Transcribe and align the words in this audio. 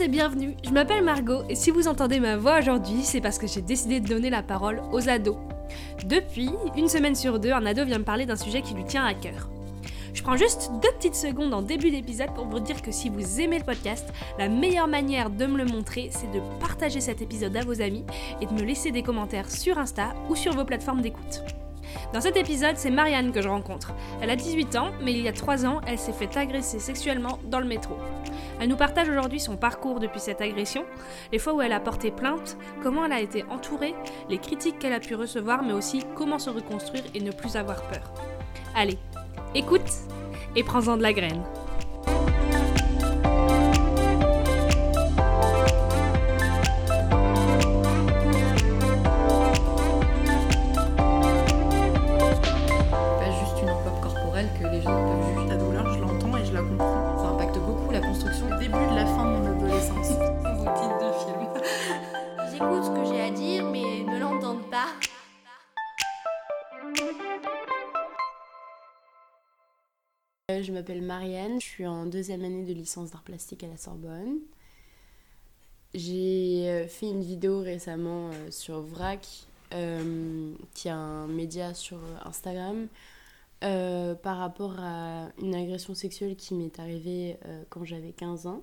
et 0.00 0.08
bienvenue, 0.08 0.56
je 0.64 0.70
m'appelle 0.70 1.04
Margot 1.04 1.42
et 1.50 1.54
si 1.54 1.70
vous 1.70 1.86
entendez 1.86 2.20
ma 2.20 2.38
voix 2.38 2.60
aujourd'hui, 2.60 3.02
c'est 3.02 3.20
parce 3.20 3.38
que 3.38 3.46
j'ai 3.46 3.60
décidé 3.60 4.00
de 4.00 4.08
donner 4.08 4.30
la 4.30 4.42
parole 4.42 4.80
aux 4.92 5.10
ados. 5.10 5.36
Depuis, 6.06 6.48
une 6.74 6.88
semaine 6.88 7.14
sur 7.14 7.38
deux, 7.38 7.52
un 7.52 7.66
ado 7.66 7.84
vient 7.84 7.98
me 7.98 8.04
parler 8.04 8.24
d'un 8.24 8.36
sujet 8.36 8.62
qui 8.62 8.72
lui 8.72 8.84
tient 8.84 9.04
à 9.04 9.12
cœur. 9.12 9.50
Je 10.14 10.22
prends 10.22 10.38
juste 10.38 10.70
deux 10.82 10.90
petites 10.92 11.16
secondes 11.16 11.52
en 11.52 11.60
début 11.60 11.90
d'épisode 11.90 12.32
pour 12.34 12.46
vous 12.46 12.60
dire 12.60 12.80
que 12.80 12.92
si 12.92 13.10
vous 13.10 13.42
aimez 13.42 13.58
le 13.58 13.64
podcast, 13.64 14.08
la 14.38 14.48
meilleure 14.48 14.88
manière 14.88 15.28
de 15.28 15.44
me 15.44 15.58
le 15.58 15.66
montrer, 15.66 16.08
c'est 16.12 16.30
de 16.30 16.40
partager 16.60 17.00
cet 17.00 17.20
épisode 17.20 17.56
à 17.56 17.64
vos 17.64 17.82
amis 17.82 18.04
et 18.40 18.46
de 18.46 18.52
me 18.52 18.62
laisser 18.62 18.92
des 18.92 19.02
commentaires 19.02 19.50
sur 19.50 19.76
Insta 19.76 20.14
ou 20.30 20.36
sur 20.36 20.54
vos 20.54 20.64
plateformes 20.64 21.02
d'écoute. 21.02 21.42
Dans 22.14 22.20
cet 22.22 22.36
épisode, 22.36 22.76
c'est 22.76 22.90
Marianne 22.90 23.32
que 23.32 23.42
je 23.42 23.48
rencontre. 23.48 23.92
Elle 24.22 24.30
a 24.30 24.36
18 24.36 24.76
ans, 24.76 24.92
mais 25.02 25.12
il 25.12 25.20
y 25.20 25.28
a 25.28 25.32
3 25.32 25.66
ans, 25.66 25.80
elle 25.86 25.98
s'est 25.98 26.12
fait 26.12 26.36
agresser 26.36 26.78
sexuellement 26.78 27.38
dans 27.50 27.60
le 27.60 27.66
métro. 27.66 27.96
Elle 28.60 28.68
nous 28.68 28.76
partage 28.76 29.08
aujourd'hui 29.08 29.40
son 29.40 29.56
parcours 29.56 30.00
depuis 30.00 30.20
cette 30.20 30.42
agression, 30.42 30.84
les 31.32 31.38
fois 31.38 31.54
où 31.54 31.62
elle 31.62 31.72
a 31.72 31.80
porté 31.80 32.10
plainte, 32.10 32.58
comment 32.82 33.06
elle 33.06 33.12
a 33.12 33.20
été 33.20 33.42
entourée, 33.44 33.94
les 34.28 34.38
critiques 34.38 34.78
qu'elle 34.78 34.92
a 34.92 35.00
pu 35.00 35.14
recevoir, 35.14 35.62
mais 35.62 35.72
aussi 35.72 36.04
comment 36.14 36.38
se 36.38 36.50
reconstruire 36.50 37.04
et 37.14 37.20
ne 37.20 37.32
plus 37.32 37.56
avoir 37.56 37.82
peur. 37.88 38.12
Allez, 38.74 38.98
écoute 39.54 39.90
et 40.56 40.62
prends-en 40.62 40.96
de 40.96 41.02
la 41.02 41.12
graine. 41.12 41.42
Je 70.58 70.72
m'appelle 70.72 71.00
Marianne, 71.00 71.60
je 71.60 71.66
suis 71.66 71.86
en 71.86 72.06
deuxième 72.06 72.44
année 72.44 72.64
de 72.64 72.72
licence 72.72 73.12
d'art 73.12 73.22
plastique 73.22 73.62
à 73.62 73.68
la 73.68 73.76
Sorbonne. 73.76 74.40
J'ai 75.94 76.68
euh, 76.68 76.88
fait 76.88 77.06
une 77.06 77.22
vidéo 77.22 77.60
récemment 77.60 78.30
euh, 78.30 78.50
sur 78.50 78.80
VRAC, 78.80 79.46
euh, 79.74 80.52
qui 80.74 80.88
est 80.88 80.90
un 80.90 81.28
média 81.28 81.72
sur 81.72 81.98
Instagram, 82.24 82.88
euh, 83.62 84.14
par 84.16 84.38
rapport 84.38 84.74
à 84.78 85.28
une 85.40 85.54
agression 85.54 85.94
sexuelle 85.94 86.34
qui 86.34 86.54
m'est 86.54 86.80
arrivée 86.80 87.36
euh, 87.46 87.62
quand 87.70 87.84
j'avais 87.84 88.10
15 88.10 88.46
ans. 88.48 88.62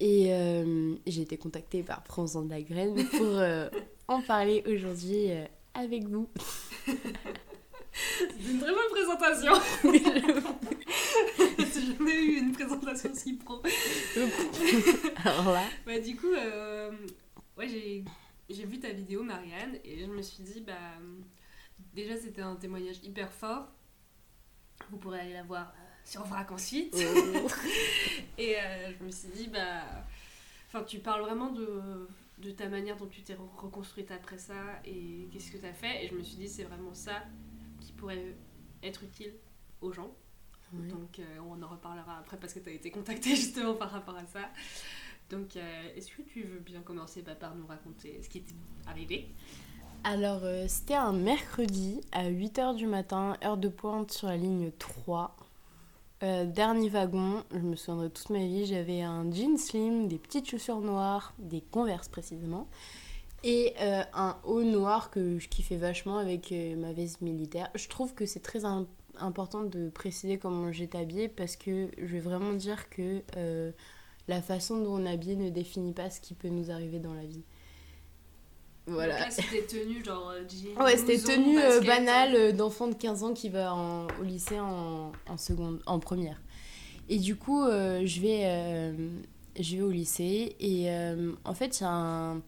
Et 0.00 0.34
euh, 0.34 0.94
j'ai 1.06 1.22
été 1.22 1.38
contactée 1.38 1.82
par 1.82 2.02
Prends-en 2.04 2.42
de 2.42 2.50
la 2.50 2.60
graine 2.60 2.94
pour 3.16 3.26
euh, 3.26 3.70
en 4.06 4.20
parler 4.20 4.62
aujourd'hui 4.66 5.30
euh, 5.30 5.46
avec 5.74 6.06
vous. 6.08 6.28
C'est 8.18 8.50
une 8.50 8.58
très 8.60 8.70
bonne 8.72 8.90
présentation. 8.90 9.52
J'ai 11.58 11.92
jamais 11.96 12.14
eu 12.24 12.38
une 12.38 12.52
présentation 12.52 13.10
si 13.14 13.34
pro. 13.34 13.62
Alors 15.24 15.52
là, 15.52 15.64
Bah, 15.86 15.98
du 16.00 16.16
coup, 16.16 16.32
euh, 16.32 16.90
ouais, 17.56 17.68
j'ai, 17.68 18.04
j'ai 18.50 18.64
vu 18.64 18.78
ta 18.78 18.90
vidéo, 18.90 19.22
Marianne, 19.22 19.78
et 19.84 19.98
je 20.00 20.06
me 20.06 20.22
suis 20.22 20.42
dit, 20.42 20.60
bah, 20.60 20.74
déjà, 21.94 22.16
c'était 22.16 22.42
un 22.42 22.56
témoignage 22.56 22.96
hyper 23.02 23.32
fort. 23.32 23.68
Vous 24.90 24.96
pourrez 24.98 25.20
aller 25.20 25.32
la 25.34 25.42
voir 25.42 25.72
euh, 25.76 25.80
sur 26.04 26.24
VRAC 26.24 26.50
ensuite. 26.52 26.94
Et 28.38 28.56
euh, 28.56 28.92
je 28.98 29.04
me 29.04 29.10
suis 29.10 29.28
dit, 29.28 29.48
bah. 29.48 29.82
Enfin, 30.68 30.84
tu 30.84 30.98
parles 30.98 31.22
vraiment 31.22 31.50
de, 31.50 32.06
de 32.38 32.50
ta 32.50 32.68
manière 32.68 32.96
dont 32.96 33.06
tu 33.06 33.22
t'es 33.22 33.32
re- 33.34 33.56
reconstruite 33.56 34.10
après 34.10 34.36
ça 34.38 34.54
et 34.84 35.26
qu'est-ce 35.32 35.50
que 35.50 35.56
tu 35.56 35.64
as 35.66 35.72
fait. 35.72 36.04
Et 36.04 36.08
je 36.08 36.14
me 36.14 36.22
suis 36.22 36.36
dit, 36.36 36.46
c'est 36.48 36.64
vraiment 36.64 36.92
ça 36.92 37.24
pourrait 37.98 38.34
être 38.82 39.02
utile 39.02 39.34
aux 39.80 39.92
gens. 39.92 40.10
Donc, 40.72 41.18
euh, 41.18 41.24
on 41.48 41.62
en 41.62 41.68
reparlera 41.68 42.18
après 42.18 42.36
parce 42.36 42.52
que 42.52 42.58
tu 42.58 42.68
as 42.68 42.72
été 42.72 42.90
contactée 42.90 43.30
justement 43.36 43.74
par 43.74 43.90
rapport 43.90 44.16
à 44.16 44.26
ça. 44.26 44.50
Donc, 45.30 45.56
euh, 45.56 45.96
est-ce 45.96 46.10
que 46.10 46.22
tu 46.22 46.42
veux 46.42 46.60
bien 46.60 46.80
commencer 46.80 47.22
bah, 47.22 47.34
par 47.34 47.54
nous 47.54 47.66
raconter 47.66 48.20
ce 48.22 48.28
qui 48.28 48.42
t'est 48.42 48.54
arrivé? 48.86 49.28
Alors, 50.04 50.40
euh, 50.44 50.66
c'était 50.68 50.94
un 50.94 51.12
mercredi 51.12 52.00
à 52.12 52.30
8h 52.30 52.76
du 52.76 52.86
matin, 52.86 53.36
heure 53.44 53.56
de 53.56 53.68
pointe 53.68 54.12
sur 54.12 54.28
la 54.28 54.36
ligne 54.36 54.70
3. 54.78 55.36
Euh, 56.22 56.46
dernier 56.46 56.88
wagon, 56.88 57.44
je 57.52 57.58
me 57.58 57.76
souviendrai 57.76 58.10
toute 58.10 58.30
ma 58.30 58.38
vie, 58.38 58.66
j'avais 58.66 59.02
un 59.02 59.30
jean 59.30 59.56
slim, 59.58 60.08
des 60.08 60.18
petites 60.18 60.48
chaussures 60.48 60.80
noires, 60.80 61.34
des 61.38 61.60
converses 61.60 62.08
précisément, 62.08 62.68
et 63.48 63.74
euh, 63.80 64.02
un 64.12 64.36
haut 64.44 64.62
noir 64.62 65.10
que 65.10 65.38
je 65.38 65.48
kiffais 65.48 65.76
vachement 65.76 66.18
avec 66.18 66.52
euh, 66.52 66.76
ma 66.76 66.92
veste 66.92 67.20
militaire. 67.22 67.70
Je 67.74 67.88
trouve 67.88 68.12
que 68.14 68.26
c'est 68.26 68.40
très 68.40 68.64
im- 68.64 68.86
important 69.18 69.62
de 69.62 69.88
préciser 69.88 70.38
comment 70.38 70.70
j'étais 70.72 70.98
habillée 70.98 71.28
parce 71.28 71.56
que 71.56 71.88
je 71.96 72.04
vais 72.06 72.20
vraiment 72.20 72.52
dire 72.52 72.90
que 72.90 73.22
euh, 73.36 73.70
la 74.28 74.42
façon 74.42 74.82
dont 74.82 74.94
on 75.00 75.06
est 75.06 75.10
habillé 75.12 75.36
ne 75.36 75.48
définit 75.50 75.92
pas 75.92 76.10
ce 76.10 76.20
qui 76.20 76.34
peut 76.34 76.48
nous 76.48 76.70
arriver 76.70 76.98
dans 76.98 77.14
la 77.14 77.24
vie. 77.24 77.42
Voilà. 78.86 79.14
Donc 79.18 79.24
là, 79.26 79.30
c'était 79.30 79.62
tenue 79.66 80.02
genre 80.04 80.32
jean, 80.48 80.82
Ouais, 80.82 80.96
c'était 80.96 81.18
tenue 81.18 81.58
banale 81.86 82.56
d'enfant 82.56 82.88
de 82.88 82.94
15 82.94 83.22
ans 83.22 83.34
qui 83.34 83.48
va 83.50 83.74
en- 83.74 84.06
au 84.20 84.22
lycée 84.24 84.58
en, 84.60 85.12
en 85.28 85.36
seconde, 85.36 85.80
en 85.86 85.98
première. 85.98 86.40
Et 87.10 87.18
du 87.18 87.36
coup, 87.36 87.64
je, 87.66 88.20
vais, 88.20 88.94
je 89.62 89.76
vais 89.76 89.82
au 89.82 89.90
lycée 89.90 90.56
et 90.60 90.90
euh, 90.90 91.32
en 91.44 91.54
fait, 91.54 91.80
il 91.80 91.82
y 91.82 91.86
a 91.86 91.90
un. 91.90 92.42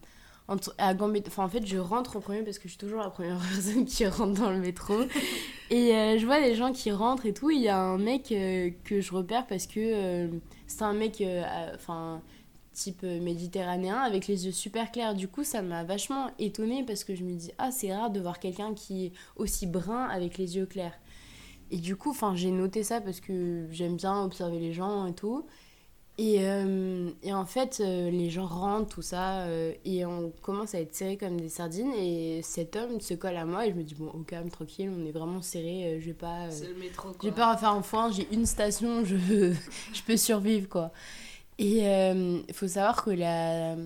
À 0.78 0.94
Gambetta- 0.94 1.28
enfin, 1.28 1.44
en 1.44 1.48
fait, 1.48 1.64
je 1.66 1.78
rentre 1.78 2.16
en 2.16 2.20
premier 2.20 2.42
parce 2.42 2.58
que 2.58 2.64
je 2.64 2.70
suis 2.70 2.78
toujours 2.78 3.00
la 3.00 3.10
première 3.10 3.38
personne 3.52 3.84
qui 3.84 4.06
rentre 4.06 4.40
dans 4.40 4.50
le 4.50 4.58
métro. 4.58 4.94
et 5.70 5.94
euh, 5.94 6.18
je 6.18 6.26
vois 6.26 6.40
les 6.40 6.54
gens 6.54 6.72
qui 6.72 6.90
rentrent 6.90 7.26
et 7.26 7.34
tout. 7.34 7.50
Il 7.50 7.60
y 7.60 7.68
a 7.68 7.78
un 7.78 7.98
mec 7.98 8.32
euh, 8.32 8.70
que 8.84 9.00
je 9.00 9.12
repère 9.14 9.46
parce 9.46 9.66
que 9.66 9.80
euh, 9.80 10.28
c'est 10.66 10.82
un 10.82 10.94
mec. 10.94 11.22
Enfin 11.74 12.22
type 12.72 13.02
méditerranéen 13.02 13.96
avec 13.96 14.28
les 14.28 14.46
yeux 14.46 14.52
super 14.52 14.92
clairs. 14.92 15.14
Du 15.14 15.26
coup, 15.26 15.42
ça 15.42 15.60
m'a 15.60 15.82
vachement 15.82 16.30
étonnée 16.38 16.84
parce 16.84 17.02
que 17.02 17.14
je 17.16 17.24
me 17.24 17.34
dis 17.34 17.50
ah, 17.58 17.70
c'est 17.72 17.94
rare 17.94 18.10
de 18.10 18.20
voir 18.20 18.38
quelqu'un 18.38 18.74
qui 18.74 19.06
est 19.06 19.12
aussi 19.36 19.66
brun 19.66 20.04
avec 20.04 20.38
les 20.38 20.56
yeux 20.56 20.66
clairs. 20.66 20.96
Et 21.72 21.78
du 21.78 21.96
coup, 21.96 22.10
enfin, 22.10 22.34
j'ai 22.36 22.50
noté 22.50 22.82
ça 22.82 23.00
parce 23.00 23.20
que 23.20 23.66
j'aime 23.70 23.96
bien 23.96 24.22
observer 24.22 24.58
les 24.58 24.72
gens 24.72 25.06
et 25.06 25.14
tout. 25.14 25.46
Et, 26.18 26.40
euh, 26.40 27.10
et 27.22 27.32
en 27.32 27.46
fait, 27.46 27.80
euh, 27.80 28.10
les 28.10 28.28
gens 28.28 28.44
rentrent, 28.44 28.94
tout 28.94 29.02
ça, 29.02 29.42
euh, 29.44 29.72
et 29.86 30.04
on 30.04 30.30
commence 30.42 30.74
à 30.74 30.80
être 30.80 30.94
serrés 30.94 31.16
comme 31.16 31.40
des 31.40 31.48
sardines. 31.48 31.92
Et 31.94 32.42
cet 32.42 32.76
homme 32.76 33.00
se 33.00 33.14
colle 33.14 33.36
à 33.36 33.46
moi 33.46 33.66
et 33.66 33.70
je 33.70 33.74
me 33.74 33.82
dis, 33.82 33.94
bon, 33.94 34.08
au 34.08 34.18
calme, 34.18 34.50
tranquille, 34.50 34.90
on 34.94 35.06
est 35.06 35.12
vraiment 35.12 35.40
serrés, 35.40 35.94
euh, 35.94 36.00
je 36.00 36.06
vais 36.06 36.12
pas. 36.12 36.50
C'est 36.50 36.68
le 36.68 36.74
métro. 36.74 37.08
j'ai 37.22 37.28
quoi. 37.30 37.36
pas 37.36 37.52
à 37.52 37.56
faire 37.56 37.70
un 37.70 37.82
foin, 37.82 38.10
j'ai 38.10 38.28
une 38.32 38.44
station, 38.44 39.02
je, 39.04 39.16
je 39.94 40.02
peux 40.06 40.16
survivre 40.16 40.68
quoi. 40.68 40.92
Et 41.58 41.84
il 41.84 42.54
faut 42.54 42.68
savoir 42.68 43.04
que 43.04 43.10
la, 43.10 43.76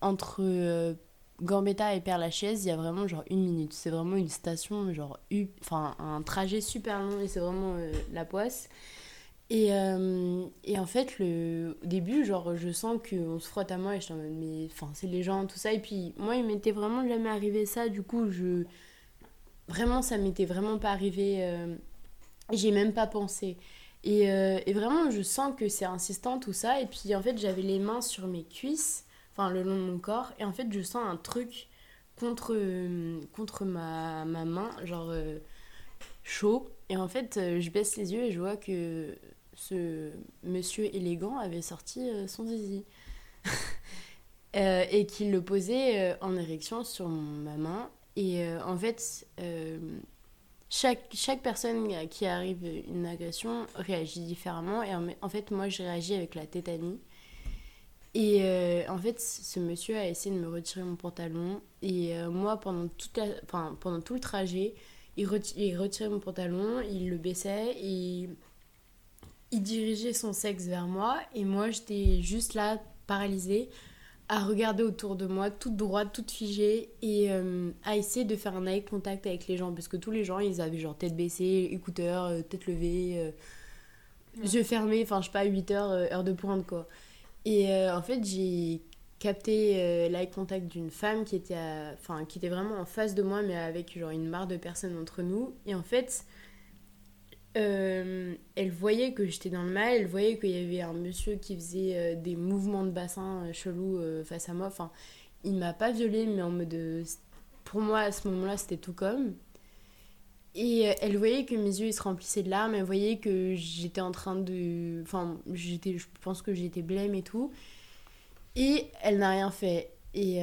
entre 0.00 0.96
Gambetta 1.40 1.94
et 1.94 2.00
Père-Lachaise, 2.00 2.64
il 2.64 2.68
y 2.68 2.70
a 2.72 2.76
vraiment 2.76 3.06
genre 3.06 3.22
une 3.30 3.44
minute. 3.44 3.72
C'est 3.72 3.90
vraiment 3.90 4.16
une 4.16 4.28
station, 4.28 4.92
genre, 4.92 5.20
enfin 5.60 5.94
un 6.00 6.22
trajet 6.22 6.60
super 6.60 7.00
long 7.00 7.20
et 7.20 7.28
c'est 7.28 7.38
vraiment 7.38 7.76
la 8.12 8.24
poisse. 8.24 8.68
Et, 9.52 9.74
euh, 9.74 10.46
et 10.64 10.78
en 10.78 10.86
fait, 10.86 11.18
le, 11.18 11.76
au 11.82 11.86
début, 11.86 12.24
genre, 12.24 12.56
je 12.56 12.70
sens 12.72 12.98
qu'on 13.08 13.38
se 13.38 13.48
frotte 13.48 13.70
à 13.70 13.76
moi 13.78 13.96
et 13.96 14.00
je 14.00 14.06
suis 14.06 14.14
en 14.14 14.16
mode, 14.16 14.32
mais 14.32 14.66
enfin, 14.72 14.90
c'est 14.94 15.06
les 15.08 15.22
gens, 15.22 15.46
tout 15.46 15.58
ça. 15.58 15.72
Et 15.74 15.80
puis, 15.80 16.14
moi, 16.16 16.36
il 16.36 16.46
m'était 16.46 16.72
vraiment 16.72 17.06
jamais 17.06 17.28
arrivé 17.28 17.66
ça. 17.66 17.88
Du 17.88 18.02
coup, 18.02 18.30
je. 18.30 18.64
Vraiment, 19.68 20.02
ça 20.02 20.18
m'était 20.18 20.44
vraiment 20.44 20.78
pas 20.78 20.90
arrivé. 20.90 21.38
euh, 21.44 21.76
J'ai 22.52 22.72
même 22.72 22.94
pas 22.94 23.06
pensé. 23.08 23.58
Et, 24.04 24.30
euh, 24.32 24.60
et 24.66 24.72
vraiment, 24.74 25.10
je 25.10 25.22
sens 25.22 25.54
que 25.56 25.68
c'est 25.68 25.86
insistant 25.86 26.38
tout 26.40 26.52
ça. 26.54 26.80
Et 26.80 26.86
puis 26.86 27.14
en 27.16 27.22
fait, 27.22 27.38
j'avais 27.38 27.62
les 27.62 27.78
mains 27.80 28.02
sur 28.02 28.26
mes 28.28 28.44
cuisses, 28.44 29.06
enfin 29.32 29.50
le 29.50 29.62
long 29.64 29.76
de 29.76 29.92
mon 29.92 29.98
corps. 30.00 30.32
Et 30.40 30.44
en 30.46 30.52
fait, 30.52 30.68
je 30.72 30.82
sens 30.82 31.02
un 31.08 31.16
truc 31.16 31.68
contre, 32.18 32.54
contre 33.32 33.64
ma, 33.64 34.24
ma 34.24 34.44
main, 34.44 34.70
genre 34.84 35.10
euh, 35.10 35.38
chaud. 36.24 36.68
Et 36.88 36.96
en 36.96 37.08
fait, 37.08 37.34
je 37.60 37.70
baisse 37.70 37.96
les 37.96 38.12
yeux 38.14 38.24
et 38.24 38.32
je 38.32 38.40
vois 38.40 38.56
que 38.56 39.16
ce 39.54 40.10
monsieur 40.42 40.94
élégant 40.94 41.38
avait 41.38 41.62
sorti 41.62 42.08
euh, 42.08 42.26
son 42.26 42.46
zizi. 42.46 42.84
Euh, 44.54 44.84
et 44.90 45.06
qu'il 45.06 45.30
le 45.30 45.42
posait 45.42 46.12
euh, 46.12 46.14
en 46.20 46.36
érection 46.36 46.84
sur 46.84 47.08
ma 47.08 47.56
main. 47.56 47.88
Et 48.16 48.46
en 48.66 48.76
fait, 48.76 49.26
chaque, 50.68 51.08
chaque 51.14 51.42
personne 51.42 51.88
qui 52.10 52.26
arrive 52.26 52.62
une 52.86 53.06
agression 53.06 53.66
réagit 53.76 54.20
différemment. 54.20 54.82
Et 54.82 54.94
en, 55.22 55.28
fait, 55.30 55.50
moi, 55.52 55.70
j'ai 55.70 55.84
réagi 55.84 56.14
avec 56.14 56.34
la 56.34 56.44
tétanie. 56.44 57.00
Et 58.12 58.42
en 58.90 58.98
fait, 58.98 59.18
ce 59.20 59.58
monsieur 59.58 59.96
a 59.96 60.06
essayé 60.06 60.36
de 60.36 60.40
me 60.40 60.48
retirer 60.50 60.84
mon 60.84 60.96
pantalon. 60.96 61.62
Et 61.80 62.12
moi, 62.30 62.60
pendant, 62.60 62.88
toute 62.88 63.16
la, 63.16 63.28
pendant 63.80 64.02
tout 64.02 64.12
le 64.12 64.20
trajet, 64.20 64.74
il, 65.16 65.26
reti- 65.26 65.54
il 65.56 65.78
retirait 65.78 66.10
mon 66.10 66.20
pantalon, 66.20 66.82
il 66.82 67.08
le 67.08 67.16
baissait 67.16 67.74
et 67.80 68.28
il 69.52 69.62
dirigeait 69.62 70.12
son 70.14 70.32
sexe 70.32 70.64
vers 70.66 70.86
moi. 70.88 71.18
Et 71.34 71.44
moi, 71.44 71.70
j'étais 71.70 72.22
juste 72.22 72.54
là, 72.54 72.80
paralysée, 73.06 73.68
à 74.28 74.40
regarder 74.44 74.82
autour 74.82 75.16
de 75.16 75.26
moi, 75.26 75.50
toute 75.50 75.76
droite, 75.76 76.10
toute 76.12 76.30
figée, 76.30 76.90
et 77.02 77.30
euh, 77.32 77.70
à 77.84 77.96
essayer 77.96 78.24
de 78.24 78.36
faire 78.36 78.56
un 78.56 78.66
eye 78.66 78.84
contact 78.84 79.26
avec 79.26 79.46
les 79.48 79.56
gens. 79.58 79.72
Parce 79.72 79.88
que 79.88 79.96
tous 79.98 80.10
les 80.10 80.24
gens, 80.24 80.38
ils 80.38 80.60
avaient 80.60 80.78
genre 80.78 80.96
tête 80.96 81.16
baissée, 81.16 81.68
écouteurs, 81.72 82.24
euh, 82.24 82.42
tête 82.42 82.66
levée, 82.66 83.14
euh, 83.18 83.30
yeux 84.44 84.62
fermés, 84.62 85.02
enfin 85.02 85.20
je 85.20 85.26
sais 85.26 85.32
pas, 85.32 85.44
8 85.44 85.70
heures, 85.70 85.90
euh, 85.90 86.06
heure 86.10 86.24
de 86.24 86.32
pointe 86.32 86.66
quoi. 86.66 86.88
Et 87.44 87.66
en 87.90 88.02
fait, 88.02 88.24
j'ai 88.24 88.82
capté 89.18 90.08
l'eye 90.08 90.30
contact 90.30 90.68
d'une 90.68 90.90
femme 90.90 91.24
qui 91.24 91.34
était, 91.36 91.54
à- 91.56 91.92
enfin, 91.94 92.24
qui 92.24 92.38
était 92.38 92.48
vraiment 92.48 92.76
en 92.80 92.84
face 92.84 93.14
de 93.16 93.22
moi, 93.22 93.42
mais 93.42 93.56
avec 93.56 93.98
genre 93.98 94.10
une 94.10 94.28
mare 94.28 94.46
de 94.46 94.56
personnes 94.56 94.96
entre 94.96 95.22
nous. 95.22 95.52
Et 95.66 95.74
en 95.74 95.82
fait, 95.82 96.24
euh, 97.56 98.34
elle 98.54 98.70
voyait 98.70 99.12
que 99.12 99.26
j'étais 99.26 99.50
dans 99.50 99.62
le 99.62 99.70
mal, 99.70 99.94
elle 99.94 100.06
voyait 100.06 100.38
qu'il 100.38 100.50
y 100.50 100.64
avait 100.64 100.80
un 100.80 100.94
monsieur 100.94 101.36
qui 101.36 101.54
faisait 101.54 101.96
euh, 101.96 102.14
des 102.14 102.34
mouvements 102.34 102.84
de 102.84 102.90
bassin 102.90 103.44
euh, 103.44 103.52
chelous 103.52 104.00
face 104.24 104.48
à 104.48 104.54
moi. 104.54 104.66
Enfin, 104.66 104.90
il 105.44 105.56
m'a 105.56 105.72
pas 105.72 105.90
violée, 105.92 106.26
mais 106.26 106.42
en 106.42 106.50
mode. 106.50 107.04
pour 107.64 107.80
moi, 107.80 108.00
à 108.00 108.12
ce 108.12 108.28
moment-là, 108.28 108.56
c'était 108.56 108.78
tout 108.78 108.94
comme. 108.94 109.34
Et 110.54 110.82
elle 111.00 111.16
voyait 111.16 111.46
que 111.46 111.54
mes 111.54 111.80
yeux 111.80 111.86
ils 111.86 111.94
se 111.94 112.02
remplissaient 112.02 112.42
de 112.42 112.50
larmes, 112.50 112.74
elle 112.74 112.84
voyait 112.84 113.16
que 113.18 113.54
j'étais 113.54 114.02
en 114.02 114.12
train 114.12 114.36
de. 114.36 115.02
Enfin, 115.02 115.40
j'étais, 115.52 115.98
je 115.98 116.06
pense 116.20 116.42
que 116.42 116.54
j'étais 116.54 116.82
blême 116.82 117.14
et 117.14 117.22
tout. 117.22 117.52
Et 118.56 118.86
elle 119.02 119.18
n'a 119.18 119.30
rien 119.30 119.50
fait. 119.50 119.90
Et. 120.14 120.42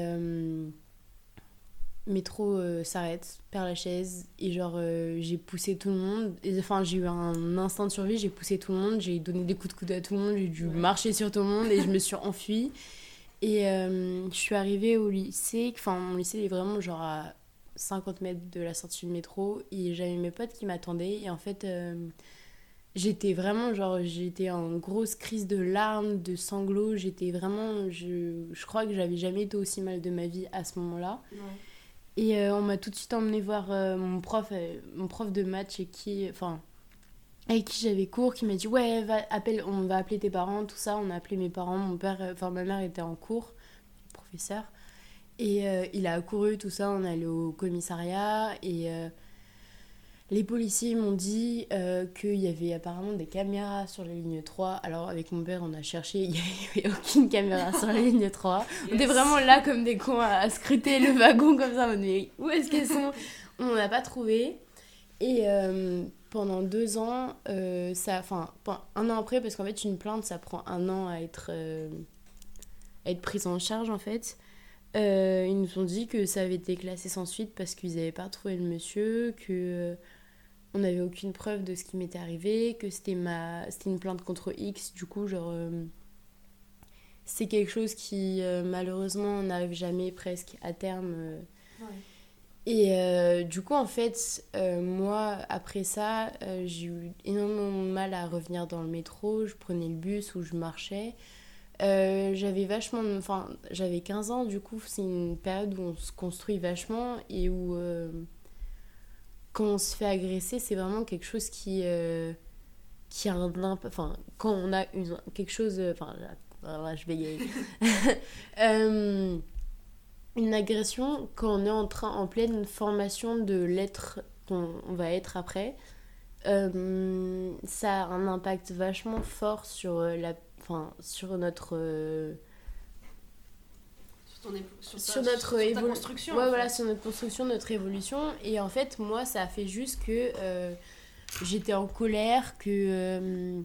Métro 2.10 2.54
euh, 2.58 2.84
s'arrête, 2.84 3.40
perd 3.52 3.66
la 3.66 3.76
chaise, 3.76 4.26
et 4.40 4.52
genre 4.52 4.74
euh, 4.76 5.18
j'ai 5.22 5.38
poussé 5.38 5.76
tout 5.78 5.90
le 5.90 5.96
monde. 5.96 6.34
Enfin, 6.60 6.84
j'ai 6.84 6.98
eu 6.98 7.08
un 7.08 7.58
instinct 7.58 7.86
de 7.88 7.92
survie, 7.92 8.18
j'ai 8.18 8.30
poussé 8.30 8.58
tout 8.60 8.72
le 8.72 8.78
monde, 8.80 9.00
j'ai 9.02 9.20
donné 9.20 9.44
des 9.44 9.56
coups 9.56 9.74
de 9.74 9.80
coude 9.80 9.92
à 9.92 10.02
tout 10.02 10.16
le 10.16 10.20
monde, 10.20 10.36
j'ai 10.38 10.48
dû 10.48 10.68
Ouais. 10.68 10.74
marcher 10.74 11.14
sur 11.14 11.32
tout 11.32 11.40
le 11.40 11.46
monde 11.46 11.68
et 11.68 11.82
je 11.82 11.88
me 11.88 12.00
suis 12.00 12.16
enfuie. 12.16 12.72
Et 13.42 13.68
euh, 13.68 14.30
je 14.30 14.36
suis 14.36 14.56
arrivée 14.56 14.98
au 14.98 15.10
lycée, 15.10 15.72
enfin 15.76 15.98
mon 15.98 16.18
lycée 16.18 16.40
il 16.40 16.46
est 16.46 16.50
vraiment 16.50 16.82
genre 16.82 17.02
à 17.02 17.34
50 17.78 18.20
mètres 18.22 18.42
de 18.52 18.60
la 18.60 18.74
sortie 18.74 19.06
du 19.06 19.12
métro 19.12 19.62
et 19.72 19.94
j'avais 19.96 20.18
mes 20.18 20.32
potes 20.32 20.52
qui 20.52 20.66
m'attendaient 20.66 21.22
et 21.24 21.30
en 21.30 21.38
fait 21.38 21.66
j'étais 22.96 23.32
vraiment 23.34 23.74
genre 23.74 24.00
j'étais 24.04 24.50
en 24.50 24.76
grosse 24.78 25.16
crise 25.16 25.48
de 25.48 25.56
larmes, 25.56 26.22
de 26.22 26.36
sanglots, 26.36 26.98
j'étais 26.98 27.32
vraiment 27.32 27.90
je, 27.90 28.44
je 28.52 28.66
crois 28.66 28.86
que 28.86 28.94
j'avais 28.94 29.16
jamais 29.16 29.44
été 29.44 29.56
aussi 29.56 29.82
mal 29.82 30.02
de 30.02 30.10
ma 30.10 30.28
vie 30.28 30.48
à 30.52 30.66
ce 30.66 30.78
moment-là. 30.80 31.22
Et 32.20 32.38
euh, 32.38 32.54
on 32.54 32.62
m'a 32.62 32.76
tout 32.76 32.90
de 32.90 32.96
suite 32.96 33.14
emmené 33.14 33.40
voir 33.40 33.72
euh, 33.72 33.96
mon 33.96 34.20
prof, 34.20 34.50
euh, 34.52 34.82
mon 34.94 35.08
prof 35.08 35.32
de 35.32 35.42
maths 35.44 35.80
et 35.80 35.86
qui, 35.86 36.28
enfin, 36.30 36.60
avec 37.48 37.64
qui 37.64 37.82
j'avais 37.88 38.08
cours, 38.08 38.34
qui 38.34 38.44
m'a 38.44 38.56
dit 38.56 38.68
ouais, 38.68 39.06
va, 39.06 39.22
appelle, 39.30 39.64
on 39.66 39.84
va 39.84 39.96
appeler 39.96 40.20
tes 40.20 40.30
parents, 40.30 40.66
tout 40.66 40.76
ça. 40.76 40.98
On 40.98 41.12
a 41.12 41.16
appelé 41.16 41.38
mes 41.38 41.48
parents, 41.50 41.78
mon 41.78 41.96
père, 41.96 42.18
enfin 42.34 42.50
ma 42.50 42.66
mère 42.66 42.82
était 42.82 43.02
en 43.02 43.16
cours, 43.16 43.54
professeur, 44.12 44.64
et 45.40 45.64
il 45.94 46.08
a 46.08 46.16
accouru 46.16 46.58
tout 46.58 46.70
ça. 46.70 46.90
On 46.90 47.06
est 47.06 47.10
allé 47.10 47.26
au 47.26 47.54
commissariat 47.54 48.52
et 48.64 48.90
les 50.32 50.44
policiers 50.44 50.94
m'ont 50.94 51.12
dit 51.12 51.68
euh, 51.74 52.06
qu'il 52.06 52.36
y 52.36 52.48
avait 52.48 52.74
apparemment 52.74 53.14
des 53.14 53.26
caméras 53.26 53.88
sur 53.88 54.04
la 54.06 54.14
ligne 54.14 54.44
3. 54.44 54.74
Alors 54.84 55.10
avec 55.10 55.32
mon 55.32 55.44
père, 55.44 55.62
on 55.64 55.74
a 55.74 55.82
cherché, 55.82 56.20
il 56.24 56.32
n'y 56.32 56.40
avait 56.76 56.90
aucune 56.90 57.30
caméra 57.30 57.74
sur 57.74 57.88
la 57.88 57.94
ligne 57.94 58.30
3. 58.30 58.66
On 58.92 58.96
était 58.96 59.06
vraiment 59.08 59.40
là 59.40 59.62
comme 59.62 59.84
des 59.84 59.98
cons 59.98 60.20
à, 60.20 60.28
à 60.28 60.50
scruter 60.50 61.00
le 61.00 61.18
wagon 61.18 61.58
comme 61.58 61.74
ça. 61.74 61.90
On 61.90 62.02
est 62.04 62.30
où 62.38 62.50
est-ce 62.50 62.70
qu'elles 62.70 62.88
sont? 62.88 63.12
On 63.58 63.74
n'a 63.74 63.90
pas 63.90 64.02
trouvé. 64.02 64.58
Et 65.20 65.50
euh, 65.50 66.04
pendant 66.30 66.62
deux 66.62 66.98
ans, 66.98 67.36
euh, 67.50 67.94
ça, 67.96 68.20
enfin 68.20 68.54
un 68.96 69.10
an 69.10 69.18
après, 69.20 69.42
parce 69.42 69.56
qu'en 69.56 69.66
fait 69.66 69.84
une 69.84 69.98
plainte 69.98 70.24
ça 70.24 70.38
prend 70.38 70.64
un 70.68 70.88
an 70.90 71.10
à 71.10 71.20
être, 71.20 71.52
à 73.06 73.10
être 73.10 73.22
prise 73.22 73.48
en 73.48 73.58
charge 73.58 73.90
en 73.90 73.98
fait. 73.98 74.38
ils 74.96 75.60
nous 75.60 75.78
ont 75.78 75.84
dit 75.84 76.08
que 76.08 76.26
ça 76.26 76.42
avait 76.42 76.56
été 76.56 76.78
classé 76.78 77.10
sans 77.10 77.26
suite 77.26 77.54
parce 77.54 77.76
qu'ils 77.76 77.96
n'avaient 77.96 78.14
pas 78.14 78.30
trouvé 78.30 78.56
le 78.56 78.64
monsieur, 78.64 79.36
que 79.46 79.98
on 80.74 80.80
n'avait 80.80 81.02
aucune 81.02 81.34
preuve 81.34 81.64
de 81.64 81.76
ce 81.76 81.84
qui 81.84 81.98
m'était 81.98 82.20
arrivé, 82.20 82.76
que 82.80 82.90
c'était 82.90 83.16
ma, 83.16 83.70
c'était 83.72 83.90
une 83.90 84.00
plainte 84.00 84.22
contre 84.24 84.54
X. 84.58 84.94
Du 84.94 85.06
coup, 85.06 85.28
genre, 85.28 85.50
euh, 85.52 85.86
c'est 87.26 87.48
quelque 87.48 87.72
chose 87.72 87.96
qui 87.96 88.42
euh, 88.42 88.64
malheureusement 88.64 89.42
n'arrive 89.42 89.74
jamais 89.74 90.12
presque 90.12 90.58
à 90.62 90.74
terme. 90.74 91.14
euh, 91.16 91.42
et 92.66 93.44
du 93.46 93.62
coup, 93.64 93.74
en 93.74 93.88
fait, 93.88 94.46
moi, 94.54 95.40
après 95.50 95.84
ça, 95.84 96.32
j'ai 96.66 96.86
eu 96.86 97.14
énormément 97.26 97.84
de 97.84 97.90
mal 97.90 98.14
à 98.14 98.28
revenir 98.28 98.68
dans 98.68 98.84
le 98.84 98.90
métro. 98.90 99.48
Je 99.48 99.56
prenais 99.56 99.88
le 99.88 99.96
bus 99.96 100.36
ou 100.36 100.44
je 100.44 100.56
marchais. 100.56 101.16
J'avais 101.80 102.66
vachement... 102.66 103.02
Enfin, 103.18 103.50
j'avais 103.72 104.02
15 104.02 104.30
ans, 104.30 104.46
du 104.46 104.60
coup, 104.60 104.80
c'est 104.86 105.02
une 105.02 105.36
période 105.36 105.74
où 105.80 105.82
on 105.82 105.96
se 105.96 106.12
construit 106.12 106.60
vachement 106.60 107.16
et 107.30 107.50
où, 107.50 107.76
quand 109.54 109.66
on 109.66 109.78
se 109.78 109.96
fait 109.96 110.06
agresser, 110.06 110.60
c'est 110.60 110.76
vraiment 110.76 111.04
quelque 111.04 111.26
chose 111.26 111.50
qui... 111.50 111.82
euh, 111.84 112.34
qui 113.10 113.30
a 113.30 113.34
un 113.36 113.64
imp- 113.64 113.86
Enfin, 113.86 114.16
quand 114.38 114.52
on 114.54 114.74
a 114.74 114.86
une, 114.94 115.18
quelque 115.34 115.52
chose... 115.52 115.82
Enfin, 115.92 116.16
là, 116.64 116.96
je 116.96 117.06
bégaye. 117.06 117.40
Euh, 118.62 119.38
une 120.36 120.54
agression 120.54 121.30
quand 121.36 121.50
on 121.62 121.66
est 121.66 121.70
en 121.72 121.88
train 121.88 122.10
en 122.12 122.28
pleine 122.28 122.66
formation 122.66 123.38
de 123.38 123.56
l'être 123.64 124.22
qu'on 124.48 124.70
on 124.88 124.94
va 124.94 125.12
être 125.12 125.38
après 125.38 125.76
euh, 126.48 127.52
ça 127.66 128.04
a 128.04 128.08
un 128.08 128.28
impact 128.28 128.72
vachement 128.72 129.22
fort 129.22 129.66
sur 129.66 130.00
euh, 130.00 130.16
la 130.18 130.34
enfin 130.62 130.94
sur 131.00 131.38
notre 131.38 131.72
euh, 131.78 132.36
Sur, 134.42 134.52
ton 134.52 134.56
évo- 134.56 134.64
sur, 134.82 134.94
ta- 135.00 135.00
sur 135.00 135.22
notre 135.24 135.40
sur 135.40 135.58
ta 135.58 135.64
évolu- 135.64 135.88
construction. 135.90 136.36
ouais 136.36 136.44
en 136.44 136.48
voilà 136.50 136.70
sur 136.70 136.86
notre 136.86 137.02
construction 137.02 137.46
notre 137.46 137.72
évolution. 137.72 138.20
Et 138.44 138.60
en 138.60 138.70
fait 138.70 138.98
moi 139.00 139.26
ça 139.26 139.42
a 139.44 139.48
fait 139.48 139.68
juste 139.68 140.02
que 140.06 140.32
euh, 140.38 140.74
j'étais 141.44 141.74
en 141.74 141.88
colère 141.88 142.58
que 142.58 142.70
euh, 142.70 143.62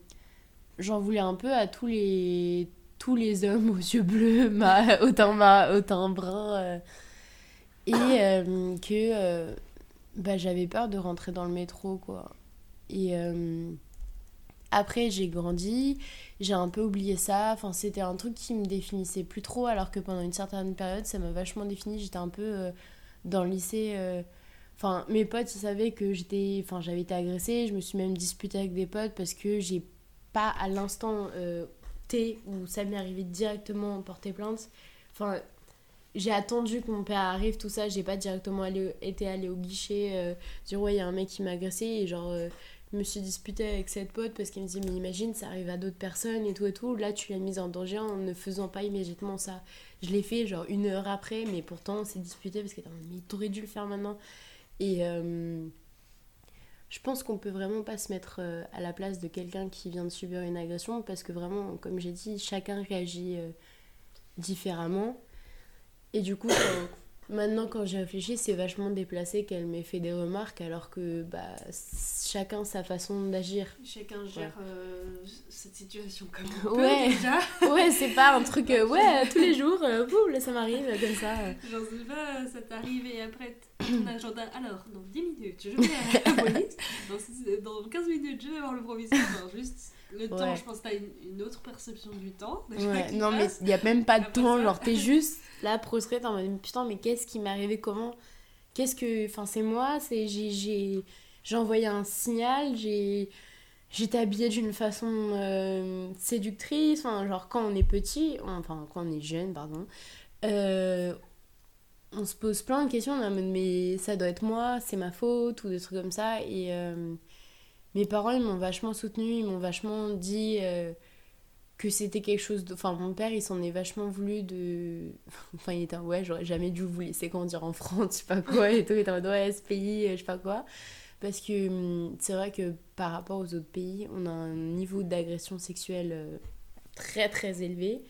j'en 0.79 0.99
voulais 1.01 1.19
un 1.21 1.35
peu 1.35 1.53
à 1.53 1.67
tous 1.67 1.87
les 1.87 2.69
tous 2.99 3.17
les 3.17 3.45
hommes 3.45 3.71
aux 3.71 3.77
yeux 3.77 4.03
bleus 4.03 4.49
ma, 4.51 5.01
au 5.03 5.11
teint 5.13 5.33
ma- 5.33 5.73
au 5.77 5.81
teint 5.81 6.09
brun 6.09 6.55
euh, 6.57 6.79
et 7.87 7.93
que 8.81 9.55
bah, 10.17 10.37
j'avais 10.39 10.67
peur 10.67 10.89
de 10.89 10.97
rentrer 10.99 11.33
dans 11.33 11.45
le 11.45 11.51
métro 11.53 11.97
quoi. 11.99 12.31
Et 12.89 13.13
après 14.75 15.11
j'ai 15.11 15.29
grandi 15.29 15.99
j'ai 16.41 16.53
un 16.53 16.69
peu 16.69 16.83
oublié 16.83 17.17
ça. 17.17 17.53
Enfin 17.55 17.73
c'était 17.73 18.01
un 18.01 18.17
truc 18.17 18.35
qui 18.35 18.55
me 18.55 18.67
définissait 18.67 19.23
plus 19.23 19.43
trop 19.43 19.67
alors 19.67 19.91
que 19.91 20.01
pendant 20.01 20.21
une 20.21 20.33
certaine 20.33 20.75
période 20.75 21.07
ça 21.07 21.19
m'a 21.19 21.31
vachement 21.31 21.65
défini 21.65 21.99
j'étais 21.99 22.17
un 22.17 22.29
peu 22.29 22.43
euh, 22.43 22.71
dans 23.25 23.45
le 23.45 23.51
lycée 23.51 23.95
euh, 23.97 24.23
enfin 24.77 25.05
mes 25.09 25.25
potes 25.25 25.55
ils 25.55 25.61
savaient 25.61 25.93
que 25.93 26.13
j'étais 26.13 26.61
enfin 26.65 26.81
j'avais 26.81 27.03
été 27.03 27.15
agressée. 27.15 27.67
Je 27.69 27.75
me 27.75 27.81
suis 27.81 27.99
même 27.99 28.17
disputée 28.17 28.59
avec 28.59 28.75
des 28.75 28.87
potes 28.87 29.13
parce 29.15 29.35
que 29.35 29.61
j'ai 29.61 29.83
pas 30.33 30.51
à 30.61 30.69
l'instant 30.69 31.29
euh, 31.37 31.67
T 32.09 32.39
où 32.47 32.67
ça 32.67 32.85
m'est 32.85 32.97
arrivé 32.97 33.23
directement 33.23 34.03
porter 34.03 34.33
plainte. 34.33 34.69
Enfin 35.13 35.41
j'ai 36.17 36.31
attendu 36.31 36.81
que 36.81 36.91
mon 36.93 37.03
père 37.03 37.19
arrive 37.19 37.57
tout 37.57 37.69
ça. 37.69 37.89
J'ai 37.89 38.05
pas 38.05 38.17
directement 38.17 38.65
été 38.65 39.27
allée 39.29 39.49
au 39.49 39.57
guichet 39.57 40.11
euh, 40.15 40.35
dire 40.67 40.81
ouais 40.81 40.95
il 40.95 40.97
y 40.99 41.01
a 41.01 41.07
un 41.07 41.13
mec 41.13 41.29
qui 41.29 41.43
m'a 41.43 41.53
agressé 41.53 41.87
et 41.87 42.07
genre 42.07 42.33
me 42.97 43.03
suis 43.03 43.21
disputée 43.21 43.69
avec 43.69 43.89
cette 43.89 44.13
pote 44.13 44.35
parce 44.35 44.51
qu'elle 44.51 44.65
me 44.65 44.69
disait 44.69 44.81
mais 44.85 44.93
imagine 44.97 45.35
ça 45.35 45.47
arrive 45.47 45.69
à 45.69 45.77
d'autres 45.77 45.97
personnes 45.97 46.47
et 46.47 46.55
tout 46.55 46.67
et 46.67 46.73
tout. 46.73 46.97
Là 46.97 47.13
tu 47.13 47.33
l'as 47.33 47.39
mise 47.39 47.59
en 47.59 47.69
danger 47.69 47.99
en 47.99 48.17
ne 48.17 48.35
faisant 48.35 48.69
pas 48.69 48.83
immédiatement 48.83 49.39
ça. 49.39 49.63
Je 50.03 50.11
l'ai 50.11 50.23
fait 50.23 50.47
genre 50.47 50.65
une 50.69 50.87
heure 50.87 51.09
après 51.09 51.45
mais 51.45 51.63
pourtant 51.63 52.01
on 52.01 52.05
s'est 52.05 52.19
disputé 52.19 52.63
parce 52.63 52.77
mode, 52.77 52.87
mais 53.11 53.21
t'aurais 53.29 53.49
dû 53.49 53.61
le 53.61 53.67
faire 53.67 53.87
maintenant. 53.87 54.19
Et 54.81 55.07
euh, 55.07 55.67
je 56.89 57.01
pense 57.01 57.23
qu'on 57.23 57.39
peut 57.39 57.51
vraiment 57.51 57.83
pas 57.83 57.99
se 57.99 58.13
mettre 58.13 58.37
euh, 58.41 58.65
à 58.73 58.81
la 58.81 58.93
place 58.93 59.19
de 59.19 59.29
quelqu'un 59.29 59.69
qui 59.69 59.91
vient 59.91 60.05
de 60.05 60.11
subir 60.11 60.41
une 60.43 60.57
agression 60.57 61.03
parce 61.03 61.23
que 61.23 61.33
vraiment 61.33 61.77
comme 61.77 61.99
j'ai 61.99 62.13
dit 62.13 62.39
chacun 62.39 62.83
réagit 62.83 63.37
euh, 63.39 63.51
différemment. 64.39 65.21
Et 66.13 66.21
du 66.23 66.37
coup 66.37 66.51
Maintenant, 67.31 67.67
quand 67.67 67.85
j'y 67.87 67.97
réfléchis, 67.97 68.37
c'est 68.37 68.53
vachement 68.53 68.91
déplacé 68.91 69.45
qu'elle 69.45 69.67
m'ait 69.67 69.83
fait 69.83 70.01
des 70.01 70.13
remarques 70.13 70.61
alors 70.61 70.91
que 70.91 71.23
bah, 71.23 71.41
chacun 72.27 72.65
sa 72.65 72.85
façon 72.85 73.31
d'agir. 73.31 73.67
Chacun 73.85 74.25
gère 74.27 74.53
euh, 74.61 75.15
cette 75.49 75.75
situation 75.75 76.27
comme 76.31 76.45
il 76.45 76.61
peut, 76.63 76.69
Ouais. 76.77 77.09
déjà. 77.09 77.39
Ouais, 77.73 77.91
c'est 77.91 78.15
pas 78.15 78.37
un 78.37 78.43
truc, 78.43 78.71
euh, 78.71 78.87
ouais, 78.87 79.27
tous 79.31 79.39
les 79.39 79.55
jours, 79.55 79.83
euh, 79.83 80.07
boum, 80.07 80.31
là 80.31 80.41
ça 80.41 80.53
m'arrive, 80.53 80.85
comme 81.01 81.15
ça. 81.15 81.35
J'en 81.71 81.81
sais 81.81 82.05
pas, 82.07 82.47
ça 82.53 82.61
t'arrive 82.63 83.07
et 83.07 83.23
après 83.23 83.57
ton 83.79 84.07
agenda. 84.07 84.43
Alors, 84.55 84.85
dans 84.93 85.01
10 85.01 85.23
minutes, 85.23 85.61
je 85.65 85.71
vais 85.71 85.77
à 86.25 86.31
la 86.37 86.43
police. 86.53 86.77
Dans, 87.09 87.19
six- 87.19 87.63
dans 87.63 87.83
15 87.89 88.07
minutes, 88.09 88.43
je 88.43 88.49
vais 88.53 88.61
voir 88.61 88.75
le 88.75 88.83
proviseur. 88.83 89.19
Enfin, 89.19 89.49
juste 89.57 89.93
le 90.19 90.29
temps, 90.29 90.51
Ouais. 90.51 90.57
je 90.57 90.63
pense 90.65 90.79
que 90.79 90.83
t'as 90.85 90.95
une, 90.95 91.11
une 91.35 91.43
autre 91.43 91.61
perception 91.63 92.11
du 92.13 92.31
temps. 92.33 92.65
déjà, 92.71 92.89
Ouais, 92.91 93.07
qui 93.09 93.17
non, 93.17 93.31
mais 93.33 93.49
il 93.63 93.69
y 93.69 93.73
a 93.73 93.83
même 93.83 94.05
pas 94.05 94.21
de 94.21 94.27
temps, 94.31 94.61
genre 94.63 94.79
t'es 94.81 94.95
juste 95.11 95.41
là, 95.63 95.79
prostrée, 95.79 96.21
en 96.25 96.33
mode 96.35 96.61
putain, 96.61 96.85
mais 96.85 96.97
qu'est-ce 96.97 97.27
qui 97.27 97.39
m'est 97.41 97.51
arrivé, 97.51 97.81
comment 97.81 98.15
Qu'est-ce 98.75 98.97
que. 98.97 99.27
Enfin, 99.27 99.47
c'est 99.47 99.63
moi, 99.63 99.99
c'est 100.01 100.27
j'ai- 100.27 100.51
j'ai 100.51 101.05
j'ai 101.45 101.57
envoyé 101.57 101.87
un 101.87 102.05
signal, 102.05 102.75
j'ai 102.77 103.29
j'étais 103.91 104.19
habillée 104.19 104.49
d'une 104.49 104.73
façon 104.73 105.07
euh, 105.35 106.09
séductrice, 106.19 107.01
enfin, 107.05 107.27
genre 107.29 107.49
quand 107.49 107.63
on 107.65 107.75
est 107.77 107.85
petit, 107.89 108.39
enfin 108.43 108.87
quand 108.93 109.07
on 109.07 109.13
est 109.13 109.21
jeune, 109.21 109.53
pardon, 109.55 109.87
euh, 110.45 111.15
on 112.13 112.25
se 112.25 112.35
pose 112.35 112.63
plein 112.63 112.85
de 112.87 112.91
questions, 112.91 113.13
on 113.15 113.23
est 113.23 113.27
en 113.27 113.31
mode, 113.31 113.45
mais 113.45 113.97
ça 113.99 114.17
doit 114.17 114.29
être 114.29 114.43
moi, 114.43 114.79
c'est 114.81 114.97
ma 114.97 115.11
faute, 115.13 115.63
ou 115.65 115.69
des 115.69 115.81
trucs 115.81 116.01
comme 116.01 116.13
ça, 116.13 116.41
et 116.43 116.73
euh, 116.73 117.15
mes 117.95 118.07
parents, 118.07 118.31
ils 118.31 118.43
m'ont 118.43 118.59
vachement 118.59 118.93
soutenue, 118.95 119.39
ils 119.39 119.45
m'ont 119.47 119.59
vachement 119.59 120.11
dit 120.11 120.61
que 121.79 121.91
c'était 121.91 122.21
quelque 122.21 122.41
chose 122.41 122.65
de... 122.65 122.75
Enfin, 122.75 122.93
mon 122.95 123.15
père, 123.15 123.31
il 123.31 123.43
s'en 123.43 123.63
est 123.63 123.71
vachement 123.71 124.09
voulu 124.09 124.43
de... 124.43 125.13
Enfin, 125.55 125.73
il 125.73 125.83
était 125.83 125.97
en 125.97 126.05
ouais, 126.05 126.25
j'aurais 126.25 126.45
jamais 126.45 126.71
dû 126.71 126.83
vous 126.83 127.01
laisser 127.01 127.29
grandir 127.29 127.65
en 127.65 127.73
France, 127.73 128.07
je 128.13 128.19
sais 128.19 128.25
pas 128.27 128.43
quoi, 128.43 128.71
et 128.71 128.85
tout, 128.85 128.93
il 128.93 129.01
était 129.01 129.11
en 129.11 129.23
ouais, 129.23 129.53
ce 129.53 129.63
pays, 129.63 130.09
je 130.13 130.17
sais 130.17 130.25
pas 130.25 130.39
quoi. 130.39 130.65
Parce 131.21 131.41
que 131.41 131.69
hum, 131.69 132.17
c'est 132.21 132.35
vrai 132.35 132.53
que 132.53 132.75
par 132.97 133.13
rapport 133.13 133.39
aux 133.39 133.55
autres 133.55 133.71
pays, 133.71 134.09
on 134.13 134.27
a 134.27 134.31
un 134.31 134.55
niveau 134.55 135.03
d'agression 135.03 135.59
sexuelle 135.59 136.11
euh, 136.13 136.37
très 136.97 137.29
très 137.29 137.63
élevé 137.63 138.03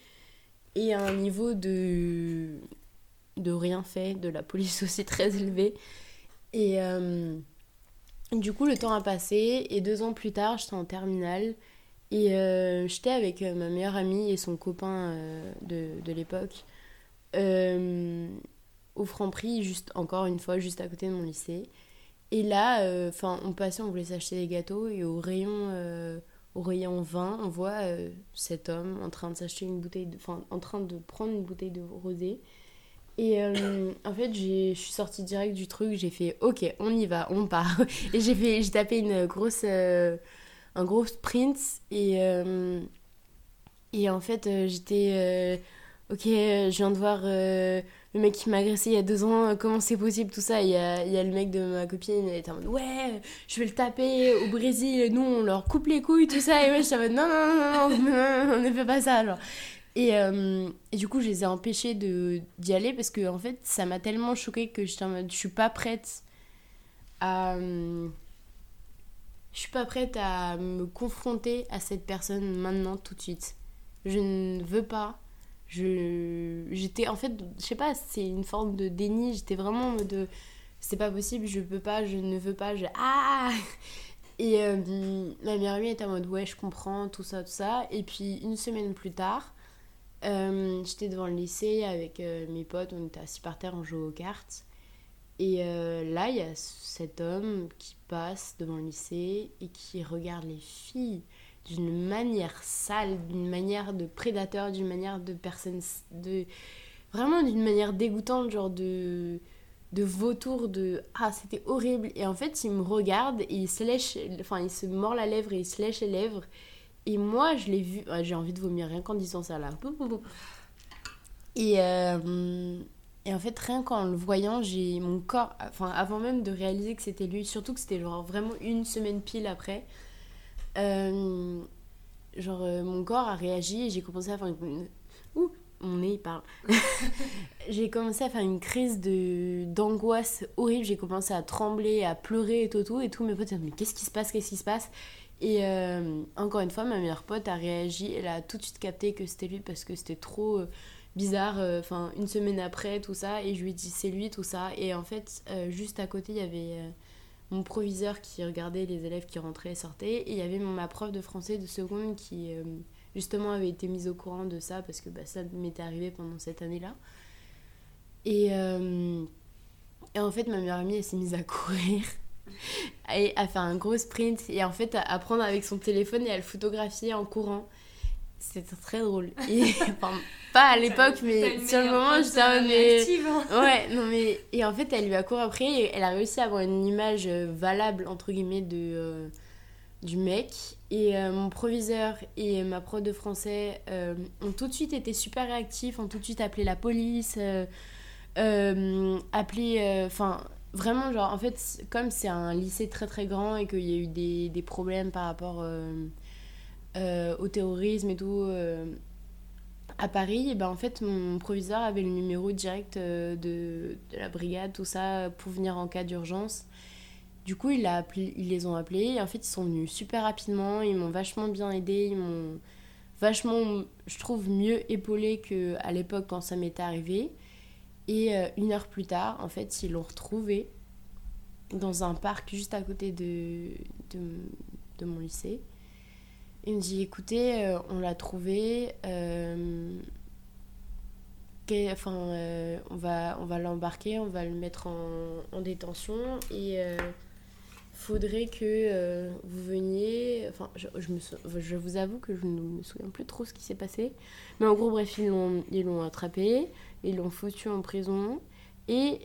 et 0.74 0.94
un 0.94 1.12
niveau 1.14 1.54
de, 1.54 2.60
de 3.36 3.52
rien 3.52 3.82
fait 3.82 4.14
de 4.14 4.28
la 4.28 4.42
police 4.42 4.82
aussi 4.84 5.04
très 5.04 5.36
élevé. 5.36 5.74
Et 6.52 6.80
hum, 6.82 7.42
du 8.40 8.52
coup, 8.52 8.66
le 8.66 8.76
temps 8.76 8.92
a 8.92 9.02
passé 9.02 9.66
et 9.70 9.80
deux 9.80 10.02
ans 10.02 10.12
plus 10.12 10.32
tard, 10.32 10.58
j'étais 10.58 10.74
en 10.74 10.84
terminale 10.84 11.54
et 12.10 12.34
euh, 12.34 12.86
j'étais 12.88 13.10
avec 13.10 13.42
euh, 13.42 13.54
ma 13.54 13.68
meilleure 13.68 13.96
amie 13.96 14.30
et 14.30 14.36
son 14.36 14.56
copain 14.56 15.16
de, 15.62 16.00
de 16.02 16.12
l'époque 16.12 16.64
au 18.94 19.04
Franprix, 19.04 19.62
juste 19.62 19.90
encore 19.94 20.26
une 20.26 20.38
fois, 20.38 20.58
juste 20.58 20.80
à 20.80 20.88
côté 20.88 21.08
de 21.08 21.12
mon 21.12 21.22
lycée. 21.22 21.68
Et 22.30 22.42
là, 22.42 22.82
euh, 22.82 23.08
enfin, 23.08 23.40
on 23.44 23.52
passait, 23.52 23.82
on 23.82 23.90
voulait 23.90 24.04
s'acheter 24.04 24.36
des 24.36 24.48
gâteaux 24.48 24.88
et 24.88 25.04
au 25.04 25.20
rayon, 25.20 25.68
euh, 25.72 26.18
au 26.54 26.62
rayon 26.62 27.02
vin, 27.02 27.38
on 27.42 27.48
voit 27.48 27.82
euh, 27.82 28.10
cet 28.34 28.68
homme 28.68 29.00
en 29.02 29.10
train 29.10 29.30
de 29.30 29.36
s'acheter 29.36 29.66
une 29.66 29.80
bouteille, 29.80 30.08
en 30.50 30.58
train 30.58 30.80
de 30.80 30.98
prendre 30.98 31.32
une 31.32 31.44
bouteille 31.44 31.70
de 31.70 31.82
rosé. 31.82 32.40
Et 33.16 33.40
en 34.04 34.12
fait, 34.14 34.32
je 34.34 34.74
suis 34.74 34.92
sortie 34.92 35.22
direct 35.22 35.54
du 35.54 35.68
truc, 35.68 35.92
j'ai 35.94 36.10
fait 36.10 36.36
OK, 36.40 36.64
on 36.80 36.90
y 36.90 37.06
va, 37.06 37.28
on 37.30 37.46
part. 37.46 37.80
Et 38.12 38.20
j'ai 38.20 38.70
tapé 38.70 38.98
une 38.98 39.26
grosse, 39.26 39.64
un 39.64 40.84
gros 40.84 41.06
sprint 41.06 41.56
et 41.90 42.18
et 43.92 44.10
en 44.10 44.20
fait, 44.20 44.48
j'étais 44.66 45.62
OK, 46.10 46.24
je 46.24 46.76
viens 46.76 46.90
de 46.90 46.98
voir 46.98 47.24
le 48.14 48.20
mec 48.20 48.32
qui 48.32 48.48
m'a 48.48 48.58
agressé 48.58 48.90
il 48.90 48.94
y 48.94 48.96
a 48.96 49.02
deux 49.02 49.24
ans, 49.24 49.48
euh, 49.48 49.54
comment 49.56 49.80
c'est 49.80 49.96
possible, 49.96 50.30
tout 50.30 50.40
ça. 50.40 50.62
Il 50.62 50.68
y 50.68 50.76
a, 50.76 51.04
il 51.04 51.12
y 51.12 51.18
a 51.18 51.24
le 51.24 51.32
mec 51.32 51.50
de 51.50 51.60
ma 51.60 51.86
copine, 51.86 52.28
il 52.28 52.34
était 52.34 52.50
en 52.50 52.54
mode 52.54 52.66
ouais, 52.66 53.20
je 53.48 53.58
vais 53.58 53.66
le 53.66 53.72
taper 53.72 54.34
au 54.34 54.48
Brésil, 54.50 55.12
nous 55.12 55.20
on 55.20 55.42
leur 55.42 55.64
coupe 55.64 55.88
les 55.88 56.00
couilles, 56.00 56.28
tout 56.28 56.40
ça. 56.40 56.64
Et 56.64 56.70
moi 56.70 56.80
j'étais 56.80 56.94
en 56.94 56.98
mode 56.98 57.12
non, 57.12 57.26
non, 57.28 57.46
non, 57.46 57.88
non, 57.88 58.04
non, 58.46 58.54
on 58.54 58.62
ne 58.62 58.72
fait 58.72 58.84
pas 58.84 59.00
ça. 59.00 59.24
Et, 59.96 60.16
euh, 60.16 60.68
et, 60.90 60.96
du 60.96 61.06
coup, 61.08 61.20
je 61.20 61.28
les 61.28 61.42
ai 61.44 61.46
empêchés 61.46 61.94
d'y 61.94 62.74
aller 62.74 62.92
parce 62.92 63.10
que 63.10 63.28
en 63.28 63.38
fait, 63.38 63.60
ça 63.62 63.86
m'a 63.86 64.00
tellement 64.00 64.34
choqué 64.34 64.70
que 64.70 64.82
en 65.04 65.08
mode 65.08 65.30
je 65.30 65.36
suis 65.36 65.48
pas 65.48 65.70
prête 65.70 66.22
à. 67.20 67.56
Je 69.52 69.60
suis 69.60 69.70
pas 69.70 69.84
prête 69.84 70.16
à 70.20 70.56
me 70.56 70.84
confronter 70.84 71.64
à 71.70 71.78
cette 71.78 72.04
personne 72.06 72.56
maintenant, 72.56 72.96
tout 72.96 73.14
de 73.14 73.22
suite. 73.22 73.54
Je 74.04 74.18
ne 74.18 74.64
veux 74.64 74.82
pas 74.82 75.20
je 75.74 76.66
j'étais 76.70 77.08
en 77.08 77.16
fait 77.16 77.32
je 77.58 77.64
sais 77.64 77.74
pas 77.74 77.94
c'est 77.94 78.26
une 78.26 78.44
forme 78.44 78.76
de 78.76 78.88
déni 78.88 79.34
j'étais 79.34 79.56
vraiment 79.56 79.96
de 79.96 80.28
c'est 80.80 80.96
pas 80.96 81.10
possible 81.10 81.46
je 81.46 81.60
peux 81.60 81.80
pas 81.80 82.04
je 82.04 82.16
ne 82.16 82.38
veux 82.38 82.54
pas 82.54 82.76
je 82.76 82.86
ah 82.96 83.50
et 84.38 84.62
euh, 84.62 84.76
ma 85.42 85.56
meilleure 85.56 85.74
amie 85.74 85.90
était 85.90 86.04
en 86.04 86.10
mode 86.10 86.26
ouais 86.26 86.46
je 86.46 86.56
comprends 86.56 87.08
tout 87.08 87.22
ça 87.22 87.42
tout 87.42 87.50
ça 87.50 87.86
et 87.90 88.02
puis 88.02 88.38
une 88.38 88.56
semaine 88.56 88.94
plus 88.94 89.12
tard 89.12 89.54
euh, 90.24 90.84
j'étais 90.84 91.08
devant 91.08 91.26
le 91.26 91.34
lycée 91.34 91.84
avec 91.84 92.20
euh, 92.20 92.46
mes 92.48 92.64
potes 92.64 92.92
on 92.92 93.06
était 93.06 93.20
assis 93.20 93.40
par 93.40 93.58
terre 93.58 93.74
on 93.74 93.84
jouait 93.84 94.08
aux 94.08 94.12
cartes 94.12 94.64
et 95.38 95.64
là 95.64 96.28
il 96.28 96.36
y 96.36 96.40
a 96.40 96.54
cet 96.54 97.20
homme 97.20 97.68
qui 97.78 97.96
passe 98.06 98.54
devant 98.60 98.76
le 98.76 98.84
lycée 98.84 99.50
et 99.60 99.66
qui 99.66 100.04
regarde 100.04 100.44
les 100.44 100.60
filles 100.60 101.22
d'une 101.64 102.06
manière 102.06 102.62
sale, 102.62 103.18
d'une 103.26 103.48
manière 103.48 103.94
de 103.94 104.06
prédateur, 104.06 104.70
d'une 104.70 104.86
manière 104.86 105.18
de 105.18 105.32
personne. 105.32 105.80
De, 106.10 106.44
vraiment 107.12 107.42
d'une 107.42 107.62
manière 107.62 107.92
dégoûtante, 107.92 108.50
genre 108.50 108.70
de 108.70 109.40
de 109.92 110.02
vautour 110.02 110.68
de 110.68 111.04
ah 111.14 111.30
c'était 111.30 111.62
horrible 111.66 112.10
et 112.16 112.26
en 112.26 112.34
fait 112.34 112.64
il 112.64 112.72
me 112.72 112.82
regarde 112.82 113.42
et 113.42 113.54
il 113.54 113.68
se 113.68 113.84
lèche 113.84 114.18
enfin 114.40 114.58
il 114.58 114.70
se 114.70 114.86
mord 114.86 115.14
la 115.14 115.24
lèvre 115.24 115.52
et 115.52 115.60
il 115.60 115.64
se 115.64 115.80
lèche 115.80 116.00
les 116.00 116.08
lèvres 116.08 116.42
et 117.06 117.18
moi 117.18 117.56
je 117.56 117.66
l'ai 117.66 117.82
vu 117.82 118.02
j'ai 118.22 118.34
envie 118.34 118.52
de 118.52 118.60
vomir 118.60 118.88
rien 118.88 119.02
qu'en 119.02 119.14
disant 119.14 119.42
ça 119.42 119.58
là 119.58 119.70
et 121.56 121.80
euh, 121.80 122.78
et 123.26 123.34
en 123.34 123.38
fait 123.38 123.58
rien 123.58 123.82
qu'en 123.82 124.04
le 124.04 124.16
voyant 124.16 124.62
j'ai 124.62 125.00
mon 125.00 125.20
corps 125.20 125.54
enfin 125.60 125.90
avant 125.90 126.18
même 126.18 126.42
de 126.42 126.50
réaliser 126.50 126.94
que 126.94 127.02
c'était 127.02 127.26
lui 127.26 127.44
surtout 127.44 127.74
que 127.74 127.80
c'était 127.80 128.00
genre 128.00 128.22
vraiment 128.22 128.54
une 128.60 128.84
semaine 128.84 129.20
pile 129.20 129.46
après 129.46 129.84
euh, 130.76 131.62
genre, 132.36 132.62
euh, 132.62 132.82
mon 132.82 133.04
corps 133.04 133.28
a 133.28 133.34
réagi 133.34 133.86
et 133.86 133.90
j'ai 133.90 134.02
commencé 134.02 134.30
à 134.30 134.38
faire 134.38 134.48
une. 134.48 134.88
Ouh, 135.36 135.50
mon 135.80 135.98
nez, 135.98 136.14
il 136.14 136.18
parle. 136.18 136.42
j'ai 137.68 137.90
commencé 137.90 138.24
à 138.24 138.30
faire 138.30 138.40
une 138.40 138.60
crise 138.60 139.00
d'angoisse 139.00 140.44
horrible. 140.56 140.84
J'ai 140.84 140.96
commencé 140.96 141.34
à 141.34 141.42
trembler, 141.42 142.04
à 142.04 142.14
pleurer 142.14 142.64
et 142.64 142.68
tout, 142.68 142.82
tout. 142.82 143.00
Et 143.00 143.10
tous 143.10 143.24
mes 143.24 143.34
potes 143.34 143.52
mais 143.52 143.70
qu'est-ce 143.70 143.94
qui 143.94 144.04
se 144.04 144.10
passe 144.10 144.32
Qu'est-ce 144.32 144.48
qui 144.48 144.56
se 144.56 144.64
passe? 144.64 144.90
Et 145.40 145.64
euh, 145.64 146.22
encore 146.36 146.60
une 146.60 146.70
fois, 146.70 146.84
ma 146.84 146.98
meilleure 146.98 147.24
pote 147.24 147.48
a 147.48 147.54
réagi. 147.54 148.12
Elle 148.12 148.28
a 148.28 148.40
tout 148.42 148.56
de 148.56 148.62
suite 148.62 148.78
capté 148.78 149.14
que 149.14 149.26
c'était 149.26 149.48
lui 149.48 149.60
parce 149.60 149.84
que 149.84 149.94
c'était 149.94 150.16
trop 150.16 150.60
bizarre. 151.16 151.58
Enfin, 151.78 152.12
une 152.16 152.28
semaine 152.28 152.60
après, 152.60 153.00
tout 153.00 153.14
ça. 153.14 153.42
Et 153.42 153.54
je 153.54 153.62
lui 153.62 153.70
ai 153.70 153.74
dit, 153.74 153.90
c'est 153.90 154.10
lui, 154.10 154.30
tout 154.30 154.42
ça. 154.42 154.70
Et 154.76 154.94
en 154.94 155.04
fait, 155.04 155.42
juste 155.68 156.00
à 156.00 156.06
côté, 156.06 156.32
il 156.32 156.38
y 156.38 156.42
avait 156.42 156.92
mon 157.50 157.62
proviseur 157.62 158.20
qui 158.20 158.44
regardait 158.44 158.86
les 158.86 159.04
élèves 159.04 159.26
qui 159.26 159.38
rentraient 159.38 159.72
et 159.72 159.76
sortaient. 159.76 160.22
Et 160.22 160.32
il 160.32 160.38
y 160.38 160.42
avait 160.42 160.58
ma 160.58 160.88
prof 160.88 161.12
de 161.12 161.20
français 161.20 161.58
de 161.58 161.66
seconde 161.66 162.16
qui, 162.16 162.52
euh, 162.52 162.64
justement, 163.14 163.52
avait 163.52 163.68
été 163.68 163.88
mise 163.88 164.08
au 164.08 164.14
courant 164.14 164.44
de 164.44 164.60
ça 164.60 164.82
parce 164.82 165.00
que 165.00 165.10
bah, 165.10 165.24
ça 165.24 165.42
m'était 165.52 165.82
arrivé 165.82 166.10
pendant 166.10 166.38
cette 166.38 166.62
année-là. 166.62 166.94
Et, 168.24 168.48
euh, 168.52 169.24
et, 170.14 170.20
en 170.20 170.30
fait, 170.30 170.46
ma 170.46 170.58
meilleure 170.58 170.78
amie, 170.78 170.96
elle 170.96 171.04
s'est 171.04 171.16
mise 171.16 171.34
à 171.34 171.42
courir. 171.42 172.02
Et 173.14 173.32
à 173.36 173.46
faire 173.48 173.62
un 173.62 173.76
gros 173.76 173.96
sprint 173.96 174.42
et 174.48 174.64
en 174.64 174.72
fait 174.72 174.96
à, 174.96 175.18
prendre 175.18 175.42
avec 175.42 175.64
son 175.64 175.78
téléphone 175.78 176.26
et 176.26 176.30
à 176.30 176.36
le 176.36 176.42
photographier 176.42 177.14
en 177.14 177.24
courant 177.24 177.68
c'était 178.52 178.76
très 178.76 179.00
drôle. 179.00 179.30
Et, 179.48 179.62
enfin, 179.80 180.12
pas 180.52 180.66
à 180.70 180.76
l'époque, 180.76 181.20
mais 181.22 181.58
sur 181.66 181.80
le 181.80 181.90
moment, 181.90 182.22
j'étais 182.22 182.42
en 182.42 182.62
mais... 182.62 183.02
Hein. 183.26 183.44
Ouais, 183.60 183.94
non 183.94 184.06
mais... 184.06 184.40
Et 184.52 184.64
en 184.64 184.72
fait, 184.72 184.92
elle 184.92 185.06
lui 185.06 185.14
a 185.14 185.22
couru 185.22 185.40
après 185.40 185.64
et 185.64 185.90
elle 185.94 186.04
a 186.04 186.10
réussi 186.10 186.40
à 186.40 186.44
avoir 186.44 186.60
une 186.60 186.86
image 186.86 187.26
euh, 187.26 187.50
valable, 187.50 188.06
entre 188.06 188.32
guillemets, 188.32 188.60
de, 188.60 188.76
euh, 188.76 189.28
du 190.02 190.16
mec. 190.16 190.52
Et 190.90 191.16
euh, 191.16 191.32
mon 191.32 191.48
proviseur 191.48 192.16
et 192.36 192.62
ma 192.62 192.80
prof 192.80 193.02
de 193.02 193.12
français 193.12 193.80
ont 194.42 194.52
tout 194.52 194.68
de 194.68 194.72
suite 194.72 194.92
été 194.92 195.12
super 195.12 195.46
réactifs, 195.46 195.98
ont 195.98 196.06
tout 196.06 196.18
de 196.18 196.24
suite 196.24 196.40
appelé 196.40 196.64
la 196.64 196.76
police, 196.76 197.38
appelé... 198.36 200.04
Enfin, 200.06 200.44
vraiment, 200.74 201.12
genre, 201.12 201.32
en 201.32 201.38
fait, 201.38 201.84
comme 201.90 202.10
c'est 202.10 202.28
un 202.28 202.52
lycée 202.54 202.88
très 202.88 203.06
très 203.06 203.26
grand 203.26 203.56
et 203.56 203.66
qu'il 203.66 203.80
y 203.80 203.94
a 203.94 203.96
eu 203.96 204.06
des, 204.06 204.48
des 204.50 204.62
problèmes 204.62 205.10
par 205.10 205.24
rapport 205.24 205.64
euh, 206.96 207.36
au 207.38 207.48
terrorisme 207.48 208.10
et 208.10 208.14
tout 208.16 208.42
euh, 208.42 208.86
à 209.98 210.06
Paris, 210.06 210.50
et 210.50 210.54
ben 210.54 210.68
en 210.68 210.76
fait 210.76 211.00
mon 211.00 211.40
proviseur 211.40 211.80
avait 211.80 212.02
le 212.02 212.08
numéro 212.08 212.52
direct 212.52 212.96
euh, 212.96 213.34
de, 213.34 213.98
de, 214.12 214.16
la 214.18 214.28
brigade, 214.28 214.72
tout 214.72 214.84
ça, 214.84 215.28
pour 215.38 215.50
venir 215.50 215.76
en 215.76 215.88
cas 215.88 216.04
d'urgence. 216.04 216.66
Du 217.46 217.56
coup, 217.56 217.70
il 217.70 217.84
a 217.86 217.96
appelé, 217.96 218.32
ils 218.36 218.48
les 218.48 218.66
ont 218.66 218.76
appelés 218.76 219.14
et 219.16 219.20
en 219.20 219.26
fait 219.26 219.38
ils 219.38 219.50
sont 219.50 219.64
venus 219.64 219.90
super 219.90 220.22
rapidement, 220.22 220.82
ils 220.82 220.96
m'ont 220.96 221.10
vachement 221.10 221.48
bien 221.48 221.72
aidé, 221.72 222.10
ils 222.12 222.16
m'ont 222.16 222.60
vachement, 223.20 223.82
je 224.06 224.18
trouve, 224.20 224.48
mieux 224.48 224.90
épaulé 224.90 225.40
qu'à 225.40 225.90
l'époque 225.90 226.26
quand 226.28 226.42
ça 226.42 226.54
m'était 226.54 226.82
arrivé. 226.84 227.32
Et 228.06 228.34
une 228.58 228.72
heure 228.72 228.86
plus 228.86 229.06
tard, 229.06 229.38
en 229.42 229.48
fait, 229.48 229.82
ils 229.82 229.92
l'ont 229.92 230.02
retrouvé 230.02 230.68
dans 231.74 232.04
un 232.04 232.14
parc 232.14 232.50
juste 232.50 232.74
à 232.74 232.82
côté 232.82 233.12
de, 233.12 233.72
de, 234.10 235.04
mon 235.04 235.18
lycée. 235.18 235.60
Il 236.66 236.76
me 236.76 236.80
dit 236.80 237.02
écoutez, 237.02 237.66
euh, 237.66 237.78
on 237.90 238.00
l'a 238.00 238.14
trouvé. 238.14 238.92
Euh, 239.04 239.98
enfin, 241.92 242.14
euh, 242.14 242.78
on 242.90 242.96
va, 242.96 243.38
on 243.40 243.44
va 243.44 243.58
l'embarquer, 243.58 244.18
on 244.18 244.26
va 244.26 244.44
le 244.44 244.50
mettre 244.50 244.86
en, 244.86 245.60
détention 245.60 246.40
et 246.50 246.78
faudrait 247.92 248.46
que 248.46 249.30
vous 249.44 249.64
veniez. 249.64 250.46
Enfin, 250.48 250.70
je, 250.76 250.88
je 250.96 251.76
vous 251.76 251.96
avoue 251.96 252.18
que 252.18 252.34
je 252.34 252.44
ne 252.44 252.60
me 252.60 252.82
souviens 252.82 253.10
plus 253.10 253.24
trop 253.26 253.44
ce 253.44 253.52
qui 253.52 253.62
s'est 253.62 253.74
passé. 253.74 254.12
Mais 254.58 254.66
en 254.66 254.74
gros, 254.74 254.90
bref, 254.90 255.18
ils 255.18 255.28
l'ont, 255.28 255.64
ils 255.70 255.84
l'ont 255.84 256.02
attrapé, 256.02 256.68
ils 257.04 257.16
l'ont 257.16 257.30
foutu 257.30 257.68
en 257.68 257.82
prison. 257.82 258.40
Et 258.88 259.20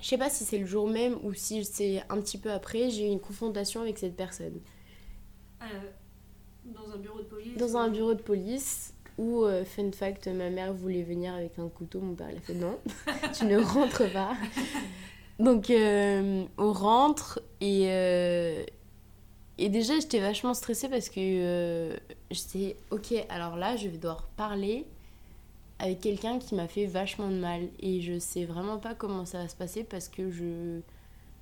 je 0.00 0.08
sais 0.08 0.18
pas 0.18 0.28
si 0.28 0.44
c'est 0.44 0.58
le 0.58 0.66
jour 0.66 0.88
même 0.88 1.16
ou 1.22 1.32
si 1.32 1.64
c'est 1.64 2.02
un 2.08 2.20
petit 2.20 2.38
peu 2.38 2.50
après, 2.50 2.90
j'ai 2.90 3.06
eu 3.06 3.10
une 3.12 3.20
confrontation 3.20 3.80
avec 3.80 3.98
cette 3.98 4.16
personne. 4.16 4.58
Euh, 5.62 5.66
dans 6.64 6.92
un 6.92 6.96
bureau 6.96 7.18
de 7.18 7.24
police 7.24 7.56
dans 7.56 7.76
un 7.76 7.88
bureau 7.88 8.14
de 8.14 8.22
police 8.22 8.94
où, 9.16 9.44
euh, 9.44 9.64
fun 9.64 9.92
fact, 9.92 10.26
ma 10.26 10.50
mère 10.50 10.72
voulait 10.72 11.04
venir 11.04 11.34
avec 11.34 11.58
un 11.58 11.68
couteau, 11.68 12.00
mon 12.00 12.14
père 12.14 12.30
il 12.30 12.38
a 12.38 12.40
fait 12.40 12.54
non, 12.54 12.78
tu 13.38 13.44
ne 13.44 13.58
rentres 13.58 14.10
pas. 14.12 14.32
Donc 15.38 15.70
euh, 15.70 16.44
on 16.58 16.72
rentre 16.72 17.40
et, 17.60 17.84
et 19.58 19.68
déjà 19.68 19.94
j'étais 20.00 20.20
vachement 20.20 20.54
stressée 20.54 20.88
parce 20.88 21.08
que 21.08 21.96
j'étais 22.30 22.76
ok, 22.90 23.14
alors 23.28 23.56
là 23.56 23.76
je 23.76 23.88
vais 23.88 23.98
devoir 23.98 24.24
parler 24.36 24.86
avec 25.82 26.00
quelqu'un 26.00 26.38
qui 26.38 26.54
m'a 26.54 26.68
fait 26.68 26.86
vachement 26.86 27.28
de 27.28 27.36
mal 27.36 27.68
et 27.80 28.00
je 28.00 28.18
sais 28.18 28.44
vraiment 28.44 28.78
pas 28.78 28.94
comment 28.94 29.26
ça 29.26 29.38
va 29.38 29.48
se 29.48 29.56
passer 29.56 29.84
parce 29.84 30.08
que 30.08 30.30
je 30.30 30.80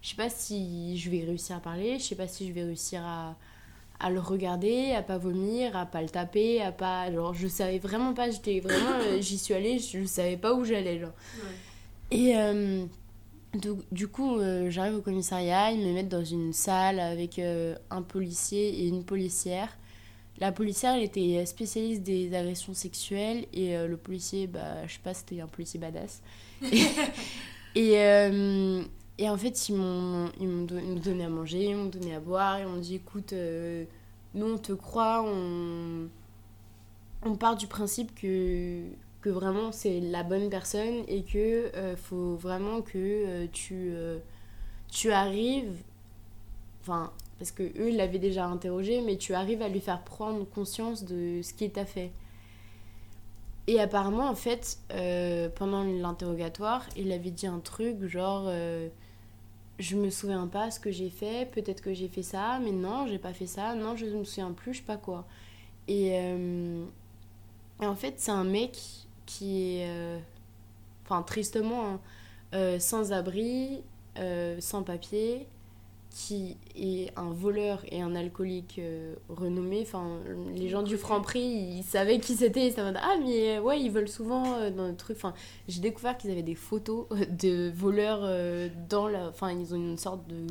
je 0.02 0.08
sais 0.08 0.16
pas 0.16 0.30
si 0.30 0.96
je 0.96 1.10
vais 1.10 1.24
réussir 1.24 1.56
à 1.56 1.60
parler, 1.60 1.98
je 1.98 2.04
sais 2.04 2.14
pas 2.14 2.26
si 2.26 2.48
je 2.48 2.52
vais 2.52 2.64
réussir 2.64 3.02
à 3.04 3.36
à 4.02 4.08
le 4.10 4.18
regarder, 4.18 4.92
à 4.92 5.02
pas 5.02 5.18
vomir, 5.18 5.76
à 5.76 5.84
pas 5.84 6.00
le 6.00 6.08
taper, 6.08 6.62
à 6.62 6.72
pas 6.72 7.12
genre 7.12 7.34
je 7.34 7.46
savais 7.48 7.78
vraiment 7.78 8.14
pas, 8.14 8.30
j'étais 8.30 8.60
vraiment 8.60 8.98
euh, 9.02 9.20
j'y 9.20 9.38
suis 9.38 9.54
allée, 9.54 9.78
je 9.78 10.04
savais 10.06 10.38
pas 10.38 10.54
où 10.54 10.64
j'allais 10.64 10.98
genre. 10.98 11.12
Ouais. 11.36 11.50
Et 12.10 12.36
euh, 12.36 12.84
du, 13.54 13.68
du 13.92 14.08
coup, 14.08 14.38
euh, 14.38 14.70
j'arrive 14.70 14.96
au 14.96 15.00
commissariat, 15.02 15.70
ils 15.72 15.86
me 15.86 15.92
mettent 15.92 16.08
dans 16.08 16.24
une 16.24 16.52
salle 16.52 16.98
avec 17.00 17.38
euh, 17.38 17.76
un 17.90 18.02
policier 18.02 18.80
et 18.80 18.86
une 18.88 19.04
policière. 19.04 19.76
La 20.40 20.52
policière, 20.52 20.94
elle 20.94 21.02
était 21.02 21.44
spécialiste 21.46 22.02
des 22.02 22.34
agressions 22.34 22.74
sexuelles 22.74 23.46
et 23.52 23.76
euh, 23.76 23.86
le 23.86 23.96
policier, 23.96 24.46
bah, 24.46 24.86
je 24.86 24.94
sais 24.94 25.00
pas, 25.02 25.14
c'était 25.14 25.40
un 25.40 25.46
policier 25.48 25.78
badass. 25.80 26.22
Et, 26.72 26.86
et, 27.74 27.98
euh, 28.00 28.82
et 29.18 29.28
en 29.30 29.36
fait, 29.36 29.68
ils 29.68 29.76
m'ont 29.76 30.30
don- 30.38 30.96
donné 30.96 31.24
à 31.24 31.28
manger, 31.28 31.66
ils 31.66 31.76
m'ont 31.76 31.86
donné 31.86 32.14
à 32.14 32.20
boire, 32.20 32.58
ils 32.60 32.66
m'ont 32.66 32.78
dit 32.80 32.96
écoute, 32.96 33.32
euh, 33.32 33.84
nous 34.34 34.46
on 34.54 34.58
te 34.58 34.72
croit, 34.72 35.22
on, 35.24 36.08
on 37.22 37.36
part 37.36 37.56
du 37.56 37.66
principe 37.66 38.14
que, 38.14 38.82
que 39.20 39.28
vraiment 39.30 39.72
c'est 39.72 40.00
la 40.00 40.22
bonne 40.22 40.48
personne 40.48 41.04
et 41.08 41.22
que 41.24 41.70
faut 41.96 42.36
vraiment 42.36 42.80
que 42.82 43.46
tu, 43.46 43.92
tu 44.90 45.12
arrives, 45.12 45.72
enfin, 46.82 47.12
parce 47.38 47.50
que 47.52 47.62
eux 47.62 47.90
ils 47.90 47.96
l'avaient 47.96 48.18
déjà 48.18 48.46
interrogé, 48.46 49.02
mais 49.02 49.16
tu 49.16 49.34
arrives 49.34 49.62
à 49.62 49.68
lui 49.68 49.80
faire 49.80 50.02
prendre 50.02 50.44
conscience 50.48 51.04
de 51.04 51.40
ce 51.42 51.54
qui 51.54 51.70
t'a 51.70 51.84
fait. 51.84 52.12
Et 53.66 53.78
apparemment, 53.80 54.28
en 54.28 54.34
fait, 54.34 54.78
euh, 54.92 55.48
pendant 55.48 55.84
l'interrogatoire, 55.84 56.84
il 56.96 57.12
avait 57.12 57.30
dit 57.30 57.46
un 57.46 57.60
truc 57.60 58.04
genre 58.06 58.44
euh, 58.48 58.88
Je 59.78 59.96
me 59.96 60.10
souviens 60.10 60.46
pas 60.48 60.70
ce 60.70 60.80
que 60.80 60.90
j'ai 60.90 61.10
fait, 61.10 61.50
peut-être 61.52 61.82
que 61.82 61.94
j'ai 61.94 62.08
fait 62.08 62.22
ça, 62.22 62.58
mais 62.62 62.72
non, 62.72 63.06
j'ai 63.06 63.18
pas 63.18 63.32
fait 63.32 63.46
ça, 63.46 63.74
non, 63.74 63.96
je 63.96 64.06
me 64.06 64.24
souviens 64.24 64.52
plus, 64.52 64.74
je 64.74 64.78
sais 64.78 64.84
pas 64.84 64.96
quoi. 64.96 65.26
Et, 65.88 66.12
euh, 66.14 66.84
en 67.80 67.94
fait, 67.96 68.14
c'est 68.18 68.32
un 68.32 68.44
mec 68.44 68.78
qui 69.26 69.78
est, 69.78 69.88
euh, 69.90 70.18
enfin, 71.04 71.22
tristement, 71.22 72.00
hein, 72.52 72.78
sans 72.80 73.12
abri, 73.12 73.82
sans 74.60 74.82
papier, 74.82 75.46
qui 76.10 76.56
est 76.74 77.16
un 77.16 77.30
voleur 77.30 77.84
et 77.88 78.02
un 78.02 78.16
alcoolique 78.16 78.76
euh, 78.78 79.14
renommé. 79.28 79.80
Enfin, 79.82 80.18
les 80.54 80.68
gens 80.68 80.82
du 80.82 80.96
Franprix, 80.96 81.40
ils 81.40 81.84
savaient 81.84 82.18
qui 82.18 82.34
c'était. 82.34 82.66
Ils 82.66 82.70
s'étaient 82.70 82.98
ah 83.00 83.14
mais 83.24 83.58
euh, 83.58 83.60
ouais, 83.60 83.80
ils 83.80 83.90
volent 83.90 84.08
souvent 84.08 84.54
euh, 84.54 84.70
dans 84.70 84.88
le 84.88 84.96
truc. 84.96 85.16
Enfin, 85.16 85.34
j'ai 85.68 85.80
découvert 85.80 86.18
qu'ils 86.18 86.32
avaient 86.32 86.42
des 86.42 86.56
photos 86.56 87.06
de 87.30 87.70
voleurs 87.70 88.28
dans 88.88 89.06
la. 89.06 89.28
Enfin, 89.28 89.52
ils 89.52 89.72
ont 89.72 89.78
une 89.78 89.98
sorte 89.98 90.26
de 90.26 90.46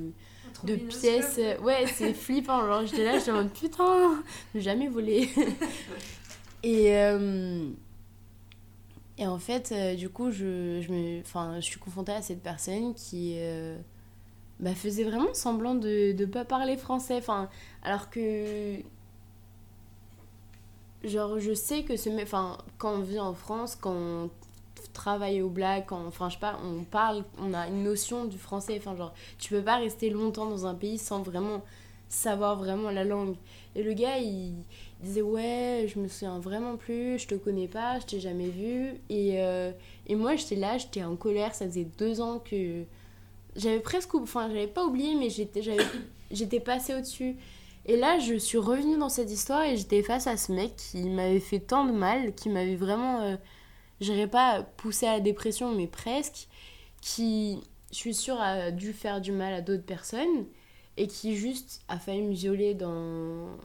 de 0.64 0.76
pièces. 0.76 1.40
Ouais, 1.62 1.86
c'est 1.88 2.14
flippant. 2.16 2.66
Genre, 2.66 2.86
j'étais 2.86 3.04
là, 3.04 3.18
j'étais 3.18 3.32
en 3.32 3.36
mode 3.36 3.52
putain, 3.52 4.24
jamais 4.56 4.88
volé. 4.88 5.30
et, 6.64 6.88
et 9.18 9.28
en 9.28 9.40
fait, 9.40 9.74
du 9.98 10.10
coup, 10.10 10.32
je, 10.32 10.82
je, 10.82 10.92
me, 10.92 11.20
enfin, 11.20 11.56
je 11.60 11.66
suis 11.66 11.80
confrontée 11.80 12.14
à 12.14 12.22
cette 12.22 12.42
personne 12.42 12.94
qui 12.94 13.38
bah, 14.60 14.76
faisait 14.76 15.04
vraiment 15.04 15.34
semblant 15.34 15.76
de 15.76 16.14
ne 16.18 16.26
pas 16.26 16.46
parler 16.46 16.78
français. 16.78 17.18
Enfin, 17.18 17.50
alors 17.84 18.10
que. 18.10 18.78
Genre, 21.04 21.40
je 21.40 21.54
sais 21.54 21.84
que 21.84 21.96
ce. 21.96 22.10
Enfin, 22.22 22.58
quand 22.78 22.96
on 22.96 23.02
vit 23.02 23.20
en 23.20 23.34
France, 23.34 23.78
quand 23.80 23.94
on 23.94 24.30
travaille 24.94 25.42
au 25.42 25.50
black, 25.50 25.88
quand. 25.88 26.06
Enfin, 26.06 26.30
je 26.30 26.36
sais 26.36 26.40
pas, 26.40 26.60
on 26.64 26.84
parle, 26.84 27.24
on 27.40 27.54
a 27.54 27.68
une 27.68 27.84
notion 27.84 28.26
du 28.26 28.38
français. 28.38 28.76
Enfin, 28.78 28.96
genre 28.96 29.14
tu 29.38 29.50
peux 29.50 29.64
pas 29.64 29.78
rester 29.78 30.10
longtemps 30.10 30.50
dans 30.50 30.66
un 30.66 30.76
pays 30.76 30.98
sans 30.98 31.22
vraiment 31.22 31.64
savoir 32.10 32.58
vraiment 32.58 32.92
la 32.92 33.06
langue. 33.06 33.36
Et 33.76 33.84
le 33.84 33.94
gars, 33.94 34.18
il, 34.18 34.56
il 35.02 35.06
disait 35.06 35.22
ouais, 35.22 35.86
je 35.88 36.00
me 36.00 36.08
souviens 36.08 36.40
vraiment 36.40 36.76
plus, 36.76 37.20
je 37.20 37.28
te 37.28 37.36
connais 37.36 37.68
pas, 37.68 38.00
je 38.00 38.06
t'ai 38.08 38.20
jamais 38.20 38.50
vu. 38.50 38.96
Et, 39.10 39.42
euh, 39.42 39.72
et 40.08 40.16
moi, 40.16 40.36
j'étais 40.36 40.56
là, 40.56 40.78
j'étais 40.78 41.04
en 41.04 41.16
colère, 41.16 41.56
ça 41.56 41.66
faisait 41.66 41.88
deux 41.98 42.20
ans 42.20 42.40
que 42.40 42.84
j'avais 43.60 43.80
presque, 43.80 44.16
enfin, 44.16 44.48
j'avais 44.50 44.68
pas 44.68 44.86
oublié, 44.86 45.16
mais 45.16 45.30
j'étais, 45.30 45.62
j'avais, 45.62 45.86
j'étais 46.32 46.60
passée 46.60 46.96
au-dessus. 46.96 47.36
Et 47.86 47.98
là, 47.98 48.20
je 48.20 48.36
suis 48.36 48.58
revenue 48.58 48.98
dans 48.98 49.10
cette 49.10 49.32
histoire 49.32 49.64
et 49.64 49.78
j'étais 49.78 50.04
face 50.04 50.28
à 50.28 50.38
ce 50.38 50.52
mec 50.52 50.76
qui 50.76 51.10
m'avait 51.10 51.40
fait 51.40 51.60
tant 51.60 51.86
de 51.86 51.92
mal, 51.92 52.34
qui 52.36 52.50
m'avait 52.50 52.76
vraiment, 52.76 53.22
euh, 53.22 53.36
je 54.00 54.12
dirais 54.12 54.28
pas 54.28 54.64
poussé 54.64 55.08
à 55.08 55.14
la 55.14 55.20
dépression, 55.20 55.74
mais 55.74 55.88
presque, 55.88 56.48
qui, 57.02 57.62
je 57.92 57.98
suis 57.98 58.14
sûre, 58.14 58.40
a 58.40 58.72
dû 58.72 58.94
faire 58.94 59.22
du 59.22 59.32
mal 59.32 59.54
à 59.54 59.62
d'autres 59.62 59.86
personnes 59.86 60.46
et 60.98 61.08
qui 61.08 61.36
juste 61.36 61.82
a 61.88 61.98
failli 61.98 62.22
me 62.22 62.34
violer 62.34 62.76
dans, 62.76 63.58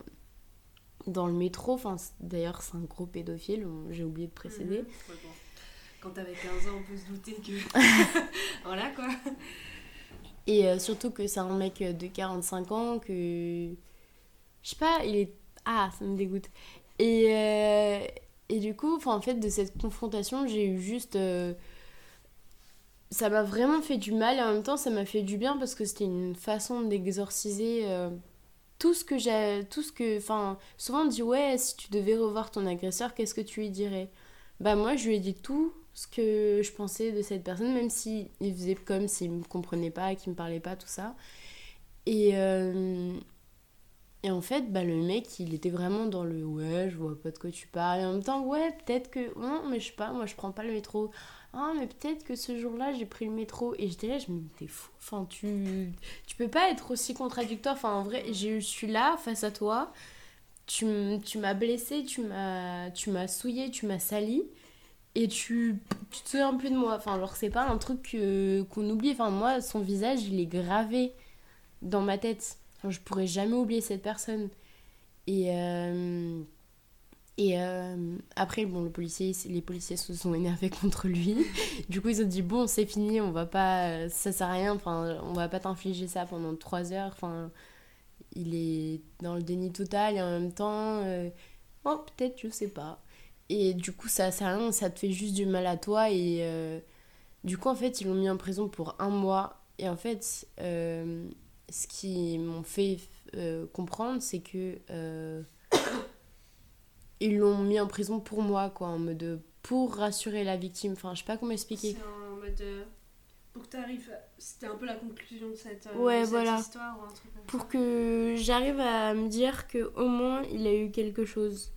dans 1.07 1.27
le 1.27 1.33
métro. 1.33 1.75
Enfin, 1.75 1.97
d'ailleurs, 2.21 2.63
c'est 2.63 2.77
un 2.77 2.81
gros 2.81 3.07
pédophile, 3.07 3.67
j'ai 3.91 4.05
oublié 4.05 4.29
de 4.29 4.33
préciser. 4.33 4.83
Mhm. 4.83 4.87
Quand 6.01 6.11
t'avais 6.11 6.35
15 6.35 6.69
ans, 6.69 6.79
on 6.79 6.83
peut 6.83 6.97
se 6.97 7.07
douter 7.07 7.33
que. 7.33 7.53
voilà 8.65 8.91
quoi. 8.91 9.09
Et 10.47 10.69
euh, 10.69 10.79
surtout 10.79 11.11
que 11.11 11.27
c'est 11.27 11.41
un 11.41 11.57
mec 11.57 11.79
de 11.83 12.07
45 12.07 12.71
ans 12.73 12.99
que. 12.99 13.71
Je 14.63 14.71
sais 14.71 14.77
pas, 14.77 15.01
il 15.05 15.17
est. 15.17 15.35
Ah, 15.65 15.91
ça 15.99 16.05
me 16.05 16.17
dégoûte. 16.17 16.47
Et, 16.99 17.27
euh, 17.35 18.01
et 18.51 18.61
du 18.61 18.77
coup, 18.77 19.01
en 19.07 19.21
fait, 19.21 19.35
de 19.37 19.49
cette 19.49 19.79
confrontation, 19.81 20.47
j'ai 20.47 20.67
eu 20.67 20.81
juste. 20.81 21.17
euh, 21.17 21.55
Ça 23.11 23.31
m'a 23.31 23.43
vraiment 23.45 23.81
fait 23.81 23.97
du 23.99 24.13
mal 24.13 24.37
et 24.39 24.43
en 24.43 24.53
même 24.55 24.63
temps, 24.63 24.77
ça 24.77 24.91
m'a 24.91 25.05
fait 25.05 25.23
du 25.23 25.39
bien 25.39 25.57
parce 25.57 25.75
que 25.75 25.85
c'était 25.85 26.05
une 26.05 26.35
façon 26.35 26.83
d'exorciser 26.83 27.83
euh, 27.89 28.11
tout 28.79 28.95
ce 28.95 29.05
que 29.05 29.19
j'ai. 29.19 29.67
Tout 29.71 29.83
ce 29.83 29.93
que. 29.93 30.19
Enfin, 30.19 30.59
souvent 30.79 31.03
on 31.03 31.07
dit, 31.07 31.23
ouais, 31.23 31.59
si 31.59 31.77
tu 31.77 31.91
devais 31.91 32.17
revoir 32.17 32.51
ton 32.53 32.67
agresseur, 32.67 33.15
qu'est-ce 33.15 33.35
que 33.35 33.41
tu 33.43 33.61
lui 33.61 33.71
dirais? 33.71 34.11
Bah, 34.61 34.77
moi, 34.77 34.97
je 34.97 35.09
lui 35.09 35.17
ai 35.17 35.21
dit 35.21 35.35
tout 35.35 35.73
ce 35.95 36.07
que 36.09 36.61
je 36.63 36.73
pensais 36.73 37.13
de 37.13 37.23
cette 37.23 37.45
personne, 37.45 37.73
même 37.75 37.91
si 37.91 38.31
il 38.41 38.53
faisait 38.55 38.75
comme 38.75 39.09
s'il 39.09 39.31
me 39.31 39.45
comprenait 39.45 39.91
pas, 39.91 40.15
qu'il 40.15 40.33
me 40.33 40.37
parlait 40.37 40.61
pas, 40.61 40.77
tout 40.77 40.89
ça. 40.89 41.15
Et, 42.07 42.33
euh, 42.35 43.15
et 44.23 44.31
en 44.31 44.41
fait, 44.41 44.73
bah, 44.73 44.85
le 44.85 44.97
mec, 44.97 45.39
il 45.39 45.53
était 45.55 45.71
vraiment 45.71 46.07
dans 46.07 46.25
le 46.25 46.45
ouais, 46.45 46.89
je 46.91 46.97
vois 46.97 47.21
pas 47.21 47.31
de 47.31 47.39
quoi 47.39 47.51
tu 47.51 47.67
parles. 47.69 48.01
Et 48.01 48.05
en 48.07 48.13
même 48.15 48.23
temps, 48.23 48.43
ouais, 48.45 48.73
peut-être 48.85 49.11
que. 49.11 49.39
Non, 49.39 49.69
mais 49.69 49.81
je 49.81 49.89
sais 49.89 49.93
pas, 49.93 50.13
moi 50.13 50.27
je 50.27 50.35
prends 50.35 50.53
pas 50.53 50.63
le 50.65 50.73
métro. 50.73 51.11
Ah, 51.53 51.73
mais 51.79 51.87
peut-être 51.87 52.25
que 52.25 52.35
ce 52.35 52.59
jour-là, 52.59 52.93
j'ai 52.95 53.07
pris 53.07 53.27
le 53.27 53.33
métro. 53.33 53.75
Et 53.79 53.89
j'étais 53.89 54.09
là, 54.09 54.19
je 54.19 54.33
me 54.33 54.41
dis, 54.41 54.49
t'es 54.59 54.67
fou. 54.67 54.91
Enfin, 54.99 55.27
tu, 55.29 55.93
tu 56.27 56.37
peux 56.37 56.49
pas 56.49 56.71
être 56.71 56.91
aussi 56.91 57.15
contradictoire. 57.15 57.75
Enfin, 57.77 57.93
en 57.95 58.03
vrai, 58.03 58.33
je 58.33 58.61
suis 58.61 58.87
là 58.89 59.17
face 59.19 59.45
à 59.45 59.51
toi. 59.51 59.93
Tu, 60.67 60.87
tu 61.25 61.39
m'as 61.39 61.55
blessé, 61.55 62.05
tu 62.05 62.23
m'as 62.23 62.91
tu 62.91 63.11
m'as 63.11 63.29
souillé, 63.29 63.71
tu 63.71 63.87
m'as 63.87 63.99
sali. 63.99 64.45
Et 65.15 65.29
tu, 65.29 65.81
tu 66.11 66.23
te 66.23 66.29
souviens 66.29 66.55
plus 66.55 66.71
de 66.71 66.77
moi. 66.77 66.97
Enfin, 66.97 67.19
genre, 67.19 67.37
c'est 67.37 67.51
pas 67.51 67.69
un 67.69 67.79
truc 67.79 68.17
qu'on 68.71 68.91
oublie. 68.91 69.13
Enfin, 69.13 69.31
moi, 69.31 69.61
son 69.61 69.81
visage, 69.81 70.23
il 70.25 70.41
est 70.41 70.47
gravé 70.47 71.13
dans 71.83 72.03
ma 72.03 72.19
tête. 72.19 72.59
Je 72.89 72.99
pourrais 73.01 73.27
jamais 73.27 73.55
oublier 73.55 73.81
cette 73.81 74.03
personne. 74.03 74.49
Et, 75.27 75.51
euh, 75.51 76.43
et 77.39 77.61
euh, 77.61 78.17
après, 78.37 78.67
bon, 78.67 78.83
le 78.83 78.91
policier, 78.91 79.33
les 79.47 79.63
policiers 79.63 79.97
se 79.97 80.15
sont 80.15 80.35
énervés 80.35 80.71
contre 80.83 81.09
lui. 81.09 81.37
Du 81.89 82.01
coup, 82.01 82.09
ils 82.11 82.23
ont 82.23 82.27
dit 82.27 82.43
bon, 82.43 82.67
c'est 82.67 82.87
fini, 82.87 83.21
on 83.21 83.33
va 83.33 83.47
pas, 83.47 84.09
ça 84.11 84.33
sert 84.33 84.49
à 84.49 84.53
rien. 84.53 84.75
Enfin, 84.75 85.19
on 85.25 85.33
va 85.33 85.49
pas 85.49 85.61
t'infliger 85.61 86.09
ça 86.09 86.27
pendant 86.27 86.55
trois 86.57 86.93
heures. 86.93 87.11
Enfin, 87.13 87.51
il 88.35 88.55
est 88.55 89.01
dans 89.23 89.35
le 89.37 89.43
déni 89.43 89.73
total 89.73 90.17
et 90.17 90.23
en 90.23 90.31
même 90.31 90.53
temps, 90.53 91.03
euh, 91.05 91.31
oh, 91.85 92.05
peut-être, 92.17 92.39
je 92.41 92.49
sais 92.51 92.69
pas. 92.69 93.01
Et 93.49 93.75
du 93.75 93.93
coup, 93.93 94.09
ça 94.09 94.31
sert 94.31 94.49
à 94.49 94.57
rien, 94.57 94.73
ça 94.73 94.91
te 94.91 94.99
fait 94.99 95.11
juste 95.11 95.35
du 95.35 95.47
mal 95.47 95.67
à 95.67 95.77
toi. 95.77 96.11
Et 96.11 96.39
euh, 96.41 96.81
du 97.45 97.59
coup, 97.59 97.69
en 97.69 97.75
fait, 97.75 98.01
ils 98.01 98.07
l'ont 98.07 98.15
mis 98.15 98.31
en 98.31 98.37
prison 98.37 98.69
pour 98.69 98.97
un 98.99 99.11
mois. 99.11 99.61
Et 99.79 99.89
en 99.89 99.97
fait, 99.97 100.47
euh, 100.61 101.29
ce 101.69 101.87
qu'ils 101.87 102.41
m'ont 102.41 102.63
fait 102.63 102.99
euh, 103.37 103.67
comprendre, 103.73 104.23
c'est 104.23 104.41
que 104.41 104.79
ils 107.21 107.37
l'ont 107.37 107.59
mis 107.59 107.79
en 107.81 107.87
prison 107.87 108.21
pour 108.21 108.43
moi, 108.43 108.71
quoi, 108.71 108.89
en 108.89 108.99
mode 108.99 109.41
pour 109.63 109.97
rassurer 109.97 110.45
la 110.45 110.57
victime. 110.57 110.93
Enfin, 110.93 111.15
je 111.15 111.21
sais 111.21 111.27
pas 111.27 111.37
comment 111.37 111.53
expliquer. 111.53 111.97
C'est 111.99 112.03
en 112.03 112.37
mode. 112.37 112.87
Pour 113.53 113.63
que 113.63 113.69
tu 113.69 113.77
arrives. 113.77 114.11
C'était 114.37 114.67
un 114.67 114.75
peu 114.75 114.85
la 114.85 114.97
conclusion 114.97 115.49
de 115.49 115.55
cette, 115.55 115.89
Ouais, 115.97 116.21
de 116.21 116.25
cette 116.25 116.35
voilà. 116.35 116.59
histoire 116.59 116.99
ou 116.99 117.05
un 117.05 117.13
truc 117.13 117.33
comme 117.33 117.45
Pour 117.47 117.69
que 117.69 118.35
j'arrive 118.37 118.81
à 118.81 119.15
me 119.15 119.29
dire 119.29 119.69
que 119.69 119.93
au 119.97 120.09
moins 120.09 120.43
il 120.51 120.67
a 120.67 120.75
eu 120.75 120.91
quelque 120.91 121.25
chose. 121.25 121.74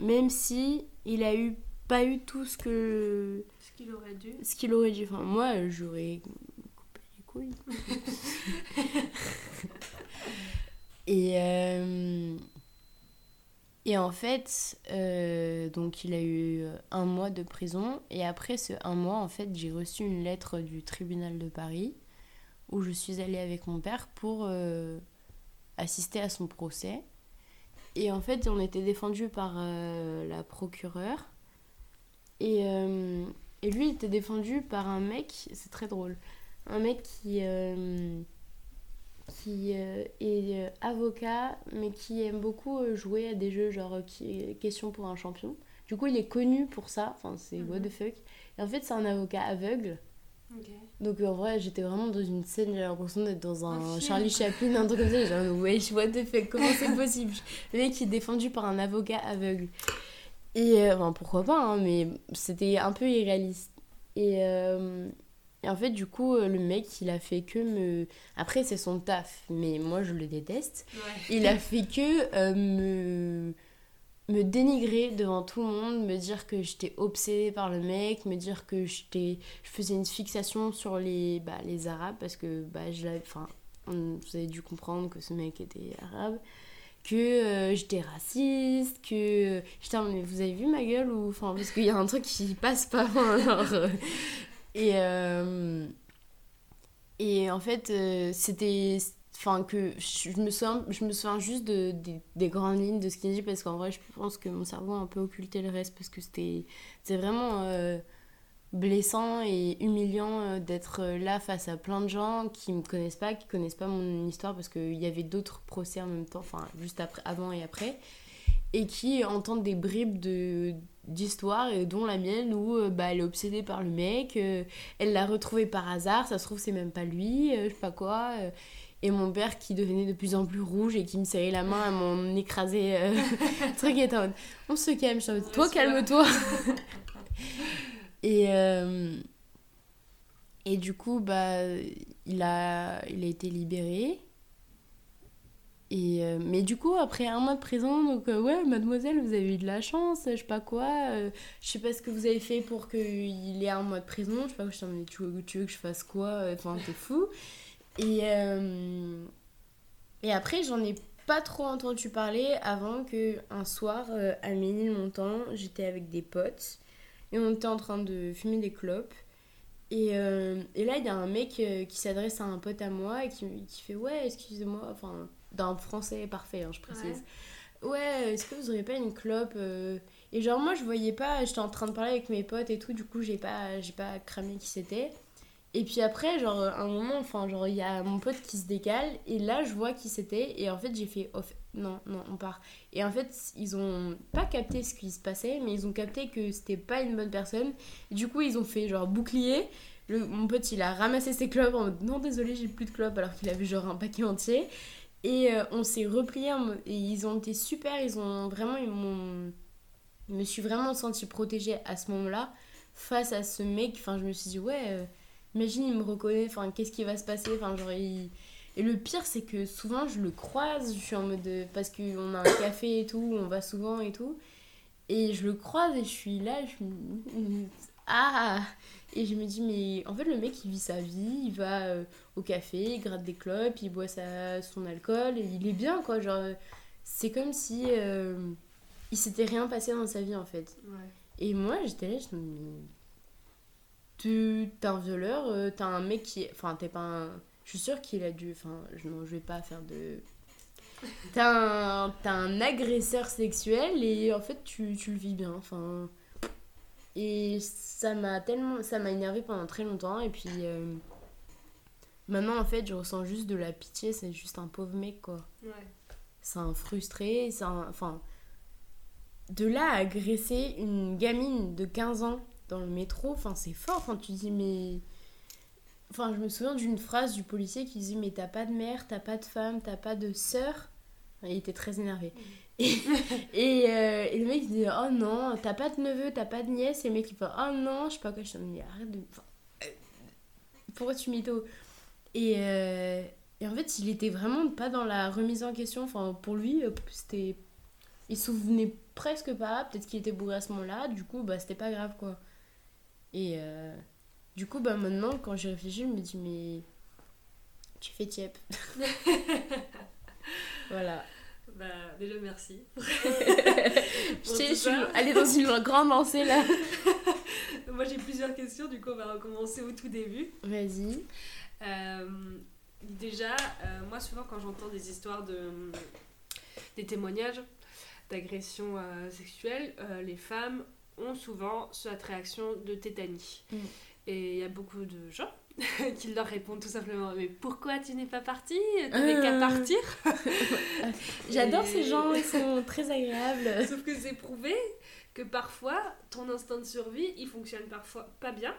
Même 0.00 0.30
si 0.30 0.86
il 1.04 1.22
a 1.22 1.34
eu 1.34 1.56
pas 1.88 2.04
eu 2.04 2.20
tout 2.20 2.44
ce 2.44 2.58
que 2.58 3.44
Ce 3.60 3.72
qu'il 3.76 3.92
aurait 3.94 4.14
dû. 4.14 4.32
ce 4.42 4.56
qu'il 4.56 4.74
aurait 4.74 4.90
dû. 4.90 5.04
Enfin, 5.04 5.22
moi, 5.22 5.68
j'aurais 5.68 6.20
coupé 6.74 7.00
les 7.16 7.22
couilles. 7.24 7.50
et, 11.06 11.40
euh, 11.40 12.36
et 13.84 13.96
en 13.96 14.10
fait, 14.10 14.78
euh, 14.90 15.68
donc 15.70 16.02
il 16.04 16.12
a 16.12 16.20
eu 16.20 16.66
un 16.90 17.04
mois 17.04 17.30
de 17.30 17.42
prison. 17.44 18.00
Et 18.10 18.24
après 18.26 18.56
ce 18.56 18.72
un 18.82 18.94
mois, 18.96 19.18
en 19.18 19.28
fait, 19.28 19.48
j'ai 19.54 19.70
reçu 19.70 20.04
une 20.04 20.24
lettre 20.24 20.58
du 20.58 20.82
tribunal 20.82 21.38
de 21.38 21.48
Paris 21.48 21.94
où 22.70 22.82
je 22.82 22.90
suis 22.90 23.20
allée 23.20 23.38
avec 23.38 23.68
mon 23.68 23.78
père 23.80 24.08
pour 24.16 24.46
euh, 24.48 24.98
assister 25.76 26.20
à 26.20 26.28
son 26.28 26.48
procès. 26.48 27.00
Et 27.96 28.12
en 28.12 28.20
fait, 28.20 28.46
on 28.46 28.60
était 28.60 28.82
défendu 28.82 29.28
par 29.28 29.54
euh, 29.56 30.28
la 30.28 30.44
procureure. 30.44 31.24
Et, 32.40 32.66
euh, 32.66 33.24
et 33.62 33.70
lui, 33.70 33.88
il 33.88 33.94
était 33.94 34.08
défendu 34.08 34.60
par 34.60 34.86
un 34.86 35.00
mec, 35.00 35.48
c'est 35.54 35.70
très 35.70 35.88
drôle, 35.88 36.18
un 36.66 36.78
mec 36.78 37.02
qui, 37.02 37.38
euh, 37.40 38.20
qui 39.28 39.72
est 39.72 40.72
avocat, 40.82 41.58
mais 41.72 41.90
qui 41.90 42.22
aime 42.22 42.40
beaucoup 42.40 42.78
jouer 42.94 43.30
à 43.30 43.34
des 43.34 43.50
jeux 43.50 43.70
genre 43.70 44.04
qui, 44.06 44.54
Question 44.60 44.90
pour 44.90 45.06
un 45.06 45.16
champion. 45.16 45.56
Du 45.88 45.96
coup, 45.96 46.06
il 46.06 46.16
est 46.18 46.28
connu 46.28 46.66
pour 46.66 46.90
ça, 46.90 47.14
enfin, 47.16 47.38
c'est 47.38 47.62
what 47.62 47.80
the 47.80 47.88
fuck. 47.88 48.14
Et 48.58 48.62
en 48.62 48.68
fait, 48.68 48.84
c'est 48.84 48.94
un 48.94 49.06
avocat 49.06 49.42
aveugle. 49.42 49.98
Donc 51.00 51.20
en 51.20 51.34
vrai, 51.34 51.60
j'étais 51.60 51.82
vraiment 51.82 52.06
dans 52.06 52.22
une 52.22 52.44
scène, 52.44 52.72
j'ai 52.74 52.80
l'impression 52.80 53.24
d'être 53.24 53.40
dans 53.40 53.66
un. 53.66 54.00
Charlie 54.00 54.30
Chaplin, 54.30 54.74
un 54.76 54.86
truc 54.86 55.00
comme 55.00 55.10
ça. 55.10 55.26
J'ai 55.26 55.50
dit, 55.50 55.60
wesh, 55.60 55.92
what 55.92 56.08
the 56.08 56.24
fuck, 56.24 56.48
comment 56.48 56.68
c'est 56.78 56.94
possible? 56.96 57.32
Le 57.72 57.80
mec 57.80 57.92
qui 57.92 58.04
est 58.04 58.06
défendu 58.06 58.50
par 58.50 58.64
un 58.64 58.78
avocat 58.78 59.18
aveugle. 59.18 59.68
Et 60.54 60.80
euh, 60.80 60.94
enfin, 60.96 61.12
pourquoi 61.12 61.44
pas, 61.44 61.62
hein, 61.62 61.76
mais 61.76 62.08
c'était 62.32 62.78
un 62.78 62.92
peu 62.92 63.06
irréaliste. 63.06 63.70
Et, 64.16 64.42
euh, 64.42 65.08
et 65.62 65.68
en 65.68 65.76
fait, 65.76 65.90
du 65.90 66.06
coup, 66.06 66.34
euh, 66.34 66.48
le 66.48 66.58
mec, 66.58 66.86
il 67.00 67.10
a 67.10 67.18
fait 67.18 67.42
que 67.42 67.58
me. 67.58 68.06
Après, 68.36 68.64
c'est 68.64 68.76
son 68.76 68.98
taf, 68.98 69.42
mais 69.50 69.78
moi, 69.78 70.02
je 70.02 70.14
le 70.14 70.26
déteste. 70.26 70.86
Ouais. 70.94 71.36
Il 71.36 71.46
a 71.46 71.58
fait 71.58 71.82
que 71.82 72.34
euh, 72.34 72.54
me 72.54 73.52
me 74.28 74.42
dénigrer 74.42 75.10
devant 75.10 75.42
tout 75.42 75.60
le 75.60 75.68
monde, 75.68 76.06
me 76.06 76.16
dire 76.16 76.46
que 76.46 76.60
j'étais 76.62 76.92
obsédée 76.96 77.52
par 77.52 77.70
le 77.70 77.80
mec, 77.80 78.24
me 78.26 78.34
dire 78.34 78.66
que 78.66 78.84
j'étais 78.84 79.38
je 79.62 79.70
faisais 79.70 79.94
une 79.94 80.06
fixation 80.06 80.72
sur 80.72 80.98
les 80.98 81.40
bah, 81.40 81.58
les 81.64 81.86
arabes 81.86 82.16
parce 82.18 82.36
que 82.36 82.62
bah 82.64 82.90
je 82.90 83.08
enfin 83.18 83.48
vous 83.86 84.18
avez 84.34 84.46
dû 84.48 84.62
comprendre 84.62 85.08
que 85.08 85.20
ce 85.20 85.32
mec 85.32 85.60
était 85.60 85.96
arabe 86.02 86.38
que 87.04 87.14
euh, 87.14 87.74
j'étais 87.76 88.00
raciste 88.00 89.00
que 89.08 89.60
putain 89.80 90.02
mais 90.08 90.22
vous 90.22 90.40
avez 90.40 90.54
vu 90.54 90.66
ma 90.66 90.82
gueule 90.84 91.10
ou 91.10 91.28
enfin 91.28 91.54
parce 91.54 91.70
qu'il 91.70 91.84
y 91.84 91.90
a 91.90 91.96
un 91.96 92.06
truc 92.06 92.22
qui 92.22 92.54
passe 92.54 92.86
pas 92.86 93.06
genre, 93.44 93.72
euh, 93.72 93.88
et 94.74 94.90
euh, 94.94 95.86
et 97.20 97.48
en 97.50 97.60
fait 97.60 97.92
c'était 98.32 98.98
enfin 99.38 99.62
que 99.64 99.92
je 99.98 100.38
me 100.40 100.50
souviens 100.50 101.38
juste 101.38 101.64
de, 101.64 101.90
des- 101.92 102.20
des 102.36 102.48
grandes 102.48 102.78
lignes 102.80 103.00
de 103.00 103.08
ce 103.08 103.18
qu'il 103.18 103.32
dit 103.32 103.42
parce 103.42 103.62
qu'en 103.62 103.76
vrai 103.76 103.92
je 103.92 103.98
pense 104.14 104.38
que 104.38 104.48
mon 104.48 104.64
cerveau 104.64 104.92
a 104.94 104.98
un 104.98 105.06
peu 105.06 105.20
occulté 105.20 105.62
le 105.62 105.70
reste 105.70 105.94
parce 105.94 106.08
que 106.08 106.20
c'était 106.20 106.64
vraiment 107.08 107.62
euh, 107.64 107.98
blessant 108.72 109.42
et 109.42 109.76
humiliant 109.80 110.40
euh, 110.40 110.60
d'être 110.60 111.00
euh, 111.02 111.18
là 111.18 111.40
face 111.40 111.68
à 111.68 111.76
plein 111.76 112.00
de 112.00 112.08
gens 112.08 112.48
qui 112.52 112.72
me 112.72 112.82
connaissent 112.82 113.16
pas 113.16 113.34
qui 113.34 113.46
connaissent 113.46 113.74
pas 113.76 113.86
mon 113.86 114.26
histoire 114.26 114.54
parce 114.54 114.68
qu'il 114.68 114.94
y 114.94 115.06
avait 115.06 115.22
d'autres 115.22 115.60
procès 115.66 116.00
en 116.02 116.06
même 116.06 116.26
temps 116.26 116.40
enfin 116.40 116.66
juste 116.78 117.00
après 117.00 117.22
avant 117.24 117.52
et 117.52 117.62
après 117.62 117.98
et 118.72 118.86
qui 118.86 119.24
entendent 119.24 119.62
des 119.62 119.74
bribes 119.76 120.18
de 120.18 120.74
d'histoire 121.06 121.68
dont 121.86 122.04
la 122.04 122.18
mienne 122.18 122.52
où 122.52 122.90
bah, 122.90 123.12
elle 123.12 123.20
est 123.20 123.22
obsédée 123.22 123.62
par 123.62 123.82
le 123.84 123.90
mec 123.90 124.34
elle 124.36 125.12
l'a 125.12 125.24
retrouvé 125.24 125.64
par 125.64 125.88
hasard 125.88 126.26
ça 126.26 126.36
se 126.36 126.44
trouve 126.44 126.58
c'est 126.58 126.72
même 126.72 126.90
pas 126.90 127.04
lui 127.04 127.52
je 127.54 127.68
sais 127.68 127.74
pas 127.80 127.92
quoi 127.92 128.32
et 129.02 129.10
mon 129.10 129.30
père 129.30 129.58
qui 129.58 129.74
devenait 129.74 130.06
de 130.06 130.12
plus 130.12 130.34
en 130.34 130.46
plus 130.46 130.60
rouge 130.60 130.96
et 130.96 131.04
qui 131.04 131.18
me 131.18 131.24
serrait 131.24 131.50
la 131.50 131.62
main 131.62 131.82
à 131.82 131.90
m'en 131.90 132.34
écraser 132.34 132.96
euh, 132.96 133.14
truc 133.76 133.96
en 134.12 134.32
on 134.68 134.76
se 134.76 134.92
calme 134.92 135.20
je 135.20 135.32
suis 135.32 135.52
toi 135.52 135.68
calme-toi. 135.68 136.26
Et 138.22 138.46
euh, 138.48 139.14
et 140.64 140.78
du 140.78 140.94
coup 140.94 141.20
bah 141.20 141.58
il 142.24 142.42
a 142.42 143.06
il 143.08 143.22
a 143.22 143.26
été 143.26 143.48
libéré. 143.50 144.18
Et 145.90 146.24
euh, 146.24 146.38
mais 146.42 146.62
du 146.62 146.76
coup 146.76 146.96
après 146.96 147.28
un 147.28 147.38
mois 147.38 147.54
de 147.54 147.60
prison 147.60 148.02
donc 148.02 148.26
euh, 148.26 148.40
ouais 148.40 148.64
mademoiselle 148.64 149.20
vous 149.20 149.32
avez 149.32 149.54
eu 149.54 149.56
de 149.56 149.66
la 149.66 149.80
chance 149.80 150.22
je 150.26 150.34
sais 150.34 150.42
pas 150.42 150.58
quoi 150.58 150.88
euh, 151.10 151.30
je 151.60 151.68
sais 151.68 151.78
pas 151.78 151.92
ce 151.92 152.02
que 152.02 152.10
vous 152.10 152.26
avez 152.26 152.40
fait 152.40 152.60
pour 152.60 152.88
qu'il 152.88 153.62
ait 153.62 153.68
un 153.68 153.82
mois 153.82 154.00
de 154.00 154.04
prison 154.04 154.42
je 154.44 154.48
sais 154.48 154.56
pas 154.56 154.68
je 154.68 154.76
suis 154.76 154.86
tu 155.08 155.22
veux, 155.22 155.42
tu 155.44 155.58
veux 155.58 155.66
que 155.66 155.70
je 155.70 155.78
fasse 155.78 156.02
quoi 156.02 156.42
enfin 156.52 156.76
t'es 156.84 156.92
fou 156.92 157.26
et 157.98 158.20
euh, 158.22 159.24
et 160.22 160.32
après 160.32 160.62
j'en 160.62 160.82
ai 160.82 160.94
pas 161.26 161.40
trop 161.40 161.64
entendu 161.64 162.08
parler 162.08 162.56
avant 162.62 163.04
que 163.04 163.36
un 163.50 163.64
soir 163.64 164.06
euh, 164.10 164.34
à 164.42 164.50
Ménilmontant 164.50 165.40
j'étais 165.54 165.84
avec 165.84 166.08
des 166.08 166.22
potes 166.22 166.78
et 167.32 167.38
on 167.38 167.50
était 167.50 167.66
en 167.66 167.76
train 167.76 167.98
de 167.98 168.32
fumer 168.32 168.58
des 168.58 168.72
clopes. 168.72 169.14
Et, 169.90 170.10
euh, 170.16 170.62
et 170.74 170.84
là 170.84 170.96
il 170.96 171.04
y 171.04 171.08
a 171.08 171.14
un 171.14 171.26
mec 171.28 171.60
euh, 171.60 171.84
qui 171.84 171.96
s'adresse 171.96 172.40
à 172.40 172.44
un 172.44 172.58
pote 172.58 172.82
à 172.82 172.90
moi 172.90 173.24
et 173.24 173.28
qui, 173.28 173.46
qui 173.66 173.82
fait 173.82 173.94
ouais 173.94 174.26
excusez-moi 174.26 174.88
enfin 174.90 175.28
d'un 175.52 175.76
français 175.76 176.26
parfait 176.26 176.62
hein, 176.64 176.70
je 176.72 176.80
précise. 176.80 177.22
Ouais, 177.82 178.32
est-ce 178.32 178.46
que 178.46 178.54
vous 178.56 178.70
auriez 178.70 178.82
pas 178.82 178.94
une 178.94 179.14
clope 179.14 179.56
et 180.32 180.42
genre 180.42 180.58
moi 180.58 180.74
je 180.74 180.82
voyais 180.82 181.12
pas 181.12 181.44
j'étais 181.44 181.60
en 181.60 181.68
train 181.68 181.86
de 181.86 181.92
parler 181.92 182.10
avec 182.12 182.28
mes 182.30 182.42
potes 182.42 182.70
et 182.70 182.78
tout 182.78 182.94
du 182.94 183.04
coup 183.04 183.22
j'ai 183.22 183.38
pas 183.38 183.80
j'ai 183.80 183.92
pas 183.92 184.18
cramé 184.18 184.56
qui 184.56 184.66
c'était 184.66 185.12
et 185.76 185.84
puis 185.84 186.00
après 186.00 186.38
genre 186.38 186.60
un 186.62 186.86
moment 186.88 187.18
enfin 187.18 187.46
genre 187.48 187.68
il 187.68 187.74
y 187.74 187.82
a 187.82 188.02
mon 188.02 188.18
pote 188.18 188.40
qui 188.42 188.56
se 188.56 188.66
décale 188.66 189.10
et 189.26 189.38
là 189.38 189.62
je 189.62 189.74
vois 189.74 189.92
qui 189.92 190.08
c'était 190.08 190.58
et 190.60 190.70
en 190.70 190.78
fait 190.78 190.94
j'ai 190.96 191.04
fait 191.06 191.30
oh, 191.34 191.40
non 191.74 192.00
non 192.06 192.24
on 192.30 192.36
part. 192.36 192.60
Et 192.94 193.04
en 193.04 193.12
fait 193.12 193.52
ils 193.56 193.76
ont 193.76 194.16
pas 194.32 194.46
capté 194.46 194.82
ce 194.82 194.94
qui 194.94 195.10
se 195.10 195.20
passait 195.20 195.60
mais 195.62 195.74
ils 195.74 195.86
ont 195.86 195.92
capté 195.92 196.28
que 196.28 196.50
c'était 196.50 196.78
pas 196.78 197.02
une 197.02 197.14
bonne 197.14 197.30
personne. 197.30 197.72
Du 198.10 198.26
coup 198.28 198.40
ils 198.40 198.56
ont 198.56 198.64
fait 198.64 198.88
genre 198.88 199.06
bouclier. 199.06 199.68
Mon 200.08 200.46
pote 200.46 200.72
il 200.72 200.80
a 200.82 200.94
ramassé 200.94 201.32
ses 201.34 201.48
clopes 201.50 201.74
en 201.74 201.84
mode 201.84 202.00
non 202.02 202.18
désolé 202.20 202.54
j'ai 202.56 202.68
plus 202.68 202.86
de 202.86 202.90
clopes 202.90 203.18
alors 203.18 203.34
qu'il 203.34 203.48
avait 203.50 203.64
genre 203.66 203.86
un 203.88 203.96
paquet 203.96 204.24
entier. 204.24 204.68
Et 205.24 205.52
euh, 205.52 205.64
on 205.72 205.82
s'est 205.84 206.06
replié 206.06 206.52
en 206.52 206.60
mode- 206.60 206.80
et 206.86 206.96
ils 206.96 207.26
ont 207.26 207.36
été 207.38 207.52
super 207.54 208.00
ils 208.00 208.18
ont 208.18 208.48
vraiment 208.48 208.76
ils 208.76 208.90
m'ont 208.90 209.52
je 210.28 210.34
me 210.34 210.44
suis 210.44 210.62
vraiment 210.62 210.94
sentie 210.94 211.26
protégée 211.26 211.78
à 211.84 211.96
ce 211.96 212.10
moment-là 212.12 212.52
face 212.94 213.32
à 213.32 213.42
ce 213.42 213.62
mec. 213.62 213.92
Enfin 213.96 214.18
je 214.18 214.24
me 214.24 214.32
suis 214.32 214.50
dit 214.50 214.58
ouais 214.58 214.82
euh, 214.88 215.04
imagine 215.56 215.84
il 215.88 215.96
me 215.96 216.02
reconnaît 216.02 216.46
enfin 216.48 216.70
qu'est-ce 216.70 216.92
qui 216.92 217.02
va 217.04 217.16
se 217.16 217.24
passer 217.24 217.50
enfin 217.56 217.76
genre 217.76 217.90
il- 217.92 218.30
et 218.76 218.82
le 218.82 218.96
pire 218.96 219.24
c'est 219.24 219.42
que 219.42 219.64
souvent 219.66 220.06
je 220.06 220.20
le 220.20 220.30
croise 220.30 220.94
je 220.94 220.98
suis 221.00 221.16
en 221.16 221.22
mode 221.22 221.42
de- 221.42 221.64
parce 221.74 221.90
qu'on 221.90 222.34
a 222.34 222.40
un 222.40 222.42
café 222.60 223.00
et 223.00 223.06
tout 223.06 223.36
on 223.40 223.46
va 223.48 223.60
souvent 223.62 224.00
et 224.00 224.12
tout 224.12 224.36
et 225.08 225.32
je 225.34 225.44
le 225.46 225.54
croise 225.54 225.96
et 225.96 226.04
je 226.04 226.08
suis 226.08 226.38
là 226.40 226.56
je 226.66 226.84
me... 226.84 227.64
ah 228.06 228.60
et 229.14 229.24
je 229.24 229.34
me 229.34 229.46
dis 229.46 229.62
mais 229.62 230.06
en 230.06 230.14
fait 230.14 230.24
le 230.24 230.36
mec 230.36 230.64
il 230.64 230.70
vit 230.70 230.78
sa 230.78 231.00
vie 231.00 231.44
il 231.46 231.52
va 231.52 231.86
euh, 231.86 232.04
au 232.36 232.42
café 232.42 232.94
il 232.94 233.00
gratte 233.00 233.24
des 233.24 233.34
clopes 233.34 233.80
il 233.82 233.90
boit 233.90 234.08
sa, 234.08 234.60
son 234.62 234.84
alcool 234.86 235.38
et 235.38 235.44
il 235.44 235.66
est 235.66 235.72
bien 235.72 236.02
quoi 236.02 236.20
genre 236.20 236.36
euh, 236.36 236.52
c'est 237.02 237.30
comme 237.30 237.52
si 237.52 237.84
euh, 237.88 238.36
il 239.12 239.16
s'était 239.16 239.44
rien 239.44 239.68
passé 239.68 239.92
dans 239.92 240.06
sa 240.06 240.20
vie 240.20 240.36
en 240.36 240.44
fait 240.44 240.76
Ouais. 240.86 241.08
et 241.38 241.54
moi, 241.54 241.76
j'étais 241.86 242.08
là, 242.08 242.16
je 242.18 242.36
me 242.36 242.80
t'es 244.18 244.86
un 244.86 244.98
violeur, 244.98 245.46
euh, 245.48 245.70
t'as 245.74 245.86
un 245.86 246.00
mec 246.00 246.22
qui. 246.22 246.46
Enfin, 246.52 246.74
t'es 246.76 246.88
pas 246.88 247.00
un. 247.00 247.26
Je 247.64 247.70
suis 247.70 247.78
sûre 247.78 248.00
qu'il 248.00 248.22
a 248.24 248.30
dû. 248.30 248.52
Enfin, 248.52 248.82
je, 248.94 249.08
non, 249.08 249.24
je 249.24 249.30
vais 249.32 249.40
pas 249.40 249.60
faire 249.62 249.82
de. 249.82 250.18
T'as 251.34 252.06
un, 252.06 252.14
un 252.24 252.60
agresseur 252.60 253.26
sexuel 253.26 254.02
et 254.02 254.32
en 254.32 254.40
fait, 254.40 254.64
tu, 254.64 254.96
tu 254.96 255.12
le 255.12 255.18
vis 255.18 255.34
bien. 255.34 255.52
Enfin. 255.52 256.08
Et 257.14 257.58
ça 257.60 258.14
m'a 258.14 258.40
tellement. 258.40 258.82
Ça 258.82 258.98
m'a 258.98 259.10
énervé 259.10 259.42
pendant 259.42 259.66
très 259.66 259.84
longtemps. 259.84 260.20
Et 260.20 260.30
puis. 260.30 260.48
euh, 260.60 260.94
maintenant, 262.28 262.58
en 262.58 262.64
fait, 262.64 262.86
je 262.86 262.94
ressens 262.94 263.24
juste 263.24 263.46
de 263.46 263.56
la 263.56 263.72
pitié. 263.72 264.12
C'est 264.12 264.32
juste 264.32 264.58
un 264.58 264.68
pauvre 264.68 264.94
mec, 264.94 265.20
quoi 265.22 265.46
Ouais. 265.62 265.70
c'est 266.42 266.58
un 266.58 266.74
frustré, 266.74 267.50
c'est 267.50 267.64
un... 267.64 267.86
Enfin, 267.88 268.20
de 269.50 269.66
là 269.66 269.90
à 269.92 269.96
agresser 269.98 270.74
une 270.78 271.16
gamine 271.18 271.74
de 271.76 271.84
15 271.84 272.22
ans 272.24 272.40
dans 272.68 272.80
le 272.80 272.86
métro, 272.86 273.32
enfin, 273.32 273.54
c'est 273.54 273.72
fort. 273.72 273.98
Enfin, 273.98 274.16
tu 274.16 274.32
dis, 274.32 274.50
mais... 274.50 275.00
Enfin, 276.10 276.32
je 276.34 276.38
me 276.38 276.48
souviens 276.48 276.74
d'une 276.74 276.98
phrase 276.98 277.34
du 277.34 277.42
policier 277.42 277.84
qui 277.84 277.98
disait, 277.98 278.14
mais 278.14 278.30
t'as 278.30 278.46
pas 278.46 278.64
de 278.64 278.72
mère, 278.72 279.06
t'as 279.08 279.18
pas 279.18 279.36
de 279.36 279.44
femme, 279.44 279.80
t'as 279.80 279.96
pas 279.96 280.14
de 280.14 280.32
sœur. 280.32 280.90
Enfin, 281.38 281.52
il 281.52 281.56
était 281.56 281.72
très 281.72 282.00
énervé. 282.00 282.32
Et, 282.78 282.94
et, 283.52 283.90
euh, 283.90 284.26
et 284.30 284.38
le 284.38 284.46
mec 284.46 284.62
il 284.62 284.70
dit, 284.70 284.84
oh 284.86 285.10
non, 285.10 285.56
t'as 285.60 285.74
pas 285.74 285.88
de 285.90 286.00
neveu, 286.00 286.30
t'as 286.32 286.44
pas 286.44 286.62
de 286.62 286.70
nièce. 286.70 287.04
Et 287.04 287.08
le 287.08 287.14
mec 287.14 287.30
il 287.30 287.36
fait, 287.36 287.46
oh 287.46 287.72
non, 287.72 288.08
je 288.08 288.14
sais 288.14 288.20
pas 288.20 288.32
quoi. 288.32 288.42
Je 288.42 288.58
mais 288.58 288.82
arrête 288.82 289.10
de... 289.10 289.20
Enfin, 289.30 289.42
euh, 289.84 289.88
pourquoi 290.94 291.14
tu 291.14 291.30
mythos 291.30 291.64
et, 292.34 292.56
euh, 292.58 293.22
et 293.60 293.66
en 293.66 293.74
fait, 293.74 293.98
il 293.98 294.10
était 294.10 294.28
vraiment 294.28 294.68
pas 294.68 294.90
dans 294.90 295.04
la 295.04 295.30
remise 295.30 295.64
en 295.64 295.72
question. 295.72 296.04
Enfin, 296.04 296.36
pour 296.42 296.54
lui, 296.54 296.82
c'était. 297.10 297.56
Il 298.28 298.36
se 298.36 298.46
souvenait 298.46 298.94
presque 299.14 299.54
pas. 299.54 299.84
Peut-être 299.84 300.06
qu'il 300.06 300.18
était 300.18 300.32
bourré 300.32 300.56
à 300.56 300.60
ce 300.60 300.72
moment-là. 300.72 301.08
Du 301.08 301.24
coup, 301.24 301.42
bah, 301.42 301.58
c'était 301.58 301.74
pas 301.74 301.90
grave, 301.90 302.12
quoi. 302.18 302.38
Et 303.32 303.54
euh, 303.58 303.94
du 304.56 304.66
coup, 304.66 304.80
bah, 304.80 304.96
maintenant, 304.96 305.38
quand 305.38 305.56
j'y 305.56 305.68
réfléchis, 305.68 306.02
je 306.02 306.06
me 306.06 306.20
dis, 306.20 306.36
mais. 306.36 306.82
Tu 308.00 308.12
fais 308.12 308.26
tiep. 308.26 308.56
voilà. 310.90 311.24
Bah, 311.74 311.84
déjà, 312.18 312.34
merci. 312.40 312.80
Je 312.96 314.48
sais, 314.48 314.68
je 314.68 314.74
suis 314.74 314.90
allée 315.14 315.34
dans 315.34 315.44
une 315.44 315.78
grande 315.82 316.08
lancée 316.08 316.44
là. 316.44 316.62
Moi, 317.92 318.04
j'ai 318.04 318.16
plusieurs 318.16 318.54
questions, 318.54 318.88
du 318.88 319.00
coup, 319.00 319.10
on 319.10 319.16
va 319.16 319.34
recommencer 319.34 319.82
au 319.82 319.92
tout 319.92 320.08
début. 320.08 320.52
Vas-y. 320.62 321.24
Euh, 321.82 322.58
déjà, 323.02 323.54
euh, 323.84 324.00
moi, 324.08 324.20
souvent, 324.20 324.44
quand 324.48 324.58
j'entends 324.58 324.88
des 324.88 325.10
histoires 325.10 325.44
de. 325.44 325.70
des 326.96 327.04
témoignages 327.06 327.60
d'agressions 328.30 328.96
euh, 328.96 329.30
sexuelles, 329.30 329.94
les 330.24 330.36
femmes 330.36 330.84
ont 331.18 331.34
souvent 331.34 331.88
cette 331.92 332.22
réaction 332.22 332.74
de 332.84 332.94
tétanie. 332.94 333.64
Mm. 333.72 333.76
Et 334.28 334.52
il 334.54 334.58
y 334.58 334.64
a 334.64 334.68
beaucoup 334.68 335.04
de 335.04 335.30
gens 335.30 335.50
qui 336.18 336.34
leur 336.34 336.46
répondent 336.46 336.80
tout 336.80 336.88
simplement 336.88 337.32
Mais 337.36 337.46
pourquoi 337.46 337.98
tu 338.00 338.14
n'es 338.14 338.26
pas 338.26 338.40
partie? 338.40 338.80
T'avais 339.10 339.34
qu'à 339.34 339.56
Euh. 339.56 339.60
partir 339.60 339.98
J'adore 341.50 341.84
Et- 341.84 341.86
ces 341.86 342.02
gens, 342.04 342.32
ils 342.34 342.44
sont 342.44 342.82
très 342.86 343.10
agréables. 343.10 343.86
Sauf 343.88 344.02
que 344.02 344.14
c'est 344.14 344.34
prouvé 344.34 344.74
que 345.34 345.42
parfois, 345.42 346.02
ton 346.30 346.48
instinct 346.50 346.78
de 346.78 346.84
survie, 346.84 347.32
il 347.36 347.46
fonctionne 347.46 347.84
parfois 347.88 348.24
pas 348.40 348.52
bien. 348.52 348.74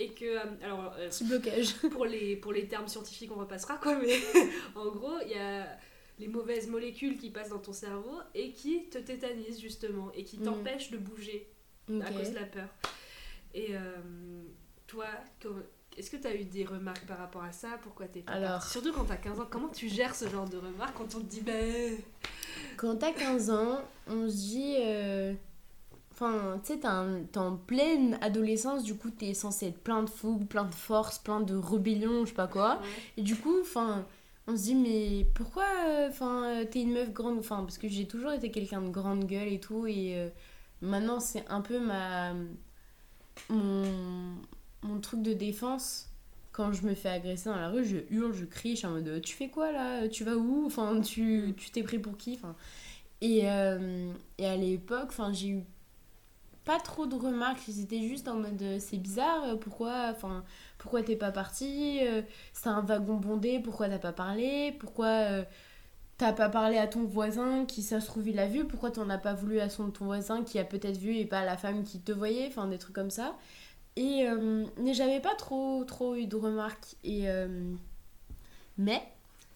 Et 0.00 0.10
que. 0.10 0.24
euh, 0.24 0.40
alors, 0.62 0.94
euh, 0.98 1.08
Petit 1.08 1.24
blocage. 1.24 1.74
pour 1.90 2.04
les, 2.06 2.36
pour 2.36 2.52
les 2.52 2.66
termes 2.68 2.88
scientifiques, 2.88 3.30
on 3.34 3.40
repassera 3.40 3.76
quoi, 3.78 3.96
mais 3.96 4.14
en 4.76 4.86
gros, 4.86 5.18
il 5.24 5.32
y 5.32 5.38
a 5.38 5.66
les 6.20 6.28
mauvaises 6.28 6.68
molécules 6.68 7.18
qui 7.18 7.30
passent 7.30 7.50
dans 7.50 7.58
ton 7.58 7.72
cerveau 7.72 8.18
et 8.34 8.52
qui 8.52 8.88
te 8.88 8.98
tétanisent 8.98 9.60
justement 9.60 10.10
et 10.14 10.24
qui 10.24 10.38
Mm. 10.38 10.44
t'empêchent 10.44 10.90
de 10.90 10.98
bouger 10.98 11.46
à 11.90 12.10
Ok. 12.10 12.16
cause 12.16 12.30
de 12.30 12.34
la 12.34 12.44
peur. 12.46 12.68
Et 13.54 13.68
euh, 13.70 13.80
toi, 14.86 15.06
est-ce 15.96 16.10
que 16.10 16.16
tu 16.16 16.26
as 16.26 16.34
eu 16.34 16.44
des 16.44 16.64
remarques 16.64 17.06
par 17.06 17.18
rapport 17.18 17.42
à 17.42 17.52
ça? 17.52 17.78
Pourquoi 17.82 18.06
t'es 18.06 18.20
pas 18.20 18.32
Alors. 18.32 18.50
partie? 18.60 18.70
Surtout 18.72 18.92
quand 18.92 19.04
t'as 19.04 19.16
15 19.16 19.40
ans, 19.40 19.46
comment 19.50 19.68
tu 19.68 19.88
gères 19.88 20.14
ce 20.14 20.28
genre 20.28 20.48
de 20.48 20.58
remarques 20.58 20.96
quand 20.96 21.14
on 21.16 21.20
te 21.20 21.24
dit 21.26 21.40
ben. 21.40 21.96
Quand 22.76 22.96
t'as 22.96 23.12
15 23.12 23.50
ans, 23.50 23.80
on 24.06 24.28
se 24.28 24.34
dit. 24.36 24.76
euh, 24.80 25.34
Enfin, 26.12 26.60
tu 26.64 26.72
sais, 26.72 26.80
t'es 26.80 27.38
en 27.38 27.56
pleine 27.56 28.18
adolescence, 28.20 28.82
du 28.82 28.96
coup, 28.96 29.08
t'es 29.08 29.34
censé 29.34 29.66
être 29.68 29.78
plein 29.78 30.02
de 30.02 30.10
fougue, 30.10 30.48
plein 30.48 30.64
de 30.64 30.74
force, 30.74 31.20
plein 31.20 31.38
de 31.40 31.54
rébellion, 31.54 32.24
je 32.24 32.30
sais 32.30 32.34
pas 32.34 32.48
quoi. 32.48 32.80
Et 33.16 33.22
du 33.22 33.36
coup, 33.36 33.54
enfin, 33.60 34.04
on 34.48 34.56
se 34.56 34.62
dit, 34.64 34.74
mais 34.74 35.26
pourquoi 35.36 35.62
euh, 35.86 36.08
enfin, 36.08 36.42
euh, 36.44 36.64
t'es 36.64 36.82
une 36.82 36.92
meuf 36.92 37.12
grande? 37.12 37.38
Enfin, 37.38 37.58
parce 37.62 37.78
que 37.78 37.86
j'ai 37.86 38.08
toujours 38.08 38.32
été 38.32 38.50
quelqu'un 38.50 38.82
de 38.82 38.88
grande 38.90 39.26
gueule 39.26 39.46
et 39.46 39.60
tout, 39.60 39.86
et 39.86 40.14
euh, 40.16 40.28
maintenant, 40.80 41.20
c'est 41.20 41.46
un 41.48 41.60
peu 41.60 41.78
ma. 41.80 42.34
Mon, 43.50 45.00
truc 45.02 45.22
de 45.22 45.32
défense. 45.32 46.06
Quand 46.52 46.72
je 46.72 46.82
me 46.86 46.94
fais 46.94 47.10
agresser 47.10 47.50
dans 47.50 47.56
la 47.56 47.68
rue, 47.68 47.84
je 47.84 47.98
hurle, 48.10 48.32
je 48.32 48.44
crie, 48.44 48.72
je 48.72 48.78
suis 48.78 48.86
en 48.86 48.90
mode 48.90 49.20
Tu 49.22 49.34
fais 49.34 49.48
quoi 49.48 49.70
là? 49.70 50.08
Tu 50.08 50.24
vas 50.24 50.36
où? 50.36 50.66
Enfin, 50.66 51.00
tu 51.00 51.54
tu 51.56 51.70
t'es 51.70 51.82
pris 51.82 51.98
pour 51.98 52.16
qui? 52.16 52.34
Enfin, 52.34 52.56
et, 53.20 53.42
euh, 53.50 54.12
et 54.38 54.46
à 54.46 54.56
l'époque, 54.56 55.08
enfin, 55.08 55.32
j'ai 55.32 55.48
eu 55.48 55.64
pas 56.64 56.78
trop 56.80 57.06
de 57.06 57.14
remarques. 57.14 57.60
C'était 57.70 58.08
juste 58.08 58.28
en 58.28 58.36
mode 58.36 58.60
euh, 58.62 58.78
C'est 58.80 58.98
bizarre, 58.98 59.44
euh, 59.44 59.56
pourquoi 59.56 60.10
Enfin, 60.10 60.44
pourquoi 60.78 61.02
t'es 61.02 61.16
pas 61.16 61.32
parti 61.32 62.00
C'est 62.52 62.68
un 62.68 62.82
wagon 62.82 63.16
bondé, 63.16 63.60
pourquoi 63.60 63.88
t'as 63.88 63.98
pas 63.98 64.12
parlé 64.12 64.72
Pourquoi 64.80 65.44
t'as 66.18 66.32
pas 66.32 66.48
parlé 66.48 66.76
à 66.76 66.88
ton 66.88 67.04
voisin 67.04 67.64
qui, 67.64 67.82
ça 67.82 68.00
se 68.00 68.06
trouve, 68.06 68.28
il 68.28 68.38
a 68.40 68.48
vu 68.48 68.64
Pourquoi 68.64 68.90
t'en 68.90 69.08
as 69.08 69.18
pas 69.18 69.34
voulu 69.34 69.60
à 69.60 69.70
son, 69.70 69.90
ton 69.90 70.04
voisin 70.06 70.42
qui 70.42 70.58
a 70.58 70.64
peut-être 70.64 70.98
vu 70.98 71.16
et 71.16 71.24
pas 71.24 71.40
à 71.40 71.44
la 71.44 71.56
femme 71.56 71.84
qui 71.84 72.00
te 72.00 72.12
voyait 72.12 72.48
Enfin, 72.48 72.66
des 72.66 72.78
trucs 72.78 72.94
comme 72.94 73.10
ça. 73.10 73.36
Et 73.96 74.28
euh, 74.28 74.64
j'avais 74.92 75.20
pas 75.20 75.34
trop, 75.36 75.84
trop 75.84 76.16
eu 76.16 76.26
de 76.26 76.36
remarques. 76.36 76.96
Et, 77.04 77.30
euh, 77.30 77.72
mais 78.76 79.00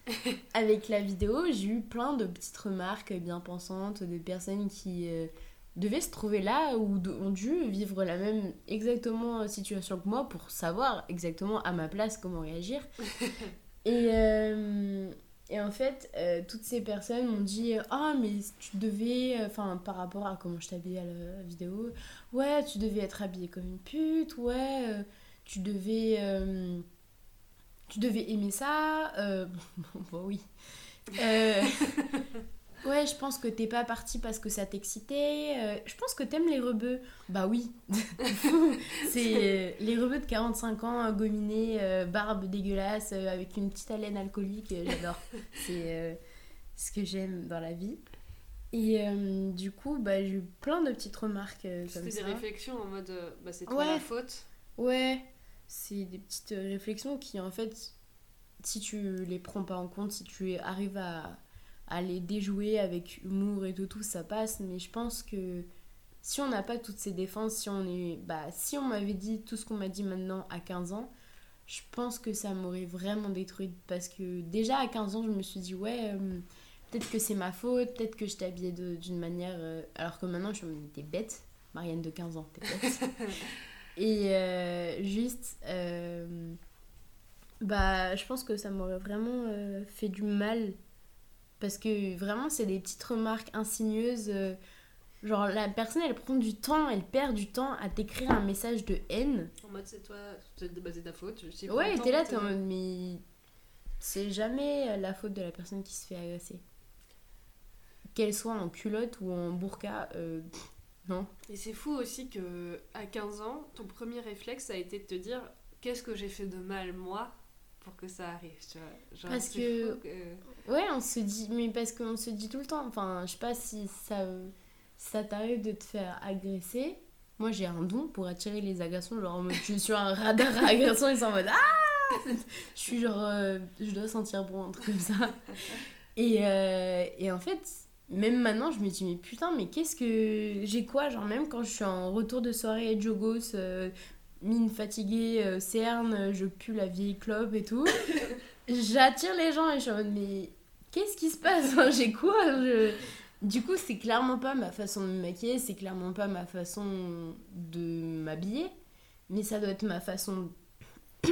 avec 0.53 0.87
la 0.87 1.01
vidéo, 1.01 1.45
j'ai 1.51 1.67
eu 1.67 1.81
plein 1.81 2.13
de 2.13 2.25
petites 2.25 2.57
remarques 2.57 3.13
bien 3.13 3.41
pensantes 3.41 4.01
de 4.01 4.17
personnes 4.17 4.69
qui 4.69 5.09
euh, 5.09 5.27
devaient 5.75 6.01
se 6.01 6.11
trouver 6.11 6.41
là 6.41 6.77
ou 6.77 6.97
ont 7.07 7.29
dû 7.29 7.69
vivre 7.69 8.05
la 8.05 8.17
même 8.17 8.53
exactement 8.69 9.47
situation 9.49 9.97
que 9.99 10.07
moi 10.07 10.29
pour 10.29 10.49
savoir 10.49 11.03
exactement 11.09 11.61
à 11.63 11.73
ma 11.73 11.89
place 11.89 12.17
comment 12.17 12.41
réagir. 12.41 12.81
et, 13.85 14.07
euh, 14.13 15.11
et 15.53 15.61
en 15.61 15.69
fait, 15.69 16.09
euh, 16.17 16.41
toutes 16.47 16.63
ces 16.63 16.81
personnes 16.81 17.27
m'ont 17.27 17.41
dit 17.41 17.75
Ah, 17.91 18.15
mais 18.19 18.31
tu 18.57 18.77
devais, 18.77 19.39
euh, 19.39 19.45
enfin, 19.45 19.79
par 19.85 19.97
rapport 19.97 20.25
à 20.25 20.35
comment 20.35 20.59
je 20.59 20.67
t'habillais 20.69 20.97
à 20.97 21.03
la 21.05 21.43
vidéo, 21.43 21.91
ouais, 22.33 22.65
tu 22.65 22.79
devais 22.79 23.01
être 23.01 23.21
habillée 23.21 23.49
comme 23.49 23.65
une 23.65 23.77
pute, 23.77 24.35
ouais, 24.37 24.85
euh, 24.89 25.03
tu 25.45 25.59
devais. 25.59 26.17
tu 27.87 27.99
devais 27.99 28.31
aimer 28.31 28.49
ça. 28.49 29.13
Bon, 30.11 30.23
oui. 30.25 30.41
Ouais, 32.85 33.05
je 33.07 33.15
pense 33.15 33.37
que 33.37 33.47
t'es 33.47 33.67
pas 33.67 33.85
partie 33.85 34.19
parce 34.19 34.39
que 34.39 34.49
ça 34.49 34.65
t'excitait. 34.65 35.55
Euh, 35.57 35.75
je 35.85 35.95
pense 35.95 36.13
que 36.13 36.23
t'aimes 36.23 36.47
les 36.49 36.59
rebeux. 36.59 36.99
Bah 37.29 37.47
oui. 37.47 37.71
c'est 39.09 39.33
euh, 39.35 39.71
les 39.79 39.97
rebeux 39.97 40.19
de 40.19 40.25
45 40.25 40.83
ans, 40.83 41.03
euh, 41.05 41.11
gominés, 41.11 41.77
euh, 41.81 42.05
barbe 42.05 42.45
dégueulasse, 42.49 43.11
euh, 43.13 43.31
avec 43.31 43.55
une 43.57 43.69
petite 43.69 43.89
haleine 43.91 44.17
alcoolique. 44.17 44.73
J'adore. 44.85 45.19
c'est 45.65 46.19
ce 46.75 46.91
que 46.91 47.05
j'aime 47.05 47.47
dans 47.47 47.59
la 47.59 47.73
vie. 47.73 47.97
Et 48.73 49.05
du 49.53 49.71
coup, 49.71 49.99
bah, 49.99 50.19
j'ai 50.21 50.29
eu 50.29 50.41
plein 50.59 50.81
de 50.81 50.91
petites 50.91 51.15
remarques 51.15 51.67
C'était 51.87 52.09
ça. 52.09 52.23
des 52.23 52.33
réflexions 52.33 52.81
en 52.81 52.85
mode 52.85 53.11
bah, 53.45 53.53
c'est 53.53 53.65
toi 53.65 53.75
Ouais. 53.77 53.85
la 53.85 53.99
faute. 53.99 54.45
Ouais, 54.77 55.21
c'est 55.67 56.05
des 56.05 56.17
petites 56.17 56.55
réflexions 56.57 57.19
qui, 57.19 57.39
en 57.39 57.51
fait, 57.51 57.93
si 58.63 58.79
tu 58.79 59.23
les 59.25 59.37
prends 59.37 59.63
pas 59.63 59.77
en 59.77 59.87
compte, 59.87 60.11
si 60.11 60.23
tu 60.23 60.57
arrives 60.57 60.97
à, 60.97 61.37
à 61.93 62.01
les 62.01 62.19
déjouer 62.19 62.79
avec 62.79 63.21
humour 63.23 63.65
et 63.65 63.73
tout, 63.73 63.87
tout, 63.87 64.03
ça 64.03 64.23
passe. 64.23 64.59
Mais 64.59 64.79
je 64.79 64.89
pense 64.89 65.23
que 65.23 65.63
si 66.21 66.41
on 66.41 66.49
n'a 66.49 66.63
pas 66.63 66.77
toutes 66.79 66.97
ces 66.99 67.11
défenses, 67.11 67.55
si 67.57 67.69
on 67.69 67.85
est. 67.87 68.17
Bah, 68.25 68.47
si 68.51 68.77
on 68.77 68.83
m'avait 68.87 69.13
dit 69.13 69.41
tout 69.41 69.57
ce 69.57 69.65
qu'on 69.65 69.77
m'a 69.77 69.89
dit 69.89 70.03
maintenant 70.03 70.45
à 70.49 70.59
15 70.59 70.93
ans, 70.93 71.11
je 71.67 71.81
pense 71.91 72.19
que 72.19 72.33
ça 72.33 72.53
m'aurait 72.53 72.85
vraiment 72.85 73.29
détruite. 73.29 73.75
Parce 73.87 74.07
que 74.09 74.41
déjà 74.41 74.77
à 74.79 74.87
15 74.87 75.15
ans, 75.15 75.23
je 75.23 75.29
me 75.31 75.41
suis 75.43 75.59
dit, 75.59 75.75
ouais. 75.75 76.11
euh, 76.13 76.39
Peut-être 76.91 77.09
que 77.09 77.17
c'est 77.19 77.33
ma 77.35 77.51
faute, 77.51 77.95
peut-être 77.95 78.15
que 78.15 78.27
je 78.27 78.37
de- 78.71 78.95
d'une 78.95 79.17
manière. 79.17 79.55
euh, 79.57 79.81
alors 79.95 80.19
que 80.19 80.27
maintenant, 80.27 80.49
je 80.51 80.57
suis 80.57 80.65
en 80.67 80.69
mode, 80.69 80.93
t'es 80.93 81.01
bête. 81.03 81.41
Marianne 81.73 82.01
de 82.03 82.11
15 82.11 82.37
ans, 82.37 82.47
t'es 82.53 82.61
bête. 82.61 83.09
Et 83.97 84.35
euh, 84.35 85.03
juste, 85.03 85.57
bah, 87.61 88.15
je 88.15 88.25
pense 88.25 88.43
que 88.43 88.57
ça 88.57 88.69
m'aurait 88.69 88.99
vraiment 88.99 89.45
fait 89.87 90.09
du 90.09 90.23
mal. 90.23 90.73
Parce 91.63 91.77
que 91.77 92.17
vraiment, 92.17 92.49
c'est 92.49 92.65
des 92.65 92.77
petites 92.77 93.05
remarques 93.05 93.47
insinueuses. 93.53 94.27
euh, 94.27 94.53
genre, 95.23 95.47
la 95.47 95.69
personne, 95.69 96.01
elle 96.05 96.13
prend 96.13 96.35
du 96.35 96.55
temps, 96.55 96.89
elle 96.89 97.05
perd 97.05 97.33
du 97.33 97.53
temps 97.53 97.71
à 97.75 97.87
t'écrire 97.87 98.31
un 98.31 98.41
message 98.41 98.83
de 98.83 98.97
haine. 99.09 99.49
En 99.63 99.69
mode 99.69 99.87
c'est 99.87 100.03
toi, 100.03 100.17
c'est 100.57 100.77
bah, 100.81 100.91
ta 100.91 101.13
faute. 101.13 101.41
je 101.45 101.51
sais 101.51 101.67
pas 101.67 101.75
Ouais, 101.75 101.97
t'es 101.99 102.11
là, 102.11 102.25
t'es 102.25 102.35
en 102.35 102.41
mode, 102.41 102.65
mais 102.65 103.17
c'est 103.97 104.29
jamais 104.29 104.97
la 104.97 105.13
faute 105.13 105.31
de 105.31 105.41
la 105.41 105.53
personne 105.53 105.83
qui 105.83 105.93
se 105.93 106.05
fait 106.05 106.17
agresser. 106.17 106.59
Qu'elle 108.13 108.33
soit 108.33 108.55
en 108.55 108.67
culotte 108.67 109.19
ou 109.21 109.31
en 109.31 109.51
burqa, 109.51 110.09
euh, 110.15 110.41
non. 111.07 111.25
Et 111.47 111.55
c'est 111.55 111.71
fou 111.71 111.91
aussi 111.91 112.29
que 112.29 112.81
à 112.93 113.05
15 113.05 113.39
ans, 113.39 113.71
ton 113.73 113.85
premier 113.85 114.19
réflexe 114.19 114.69
a 114.69 114.75
été 114.75 114.99
de 114.99 115.05
te 115.05 115.15
dire 115.15 115.41
qu'est-ce 115.79 116.03
que 116.03 116.13
j'ai 116.13 116.27
fait 116.27 116.45
de 116.45 116.57
mal 116.57 116.91
moi? 116.91 117.33
Pour 117.83 117.95
que 117.95 118.07
ça 118.07 118.29
arrive, 118.29 118.51
tu 118.71 118.77
vois. 118.77 119.17
Genre, 119.17 119.31
Parce 119.31 119.49
que- 119.49 119.97
Ouais, 120.67 120.83
on 120.91 121.01
se 121.01 121.19
dit, 121.19 121.47
mais 121.51 121.69
parce 121.69 121.91
qu'on 121.91 122.15
se 122.17 122.29
dit 122.29 122.49
tout 122.49 122.59
le 122.59 122.65
temps, 122.65 122.85
enfin, 122.87 123.23
je 123.25 123.31
sais 123.33 123.37
pas 123.37 123.53
si 123.53 123.87
ça, 124.05 124.25
ça 124.97 125.23
t'arrive 125.23 125.61
de 125.61 125.71
te 125.73 125.83
faire 125.83 126.19
agresser. 126.23 126.95
Moi, 127.39 127.51
j'ai 127.51 127.65
un 127.65 127.81
don 127.81 128.07
pour 128.07 128.27
attirer 128.27 128.61
les 128.61 128.81
agressions, 128.81 129.19
genre 129.19 129.35
en 129.35 129.43
mode, 129.43 129.53
je 129.53 129.61
suis 129.63 129.79
sur 129.79 129.97
un 129.97 130.13
radar 130.13 130.55
à 130.63 130.69
agression, 130.69 131.09
ils 131.09 131.17
sont 131.17 131.25
en 131.25 131.31
mode 131.31 131.47
Ah 131.49 132.15
Je 132.75 132.79
suis 132.79 132.99
genre, 133.01 133.23
euh, 133.25 133.59
je 133.79 133.91
dois 133.91 134.07
sentir 134.07 134.43
bon, 134.45 134.65
un 134.65 134.71
truc 134.71 134.85
comme 134.85 134.99
ça. 134.99 135.13
Et, 136.15 136.37
euh, 136.45 137.05
et 137.17 137.31
en 137.31 137.39
fait, 137.39 137.59
même 138.09 138.39
maintenant, 138.39 138.71
je 138.71 138.79
me 138.79 138.87
dis, 138.89 139.03
mais 139.03 139.15
putain, 139.15 139.51
mais 139.55 139.65
qu'est-ce 139.67 139.95
que. 139.95 140.63
J'ai 140.65 140.85
quoi? 140.85 141.09
Genre, 141.09 141.25
même 141.25 141.49
quand 141.49 141.63
je 141.63 141.69
suis 141.71 141.83
en 141.83 142.13
retour 142.13 142.41
de 142.41 142.51
soirée 142.51 142.99
jogos, 143.01 143.55
euh, 143.55 143.89
mine 144.43 144.69
fatiguée, 144.69 145.41
euh, 145.45 145.59
cerne, 145.59 146.31
je 146.33 146.45
pue 146.45 146.73
la 146.73 146.85
vieille 146.85 147.17
clope 147.17 147.53
et 147.55 147.63
tout. 147.63 147.85
J'attire 148.67 149.35
les 149.37 149.51
gens 149.51 149.69
et 149.71 149.75
je 149.75 149.79
suis 149.81 149.91
en 149.91 149.95
mode, 149.97 150.11
mais 150.13 150.49
qu'est-ce 150.91 151.17
qui 151.17 151.29
se 151.29 151.37
passe 151.37 151.65
Enfin, 151.71 151.89
J'ai 151.91 152.11
quoi 152.11 152.35
Du 153.41 153.61
coup, 153.61 153.73
c'est 153.77 153.97
clairement 153.97 154.37
pas 154.39 154.55
ma 154.55 154.71
façon 154.71 155.01
de 155.01 155.07
me 155.07 155.21
maquiller, 155.21 155.59
c'est 155.59 155.73
clairement 155.75 156.13
pas 156.13 156.27
ma 156.27 156.45
façon 156.45 156.85
de 157.55 157.79
m'habiller, 157.79 158.67
mais 159.29 159.43
ça 159.43 159.59
doit 159.59 159.69
être 159.69 159.83
ma 159.83 159.99
façon 159.99 160.49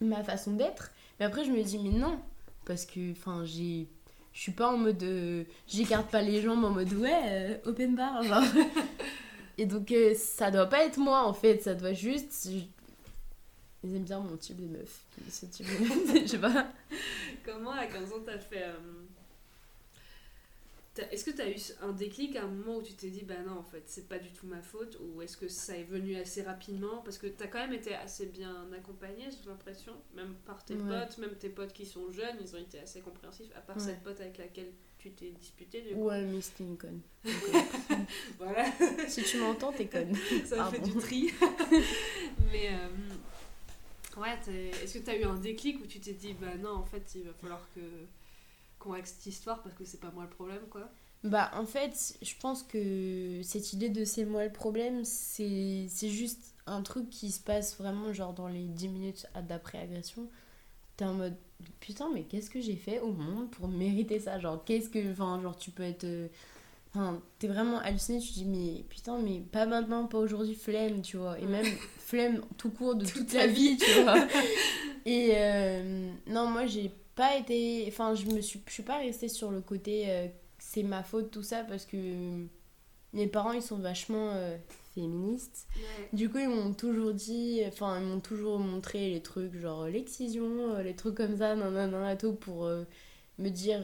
ma 0.00 0.22
façon 0.22 0.52
d'être. 0.52 0.90
Mais 1.18 1.26
après, 1.26 1.44
je 1.44 1.50
me 1.50 1.62
dis, 1.62 1.78
mais 1.78 1.90
non, 1.98 2.18
parce 2.64 2.86
que, 2.86 3.12
enfin, 3.12 3.44
j'ai. 3.44 3.88
Je 4.32 4.40
suis 4.42 4.52
pas 4.52 4.68
en 4.72 4.76
mode. 4.78 5.02
euh, 5.02 5.42
J'écarte 5.66 6.08
pas 6.10 6.22
les 6.22 6.40
jambes 6.40 6.64
en 6.64 6.70
mode, 6.70 6.92
ouais, 6.94 7.20
euh, 7.26 7.54
open 7.66 7.96
bar, 7.96 8.22
genre. 8.22 8.44
Et 9.58 9.66
donc, 9.66 9.90
euh, 9.92 10.14
ça 10.14 10.50
doit 10.50 10.66
pas 10.66 10.84
être 10.84 10.98
moi, 10.98 11.24
en 11.26 11.32
fait, 11.34 11.62
ça 11.62 11.74
doit 11.74 11.92
juste. 11.92 12.48
je- 12.50 12.64
Ils 13.84 13.96
aiment 13.96 14.02
bien 14.04 14.20
mon 14.20 14.36
type 14.36 14.56
de 14.60 14.66
meuf. 14.78 15.04
Ce 15.30 15.46
type 15.46 15.66
de 15.66 15.84
meuf, 15.84 16.22
je 16.22 16.26
sais 16.26 16.38
pas. 16.38 16.68
Comment 17.44 17.72
à 17.72 17.86
15 17.86 18.12
ans 18.12 18.22
t'as 18.24 18.38
fait. 18.38 18.62
euh, 18.64 18.99
Est-ce 21.10 21.24
que 21.24 21.30
t'as 21.30 21.48
eu 21.48 21.54
un 21.82 21.92
déclic 21.92 22.34
à 22.36 22.42
un 22.42 22.48
moment 22.48 22.78
où 22.78 22.82
tu 22.82 22.92
t'es 22.94 23.08
dit 23.10 23.22
bah 23.22 23.40
non 23.46 23.58
en 23.58 23.62
fait 23.62 23.84
c'est 23.86 24.08
pas 24.08 24.18
du 24.18 24.30
tout 24.32 24.46
ma 24.46 24.60
faute 24.60 24.98
ou 25.00 25.22
est-ce 25.22 25.36
que 25.36 25.46
ça 25.48 25.76
est 25.76 25.84
venu 25.84 26.16
assez 26.16 26.42
rapidement? 26.42 26.98
Parce 27.04 27.16
que 27.16 27.28
t'as 27.28 27.46
quand 27.46 27.58
même 27.60 27.72
été 27.72 27.94
assez 27.94 28.26
bien 28.26 28.66
accompagnée 28.76 29.28
j'ai 29.30 29.48
l'impression 29.48 29.92
même 30.14 30.34
par 30.44 30.64
tes 30.64 30.74
Ouais. 30.74 30.88
potes 31.00 31.18
même 31.18 31.34
tes 31.36 31.48
potes 31.48 31.72
qui 31.72 31.86
sont 31.86 32.10
jeunes 32.10 32.36
ils 32.40 32.54
ont 32.54 32.58
été 32.58 32.80
assez 32.80 33.00
compréhensifs 33.00 33.50
à 33.56 33.60
part 33.60 33.76
Ouais. 33.76 33.82
cette 33.84 34.02
pote 34.02 34.20
avec 34.20 34.36
laquelle 34.38 34.72
tu 34.98 35.12
t'es 35.12 35.30
disputée 35.30 35.80
du 35.80 35.94
coup 35.94 36.08
Ouais, 36.08 36.22
une 36.58 36.76
conne. 36.76 37.00
voilà 38.38 38.64
Si 39.08 39.22
tu 39.22 39.38
m'entends, 39.38 39.72
t'es 39.72 39.86
conne. 39.86 40.14
ça 40.44 40.56
Pardon. 40.56 40.76
fait 40.76 40.82
du 40.90 40.98
tri 40.98 41.30
mais 42.52 42.68
euh, 42.72 44.20
ouais 44.20 44.36
est-ce 44.82 44.98
que 44.98 45.04
t'as 45.04 45.16
eu 45.16 45.22
un 45.24 45.36
déclic 45.36 45.80
où 45.82 45.86
tu 45.86 46.00
t'es 46.00 46.12
dit 46.14 46.34
bah 46.34 46.56
non 46.58 46.70
en 46.74 46.84
fait 46.84 47.12
il 47.14 47.22
va 47.22 47.32
falloir 47.34 47.66
que 47.74 47.80
qu'on 48.80 48.92
règle 48.92 49.06
cette 49.08 49.26
histoire 49.26 49.62
parce 49.62 49.76
que 49.76 49.84
c'est 49.84 50.00
pas 50.00 50.10
moi 50.12 50.24
le 50.24 50.30
problème 50.30 50.62
quoi 50.70 50.90
Bah, 51.22 51.50
en 51.54 51.66
fait, 51.66 52.16
je 52.22 52.34
pense 52.40 52.62
que 52.62 53.40
cette 53.42 53.74
idée 53.74 53.90
de 53.90 54.04
c'est 54.06 54.24
moi 54.24 54.44
le 54.44 54.52
problème, 54.52 55.04
c'est 55.04 55.86
juste 56.08 56.54
un 56.66 56.82
truc 56.82 57.10
qui 57.10 57.30
se 57.30 57.40
passe 57.40 57.76
vraiment, 57.76 58.12
genre, 58.14 58.32
dans 58.32 58.48
les 58.48 58.64
10 58.66 58.88
minutes 58.88 59.26
d'après-agression. 59.48 60.28
T'es 60.96 61.04
en 61.06 61.14
mode, 61.14 61.36
putain, 61.80 62.10
mais 62.14 62.24
qu'est-ce 62.24 62.50
que 62.50 62.60
j'ai 62.60 62.76
fait 62.76 63.00
au 63.00 63.12
monde 63.12 63.50
pour 63.50 63.68
mériter 63.68 64.20
ça? 64.20 64.38
Genre, 64.40 64.64
qu'est-ce 64.64 64.90
que. 64.90 65.12
Enfin, 65.12 65.40
genre, 65.42 65.56
tu 65.56 65.70
peux 65.72 65.84
être. 65.84 66.04
euh, 66.04 66.28
Enfin, 66.94 67.22
t'es 67.38 67.48
vraiment 67.48 67.78
halluciné, 67.80 68.20
tu 68.20 68.28
te 68.30 68.34
dis, 68.34 68.44
mais 68.46 68.84
putain, 68.88 69.18
mais 69.20 69.40
pas 69.40 69.66
maintenant, 69.66 70.06
pas 70.06 70.18
aujourd'hui, 70.18 70.54
flemme, 70.56 71.02
tu 71.02 71.18
vois. 71.18 71.38
Et 71.40 71.46
même 71.46 71.78
flemme 71.98 72.42
tout 72.58 72.70
court 72.70 72.96
de 72.96 73.06
toute, 73.06 73.32
la 73.34 73.46
vie, 73.46 73.76
tu 73.78 73.92
vois. 73.94 74.26
Et 75.06 75.32
euh, 75.36 76.12
non, 76.26 76.46
moi, 76.48 76.66
j'ai 76.66 76.92
pas 77.20 77.36
été. 77.36 77.84
Enfin, 77.88 78.14
je 78.14 78.24
me 78.26 78.40
suis, 78.40 78.62
je 78.66 78.72
suis 78.72 78.82
pas 78.82 78.96
restée 78.98 79.28
sur 79.28 79.50
le 79.50 79.60
côté 79.60 80.04
euh, 80.08 80.26
c'est 80.58 80.82
ma 80.82 81.02
faute, 81.02 81.30
tout 81.30 81.42
ça, 81.42 81.64
parce 81.64 81.84
que 81.84 82.46
mes 83.12 83.26
parents, 83.26 83.52
ils 83.52 83.62
sont 83.62 83.78
vachement 83.78 84.30
euh, 84.32 84.56
féministes. 84.94 85.66
Du 86.14 86.30
coup, 86.30 86.38
ils 86.38 86.48
m'ont 86.48 86.72
toujours 86.72 87.12
dit, 87.12 87.62
enfin, 87.66 88.00
ils 88.00 88.06
m'ont 88.06 88.20
toujours 88.20 88.58
montré 88.58 89.10
les 89.10 89.20
trucs, 89.20 89.54
genre 89.54 89.84
l'excision, 89.86 90.74
euh, 90.74 90.82
les 90.82 90.96
trucs 90.96 91.16
comme 91.16 91.36
ça, 91.36 91.54
nan, 91.54 91.74
nan, 91.74 91.90
nan, 91.90 92.08
et 92.08 92.16
tout, 92.16 92.32
pour 92.32 92.70
me 93.38 93.48
dire, 93.48 93.82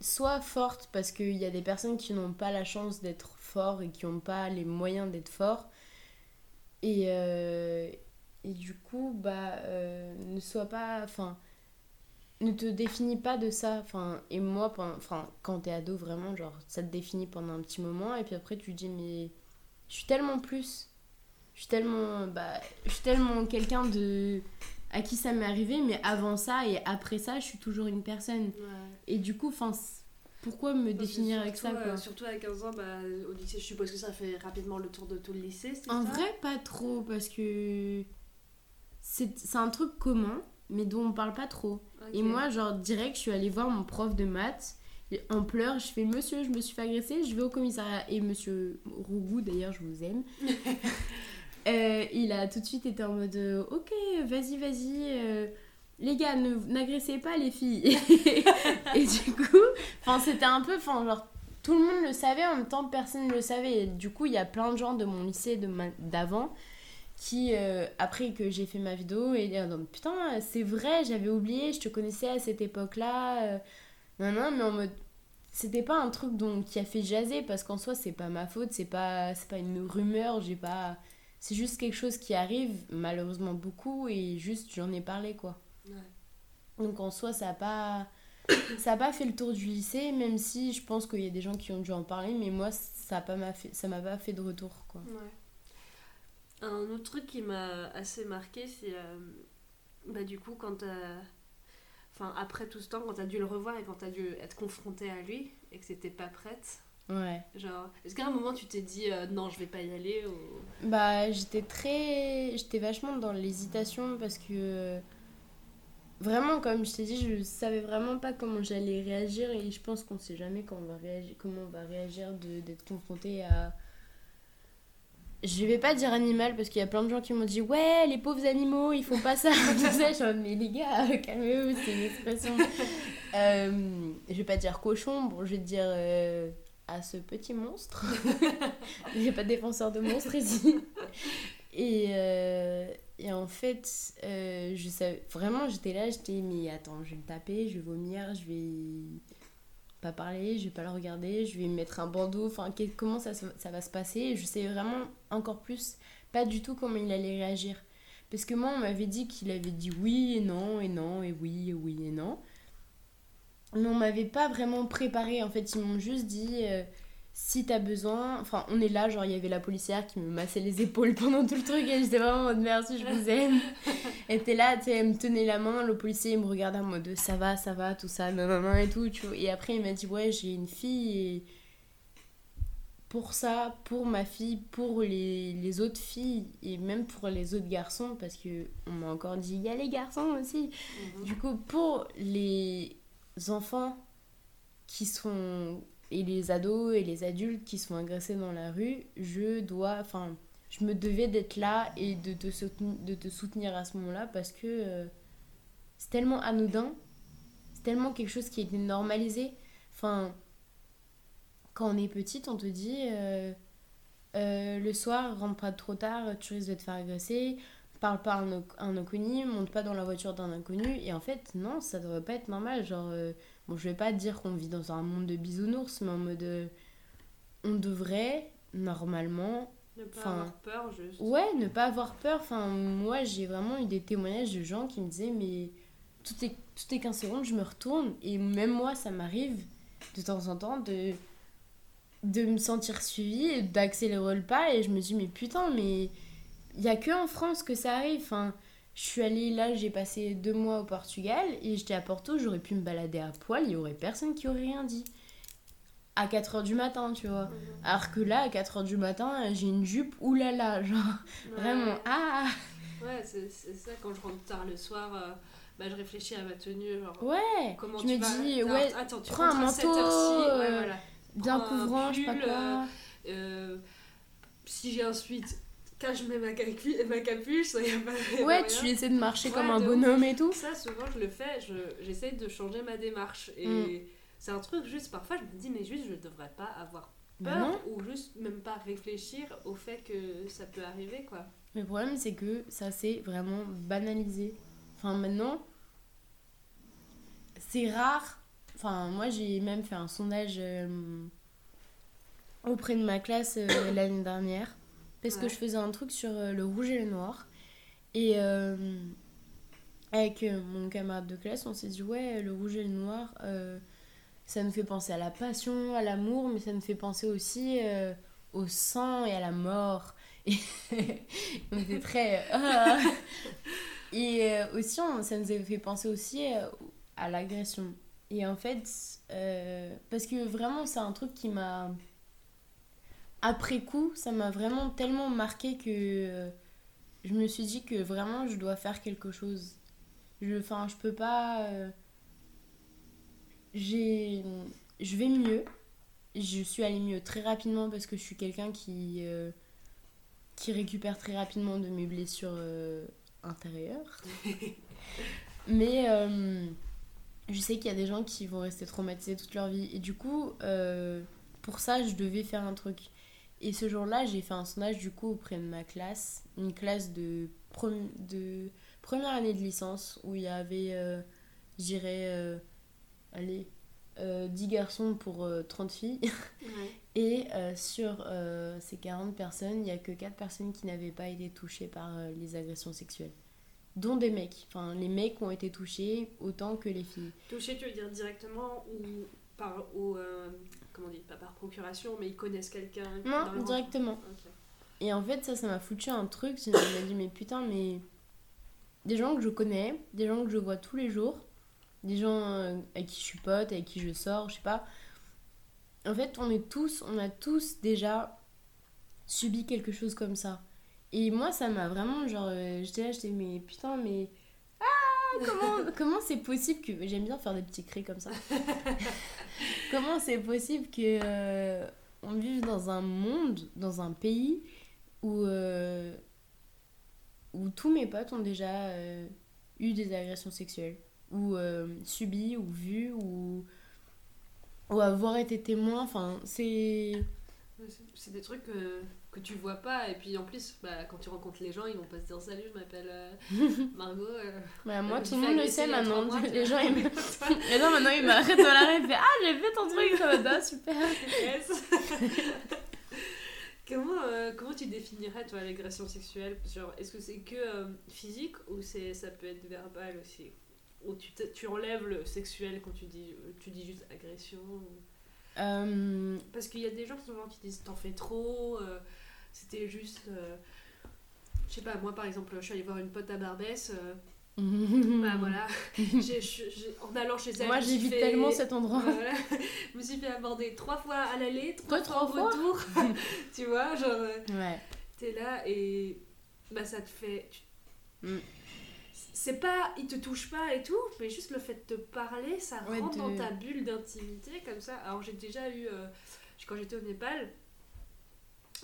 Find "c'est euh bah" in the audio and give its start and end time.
98.66-100.24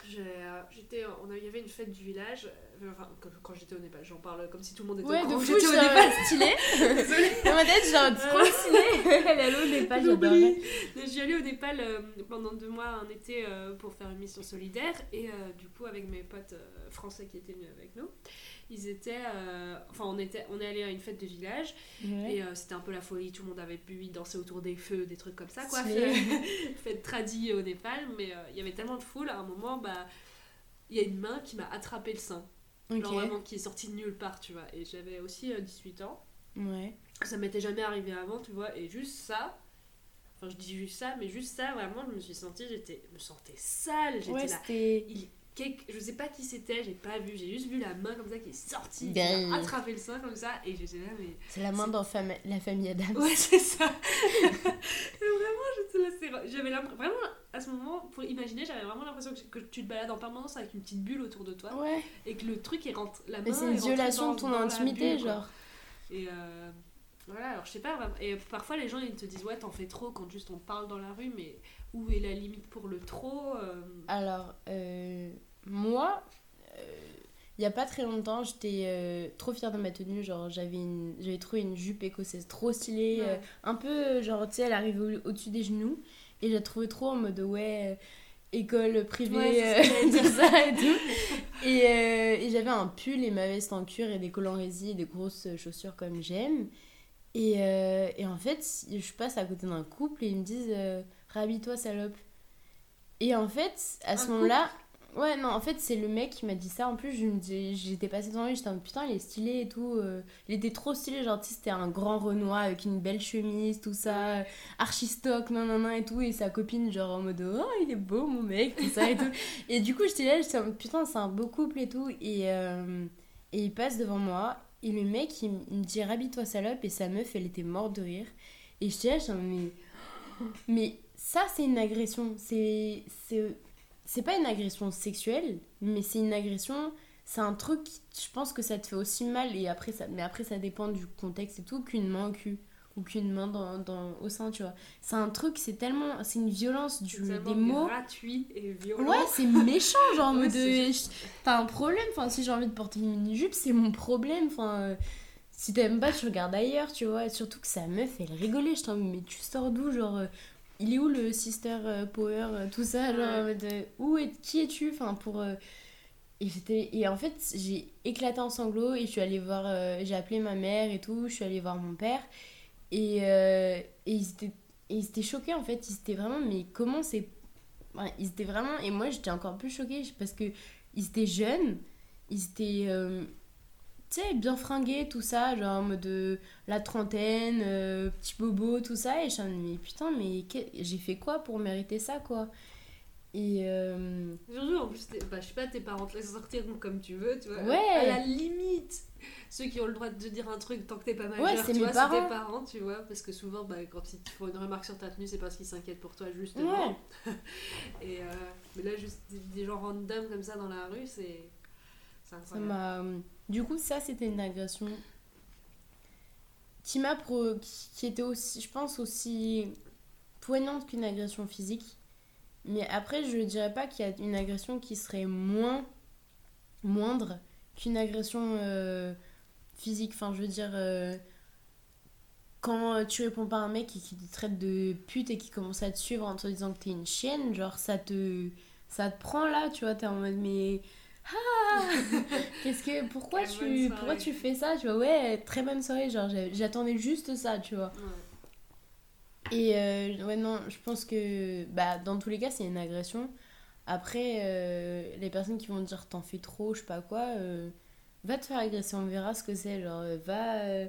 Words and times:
j'ai, 0.09 0.21
euh, 0.21 0.61
j'étais, 0.71 1.05
on 1.25 1.31
a- 1.31 1.37
il 1.37 1.45
y 1.45 1.49
avait 1.49 1.59
une 1.61 1.69
fête 1.69 1.91
du 1.91 2.05
village. 2.05 2.47
euh, 2.47 2.91
Enfin, 2.93 3.09
quand, 3.21 3.29
quand 3.43 3.55
j'étais 3.55 3.75
au 3.77 3.79
Népal, 3.79 4.05
j'en 4.05 4.17
parle 4.17 4.49
comme 4.51 4.63
si 4.63 4.75
tout 4.75 4.83
le 4.83 4.89
monde 4.91 5.01
était 5.01 5.09
Ouais, 5.09 5.23
au 5.23 5.27
courant. 5.27 5.41
J'étais 5.45 5.67
au 5.67 5.71
Népal. 5.73 6.13
stylé. 6.27 6.55
Désolée. 6.95 7.31
Dans 7.45 7.55
ma 7.55 7.65
tête, 7.65 7.85
genre, 7.91 8.29
trop 8.29 8.45
stylé. 8.45 8.79
Elle 9.27 9.39
est 9.39 9.43
allée 9.43 9.57
au 9.57 10.17
Népal. 10.17 10.57
Je 10.97 11.07
suis 11.09 11.21
allée 11.21 11.35
au 11.37 11.41
Népal 11.41 11.81
euh, 11.81 12.01
pendant 12.29 12.53
deux 12.53 12.69
mois 12.69 12.87
un 13.05 13.09
été 13.09 13.45
euh, 13.47 13.75
pour 13.77 13.95
faire 13.95 14.11
une 14.11 14.19
mission 14.19 14.43
solidaire 14.43 14.95
et 15.13 15.29
du 15.59 15.69
coup 15.69 15.87
avec 15.87 16.09
mes 16.09 16.23
potes 16.25 16.55
français 16.91 17.27
qui 17.27 17.39
étaient 17.39 17.53
venus 17.55 17.71
avec 17.77 17.95
nous, 17.97 18.09
ils 18.71 18.89
étaient, 18.89 19.23
euh, 19.35 19.79
enfin 19.91 20.05
on 20.07 20.19
était, 20.19 20.47
on 20.51 20.61
est 20.61 20.67
allé 20.67 20.83
à 20.83 20.91
une 20.91 20.99
fête 21.01 21.21
de 21.21 21.27
village 21.27 21.75
et 22.03 22.43
euh, 22.43 22.55
c'était 22.55 22.75
un 22.75 22.81
peu 22.81 22.93
la 22.93 23.01
folie, 23.01 23.31
tout 23.33 23.43
le 23.43 23.51
monde 23.51 23.61
avait 23.61 23.77
bu, 23.77 24.01
ils 24.03 24.11
dansaient 24.11 24.39
autour 24.39 24.63
des 24.63 24.77
feux, 24.77 25.07
des 25.07 25.17
trucs 25.17 25.37
comme 25.37 25.49
ça 25.49 25.65
quoi, 25.67 25.83
fête, 25.83 26.15
fête 26.77 27.03
tradie 27.03 27.53
au 27.53 27.63
Népal, 27.63 28.09
mais 28.17 28.33
euh, 28.35 28.43
il 28.51 28.57
y 28.57 28.61
avait 28.61 28.73
tellement 28.73 28.97
de 28.97 29.03
foule 29.03 29.29
à 29.29 29.39
un 29.39 29.45
moment 29.45 29.77
bah 29.79 30.07
il 30.91 30.97
y 30.97 31.01
a 31.01 31.03
une 31.03 31.19
main 31.19 31.41
qui 31.41 31.57
m'a 31.57 31.69
attrapé 31.71 32.13
le 32.13 32.19
sein, 32.19 32.47
Ok. 32.91 33.03
genre 33.03 33.15
vraiment 33.15 33.41
qui 33.41 33.55
est 33.57 33.59
sortie 33.59 33.89
de 33.89 33.95
nulle 33.95 34.17
part 34.17 34.41
tu 34.41 34.53
vois, 34.53 34.67
et 34.73 34.85
j'avais 34.85 35.21
aussi 35.21 35.53
euh, 35.53 35.61
18 35.61 36.03
ans. 36.03 36.25
Ouais. 36.57 36.97
Ça 37.23 37.37
m'était 37.37 37.61
jamais 37.61 37.83
arrivé 37.83 38.13
avant, 38.13 38.39
tu 38.41 38.53
vois, 38.53 38.77
et 38.77 38.89
juste 38.89 39.17
ça, 39.17 39.59
enfin 40.37 40.49
je 40.49 40.57
dis 40.57 40.77
juste 40.77 40.99
ça, 40.99 41.17
mais 41.19 41.29
juste 41.29 41.57
ça, 41.57 41.73
vraiment, 41.73 42.05
je 42.09 42.15
me 42.15 42.21
suis 42.21 42.35
sentie, 42.35 42.65
j'étais, 42.69 43.03
me 43.13 43.19
sentais 43.19 43.55
sale, 43.57 44.21
j'étais 44.21 44.31
Ouais, 44.33 44.47
là. 44.47 44.63
Il, 44.69 45.29
quelque- 45.55 45.85
je 45.93 45.99
sais 46.01 46.15
pas 46.15 46.29
qui 46.29 46.43
c'était, 46.43 46.83
j'ai 46.85 46.93
pas 46.95 47.19
vu, 47.19 47.33
j'ai 47.37 47.53
juste 47.53 47.69
vu 47.69 47.79
la 47.79 47.95
main 47.95 48.15
comme 48.15 48.29
ça 48.29 48.39
qui 48.39 48.51
est 48.51 48.53
sortie, 48.71 49.13
qui 49.13 49.47
m'a 49.47 49.57
attrapé 49.57 49.93
le 49.93 49.99
sein 49.99 50.19
comme 50.21 50.35
ça, 50.37 50.51
et 50.67 50.75
j'étais 50.77 50.99
là, 50.99 51.09
mais. 51.19 51.37
C'est 51.49 51.63
la 51.63 51.73
main 51.73 51.87
dans 51.89 52.03
fam- 52.03 52.37
la 52.45 52.61
famille 52.61 52.89
Adams. 52.89 53.17
Ouais, 53.17 53.35
c'est 53.37 53.59
ça! 53.59 53.85
vraiment, 54.65 55.69
j'étais 55.77 56.31
là, 56.31 56.43
j'avais 56.47 56.71
vraiment, 56.71 57.15
à 57.53 57.61
ce 57.61 57.71
moment, 57.71 58.01
pour 58.13 58.25
imaginer, 58.25 58.65
j'avais 58.65 58.85
vraiment 58.85 59.05
l'impression 59.05 59.33
que, 59.33 59.59
que 59.59 59.65
tu 59.67 59.83
te 59.83 59.89
balades 59.89 60.11
en 60.11 60.17
permanence 60.19 60.57
avec 60.57 60.75
une 60.75 60.81
petite 60.81 61.03
bulle 61.05 61.23
autour 61.23 61.45
de 61.45 61.53
toi, 61.53 61.75
Ouais. 61.81 62.03
et 62.27 62.35
que 62.35 62.45
le 62.47 62.61
truc, 62.61 62.85
il 62.87 62.95
rentre, 62.95 63.23
la 63.29 63.39
main. 63.39 63.45
Mais 63.47 63.53
c'est 63.53 63.67
est 63.67 63.71
une 63.71 63.77
violation 63.77 64.35
de 64.35 64.41
ton 64.41 64.53
intimité, 64.53 65.17
bulle, 65.17 65.25
genre. 65.27 65.49
Et 66.11 66.29
euh, 66.29 66.71
voilà, 67.27 67.51
alors 67.53 67.65
je 67.67 67.71
sais 67.73 67.81
pas. 67.81 67.99
Et 68.21 68.37
parfois 68.37 68.77
les 68.77 68.89
gens 68.89 68.99
ils 68.99 69.15
te 69.15 69.25
disent 69.25 69.43
ouais, 69.45 69.57
t'en 69.59 69.71
fais 69.71 69.87
trop 69.87 70.11
quand 70.11 70.31
juste 70.31 70.51
on 70.51 70.59
parle 70.59 70.87
dans 70.87 70.99
la 70.99 71.13
rue, 71.15 71.33
mais 71.35 71.57
où 71.95 72.11
est 72.11 72.21
la 72.21 72.33
limite 72.35 72.67
pour 72.69 72.89
le 72.89 72.99
trop 73.01 73.55
euh, 73.57 73.83
Alors, 74.09 74.55
euh, 74.69 75.31
moi, 75.67 76.23
il 77.57 77.63
y 77.63 77.67
a 77.67 77.71
pas 77.71 77.87
très 77.87 78.03
longtemps, 78.03 78.43
j'étais 78.43 78.83
euh, 78.87 79.29
trop 79.39 79.53
fière 79.53 79.71
de 79.71 79.79
ma 79.79 79.93
tenue. 79.93 80.25
Genre, 80.25 80.51
j'avais 80.51 80.77
une- 80.77 81.15
j'avais 81.21 81.39
trouvé 81.39 81.63
une 81.63 81.77
jupe 81.77 82.03
écossaise 82.03 82.49
trop 82.49 82.73
stylée. 82.73 83.21
Ouais. 83.21 83.29
euh, 83.29 83.37
un 83.63 83.75
peu, 83.77 83.89
euh, 83.89 84.23
genre, 84.23 84.49
tu 84.49 84.57
sais, 84.57 84.63
elle 84.63 84.73
arrive 84.73 85.01
au- 85.01 85.29
au-dessus 85.29 85.51
des 85.51 85.63
genoux. 85.63 86.03
Et 86.43 86.49
je 86.49 86.55
la 86.55 86.61
trouvais 86.61 86.89
trop 86.89 87.07
en 87.11 87.15
mode, 87.15 87.39
ouais, 87.41 87.93
euh, 87.93 87.95
école 88.53 89.05
privée, 89.07 89.37
Ouais, 89.37 89.53
c'est 89.55 89.89
euh, 89.89 90.11
tout 90.23 90.29
ça 90.31 90.67
et 90.67 90.75
tout. 90.75 90.99
Et, 91.65 91.83
euh, 91.87 92.37
et 92.41 92.51
j'avais 92.51 92.71
un 92.71 92.89
pull 92.89 93.23
et 93.25 93.31
ma 93.31 93.47
veste 93.47 93.73
en 93.73 93.85
cuir 93.85 94.11
et 94.11 94.19
des 94.19 94.31
collants 94.33 94.55
résis 94.57 94.91
et 94.91 94.95
des 94.95 95.05
grosses 95.07 95.47
chaussures 95.57 95.95
comme 95.97 96.21
j'aime. 96.23 96.67
Et, 97.35 97.55
euh, 97.59 98.09
et 98.17 98.27
en 98.27 98.37
fait, 98.37 98.65
je 98.91 99.13
passe 99.13 99.39
à 99.39 99.45
côté 99.45 99.67
d'un 99.67 99.83
couple 99.85 100.25
et 100.25 100.29
ils 100.29 100.37
me 100.37 100.45
disent 100.45 100.71
euh, 100.71 101.03
Rhabille-toi, 101.35 101.77
salope. 101.77 102.17
Et 103.21 103.35
en 103.35 103.49
fait, 103.49 103.99
à 104.05 104.17
ce 104.17 104.31
moment-là, 104.31 104.71
ouais, 105.17 105.37
non, 105.37 105.49
en 105.49 105.61
fait, 105.61 105.81
c'est 105.81 105.97
le 105.97 106.09
mec 106.09 106.31
qui 106.31 106.47
m'a 106.47 106.55
dit 106.55 106.69
ça. 106.69 106.89
En 106.89 106.97
plus, 106.97 107.13
je 107.13 107.27
me 107.27 107.39
dis- 107.39 107.77
j'étais 107.77 108.09
passée 108.09 108.31
devant 108.31 108.47
lui, 108.47 108.57
j'étais 108.57 108.69
en 108.69 108.79
putain, 108.79 109.05
il 109.07 109.17
est 109.17 109.21
stylé 109.21 109.61
et 109.61 109.69
tout. 109.69 109.95
euh, 109.97 110.23
il 110.49 110.55
était 110.55 110.71
trop 110.73 110.95
stylé, 110.95 111.23
genre, 111.23 111.41
tu 111.41 111.49
sais, 111.49 111.55
c'était 111.55 111.71
un 111.71 111.89
grand 111.89 112.19
Renoir 112.19 112.59
avec 112.59 112.85
une 112.85 113.01
belle 113.01 113.21
chemise, 113.21 113.81
tout 113.81 113.95
ça, 113.95 114.39
euh, 114.39 114.43
archi 114.79 115.07
stock, 115.07 115.51
non, 115.51 115.65
non, 115.65 115.79
non, 115.79 115.91
et 115.91 116.05
tout. 116.05 116.21
Et 116.21 116.33
sa 116.33 116.51
copine, 116.51 116.93
genre, 116.93 117.17
en 117.17 117.21
mode, 117.23 117.41
oh, 117.43 117.67
il 117.83 117.91
est 117.91 117.97
beau, 117.97 118.27
mon 118.27 118.43
mec, 118.43 118.77
tout 118.77 118.89
ça 118.89 119.11
et 119.11 119.17
tout. 119.17 119.31
Et 119.69 119.81
du 119.81 119.95
coup, 119.95 120.03
j'étais 120.07 120.25
là, 120.25 120.41
j'étais 120.41 120.59
en 120.59 120.65
mode, 120.65 120.77
putain, 120.77 121.05
c'est 121.05 121.19
un 121.19 121.29
beau 121.29 121.47
couple 121.47 121.81
et 121.81 121.89
tout. 121.89 122.11
Et, 122.21 122.51
euh, 122.51 123.07
et 123.53 123.65
il 123.65 123.73
passe 123.73 123.99
devant 123.99 124.19
moi. 124.19 124.57
Et 124.83 124.93
le 124.93 125.03
mec, 125.03 125.43
il, 125.43 125.51
me 125.51 125.85
dit, 125.85 126.03
rhabille-toi, 126.03 126.45
salope. 126.45 126.85
Et 126.85 126.89
sa 126.91 127.09
meuf, 127.09 127.35
elle 127.35 127.47
était 127.47 127.63
morte 127.63 127.97
de 127.97 128.03
rire. 128.03 128.27
Et 128.81 128.91
j'étais 128.91 129.11
là, 129.11 129.19
j'étais 129.19 129.33
en 129.33 129.37
mode, 129.37 129.71
mais. 130.69 130.99
Ça, 131.27 131.41
c'est 131.57 131.65
une 131.65 131.79
agression. 131.79 132.35
C'est. 132.37 133.03
C'est 134.07 134.21
pas 134.23 134.37
une 134.37 134.45
agression 134.45 134.91
sexuelle, 134.91 135.59
mais 135.81 136.03
c'est 136.03 136.19
une 136.19 136.35
agression. 136.35 136.93
C'est 137.25 137.41
un 137.41 137.55
truc, 137.55 137.81
je 138.15 138.27
pense 138.35 138.53
que 138.53 138.61
ça 138.61 138.77
te 138.79 138.87
fait 138.87 138.97
aussi 138.97 139.25
mal. 139.25 139.57
Et 139.57 139.67
après, 139.67 139.93
ça, 139.93 140.07
mais 140.09 140.21
après, 140.21 140.45
ça 140.45 140.59
dépend 140.59 140.89
du 140.89 141.07
contexte 141.07 141.61
et 141.61 141.63
tout, 141.63 141.81
qu'une 141.83 142.09
main 142.09 142.29
au 142.29 142.33
cul. 142.33 142.59
Ou 142.99 143.03
qu'une 143.03 143.33
main 143.33 143.47
dans, 143.47 143.79
dans, 143.79 144.13
au 144.21 144.29
sein, 144.29 144.51
tu 144.51 144.63
vois. 144.63 144.75
C'est 145.01 145.17
un 145.17 145.31
truc, 145.31 145.57
c'est 145.57 145.79
tellement. 145.79 146.23
C'est 146.23 146.39
une 146.41 146.51
violence 146.51 147.03
du, 147.03 147.23
des 147.23 147.55
mots. 147.55 147.87
gratuit 147.87 148.47
et 148.55 148.73
violent. 148.73 149.09
Ouais, 149.11 149.25
c'est 149.33 149.47
méchant, 149.47 149.99
genre 150.17 150.29
en 150.29 150.37
Ouais, 150.41 150.49
de- 150.49 150.93
je- 150.93 151.09
T'as 151.43 151.59
un 151.59 151.65
problème, 151.65 152.05
enfin, 152.11 152.29
si 152.29 152.45
j'ai 152.45 152.53
envie 152.53 152.67
de 152.67 152.73
porter 152.73 153.01
une 153.01 153.11
mini-jupe, 153.13 153.55
c'est 153.55 153.73
mon 153.73 153.91
problème, 153.91 154.49
enfin. 154.49 154.75
euh, 154.81 154.95
Si 155.51 155.73
t'aimes 155.73 156.01
pas, 156.01 156.13
tu 156.13 156.27
regardes 156.27 156.55
ailleurs, 156.55 156.93
tu 156.93 157.07
vois. 157.07 157.25
Et 157.25 157.31
surtout 157.31 157.59
que 157.61 157.67
sa 157.67 157.87
meuf, 157.87 158.11
elle 158.21 158.33
rigolait. 158.35 158.75
Je 158.77 158.83
t'en 158.85 158.97
mais 158.97 159.23
tu 159.27 159.39
sors 159.39 159.71
d'où, 159.71 159.91
genre. 159.91 160.19
euh, 160.19 160.27
il 160.85 160.95
est 160.95 160.99
où 160.99 161.09
le 161.09 161.33
sister 161.33 161.79
euh, 161.85 162.07
power, 162.07 162.49
euh, 162.53 162.69
tout 162.71 162.85
ça, 162.85 163.15
genre. 163.15 163.29
Ouais. 163.29 163.41
en 163.41 163.45
mode, 163.45 163.65
euh, 163.65 163.83
où 163.99 164.19
est, 164.19 164.33
qui 164.43 164.61
es-tu, 164.61 164.91
enfin, 164.93 165.15
pour. 165.15 165.43
Et, 166.41 166.99
et 167.01 167.09
en 167.09 167.17
fait, 167.17 167.35
j'ai 167.55 167.93
éclaté 168.05 168.41
en 168.41 168.51
sanglots 168.51 168.95
et 168.95 169.03
je 169.03 169.07
suis 169.07 169.21
allée 169.21 169.39
voir. 169.39 169.65
euh, 169.67 170.01
j'ai 170.05 170.15
appelé 170.15 170.41
ma 170.41 170.55
mère 170.55 170.91
et 170.93 171.01
tout, 171.01 171.29
je 171.29 171.35
suis 171.35 171.45
allée 171.45 171.61
voir 171.61 171.77
mon 171.77 171.95
père. 171.95 172.21
Et, 172.91 173.21
euh, 173.25 173.79
et 174.07 174.13
ils 174.13 174.31
étaient 174.31 174.53
et 174.91 174.97
ils 174.97 175.05
étaient 175.07 175.23
choqués 175.23 175.55
en 175.55 175.65
fait, 175.65 175.89
ils 175.89 175.95
étaient 175.95 176.15
vraiment, 176.15 176.41
mais 176.41 176.67
comment 176.73 177.03
c'est. 177.03 177.29
Ils 178.19 178.29
étaient 178.29 178.45
vraiment. 178.45 178.79
Et 178.81 178.91
moi 178.91 179.11
j'étais 179.11 179.31
encore 179.31 179.57
plus 179.59 179.71
choquée 179.71 180.03
parce 180.19 180.33
que 180.33 180.45
ils 180.95 181.07
étaient 181.07 181.27
jeunes, 181.27 181.79
ils 182.31 182.45
étaient. 182.45 182.87
euh, 182.89 183.25
tu 184.15 184.21
sais, 184.21 184.35
bien 184.35 184.57
fringués, 184.57 185.09
tout 185.09 185.21
ça, 185.23 185.57
genre 185.57 185.79
en 185.79 185.83
mode 185.83 186.07
euh, 186.07 186.37
la 186.69 186.79
trentaine, 186.81 187.61
euh, 187.65 188.11
petit 188.11 188.35
bobo, 188.39 188.81
tout 188.81 188.97
ça. 188.97 189.25
Et 189.25 189.31
je 189.31 189.43
me 189.43 189.49
mais 189.73 189.79
putain, 189.79 190.11
mais 190.11 190.45
j'ai 190.75 190.99
fait 190.99 191.17
quoi 191.17 191.41
pour 191.41 191.59
mériter 191.59 191.99
ça 191.99 192.19
quoi? 192.21 192.49
Et. 193.35 193.63
euh, 193.65 194.37
Surtout 194.49 194.77
en 194.77 194.87
plus, 194.87 195.09
bah, 195.29 195.41
je 195.41 195.47
sais 195.49 195.55
pas, 195.55 195.67
tes 195.67 195.81
parents 195.81 196.07
te 196.07 196.17
laissent 196.17 196.33
sortir 196.33 196.63
comme 196.79 197.01
tu 197.01 197.17
veux, 197.17 197.39
tu 197.41 197.49
vois. 197.49 197.63
Ouais. 197.65 197.89
À 197.89 198.07
la 198.07 198.19
limite, 198.25 199.03
ceux 199.51 199.65
qui 199.65 199.81
ont 199.81 199.87
le 199.87 199.93
droit 199.93 200.09
de 200.09 200.23
te 200.23 200.29
dire 200.29 200.49
un 200.49 200.59
truc 200.59 200.87
tant 200.87 200.97
que 200.99 201.05
t'es 201.05 201.15
pas 201.15 201.27
majeur, 201.27 201.45
Ouais, 201.45 201.57
c'est 201.57 201.73
tu 201.73 201.81
mes 201.81 201.85
vois, 201.87 201.89
c'est 201.89 201.95
parents. 201.95 202.23
tes 202.23 202.29
parents, 202.29 202.65
tu 202.65 202.79
vois. 202.79 202.99
Parce 203.09 203.23
que 203.23 203.33
souvent, 203.33 203.65
bah, 203.65 203.85
quand 203.91 204.13
ils 204.13 204.21
te 204.21 204.31
font 204.31 204.47
une 204.47 204.57
remarque 204.57 204.85
sur 204.85 204.97
ta 204.97 205.11
tenue, 205.11 205.27
c'est 205.27 205.39
parce 205.39 205.57
qu'ils 205.57 205.67
s'inquiètent 205.67 206.01
pour 206.01 206.15
toi, 206.15 206.29
justement. 206.39 206.91
Ouais. 207.27 207.33
Et 208.03 208.21
euh, 208.21 208.33
mais 208.77 208.85
là, 208.85 208.97
juste 208.97 209.23
des, 209.31 209.65
gens 209.65 209.81
random 209.81 210.29
comme 210.29 210.43
ça 210.45 210.55
dans 210.57 210.69
la 210.69 210.87
rue, 210.87 211.07
c'est. 211.07 211.51
C'est 212.23 212.37
Ça 212.49 212.57
m'a. 212.57 213.03
Du 213.49 213.63
coup, 213.65 213.79
ça, 213.79 214.01
c'était 214.01 214.27
une 214.27 214.41
agression 214.41 214.89
qui 216.83 216.99
m'a 216.99 217.17
pro... 217.17 217.55
qui 217.61 218.07
était 218.07 218.23
aussi, 218.23 218.61
je 218.61 218.69
pense, 218.71 218.99
aussi 218.99 219.67
poignante 220.41 220.87
qu'une 220.87 221.05
agression 221.05 221.47
physique. 221.47 221.97
Mais 222.65 222.87
après, 222.89 223.25
je 223.25 223.37
ne 223.39 223.45
dirais 223.45 223.73
pas 223.73 223.87
qu'il 223.87 224.07
y 224.07 224.09
a 224.09 224.17
une 224.19 224.35
agression 224.35 224.79
qui 224.79 224.97
serait 224.97 225.27
moins 225.27 225.85
moindre 226.83 227.39
qu'une 227.77 227.97
agression 227.97 228.59
euh, 228.61 229.15
physique. 229.75 230.13
Enfin, 230.15 230.33
je 230.35 230.43
veux 230.43 230.49
dire, 230.49 230.71
euh, 230.75 231.17
quand 232.61 233.05
tu 233.07 233.25
réponds 233.25 233.47
pas 233.47 233.59
à 233.59 233.61
un 233.61 233.69
mec 233.69 233.95
et 233.97 234.01
qui 234.01 234.17
te 234.17 234.33
traite 234.33 234.59
de 234.59 234.95
pute 235.07 235.31
et 235.31 235.37
qui 235.37 235.51
commence 235.51 235.83
à 235.83 235.91
te 235.91 235.99
suivre 235.99 236.27
en 236.27 236.37
te 236.37 236.47
disant 236.47 236.73
que 236.73 236.79
t'es 236.79 236.91
une 236.91 237.07
chienne, 237.07 237.55
genre 237.55 237.79
ça 237.79 237.99
te, 237.99 238.49
ça 238.89 239.11
te 239.11 239.21
prend 239.21 239.47
là, 239.47 239.69
tu 239.71 239.85
vois, 239.85 239.95
t'es 239.95 240.07
en 240.07 240.15
mode 240.15 240.37
mais 240.37 240.81
ah 241.27 241.81
qu'est-ce 242.63 242.83
que 242.83 243.07
pourquoi 243.09 243.41
Quelle 243.41 243.51
tu 243.51 243.91
pourquoi 243.91 244.17
tu 244.17 244.33
fais 244.33 244.55
ça, 244.55 244.77
tu 244.79 244.87
vois? 244.87 244.99
Ouais 244.99 245.39
très 245.45 245.63
bonne 245.63 245.83
soirée, 245.83 246.11
genre 246.11 246.29
j'attendais 246.53 246.99
juste 246.99 247.35
ça, 247.37 247.59
tu 247.59 247.75
vois. 247.77 247.93
Ouais. 247.97 248.13
Et 249.51 249.77
euh, 249.77 250.25
ouais, 250.27 250.37
non, 250.37 250.59
je 250.69 250.77
pense 250.85 251.05
que 251.05 251.65
bah, 251.67 251.99
dans 251.99 252.19
tous 252.19 252.31
les 252.31 252.39
cas, 252.39 252.51
c'est 252.51 252.65
une 252.65 252.77
agression. 252.77 253.31
Après, 253.87 254.39
euh, 254.43 255.17
les 255.19 255.31
personnes 255.31 255.59
qui 255.59 255.67
vont 255.69 255.83
te 255.83 255.89
dire 255.89 256.07
t'en 256.09 256.23
fais 256.23 256.39
trop, 256.39 256.75
je 256.75 256.81
sais 256.81 256.87
pas 256.87 257.03
quoi, 257.03 257.27
euh, 257.37 257.71
va 258.25 258.39
te 258.39 258.47
faire 258.47 258.59
agresser, 258.59 258.97
on 258.97 259.07
verra 259.07 259.35
ce 259.35 259.43
que 259.45 259.55
c'est. 259.55 259.83
Genre, 259.83 260.03
va, 260.25 260.87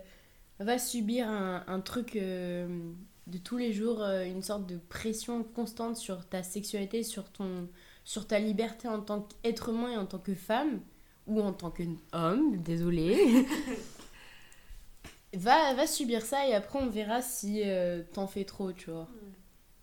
va 0.59 0.79
subir 0.79 1.27
un, 1.27 1.63
un 1.67 1.81
truc 1.81 2.15
de 2.15 3.37
tous 3.43 3.57
les 3.57 3.73
jours, 3.73 4.01
une 4.03 4.41
sorte 4.41 4.65
de 4.67 4.77
pression 4.77 5.43
constante 5.43 5.97
sur 5.97 6.25
ta 6.27 6.43
sexualité, 6.43 7.03
sur, 7.03 7.29
ton, 7.31 7.67
sur 8.05 8.25
ta 8.27 8.39
liberté 8.39 8.87
en 8.87 9.01
tant 9.01 9.27
qu'être 9.43 9.69
humain 9.69 9.91
et 9.91 9.97
en 9.97 10.05
tant 10.05 10.19
que 10.19 10.33
femme, 10.33 10.79
ou 11.27 11.41
en 11.41 11.51
tant 11.51 11.71
qu'homme, 11.71 12.55
désolé. 12.63 13.45
va, 15.33 15.73
va 15.73 15.87
subir 15.87 16.21
ça 16.25 16.47
et 16.47 16.53
après 16.53 16.79
on 16.79 16.87
verra 16.87 17.21
si 17.21 17.61
euh, 17.65 18.03
t'en 18.13 18.27
fais 18.27 18.45
trop, 18.45 18.71
tu 18.71 18.89
vois. 18.91 19.07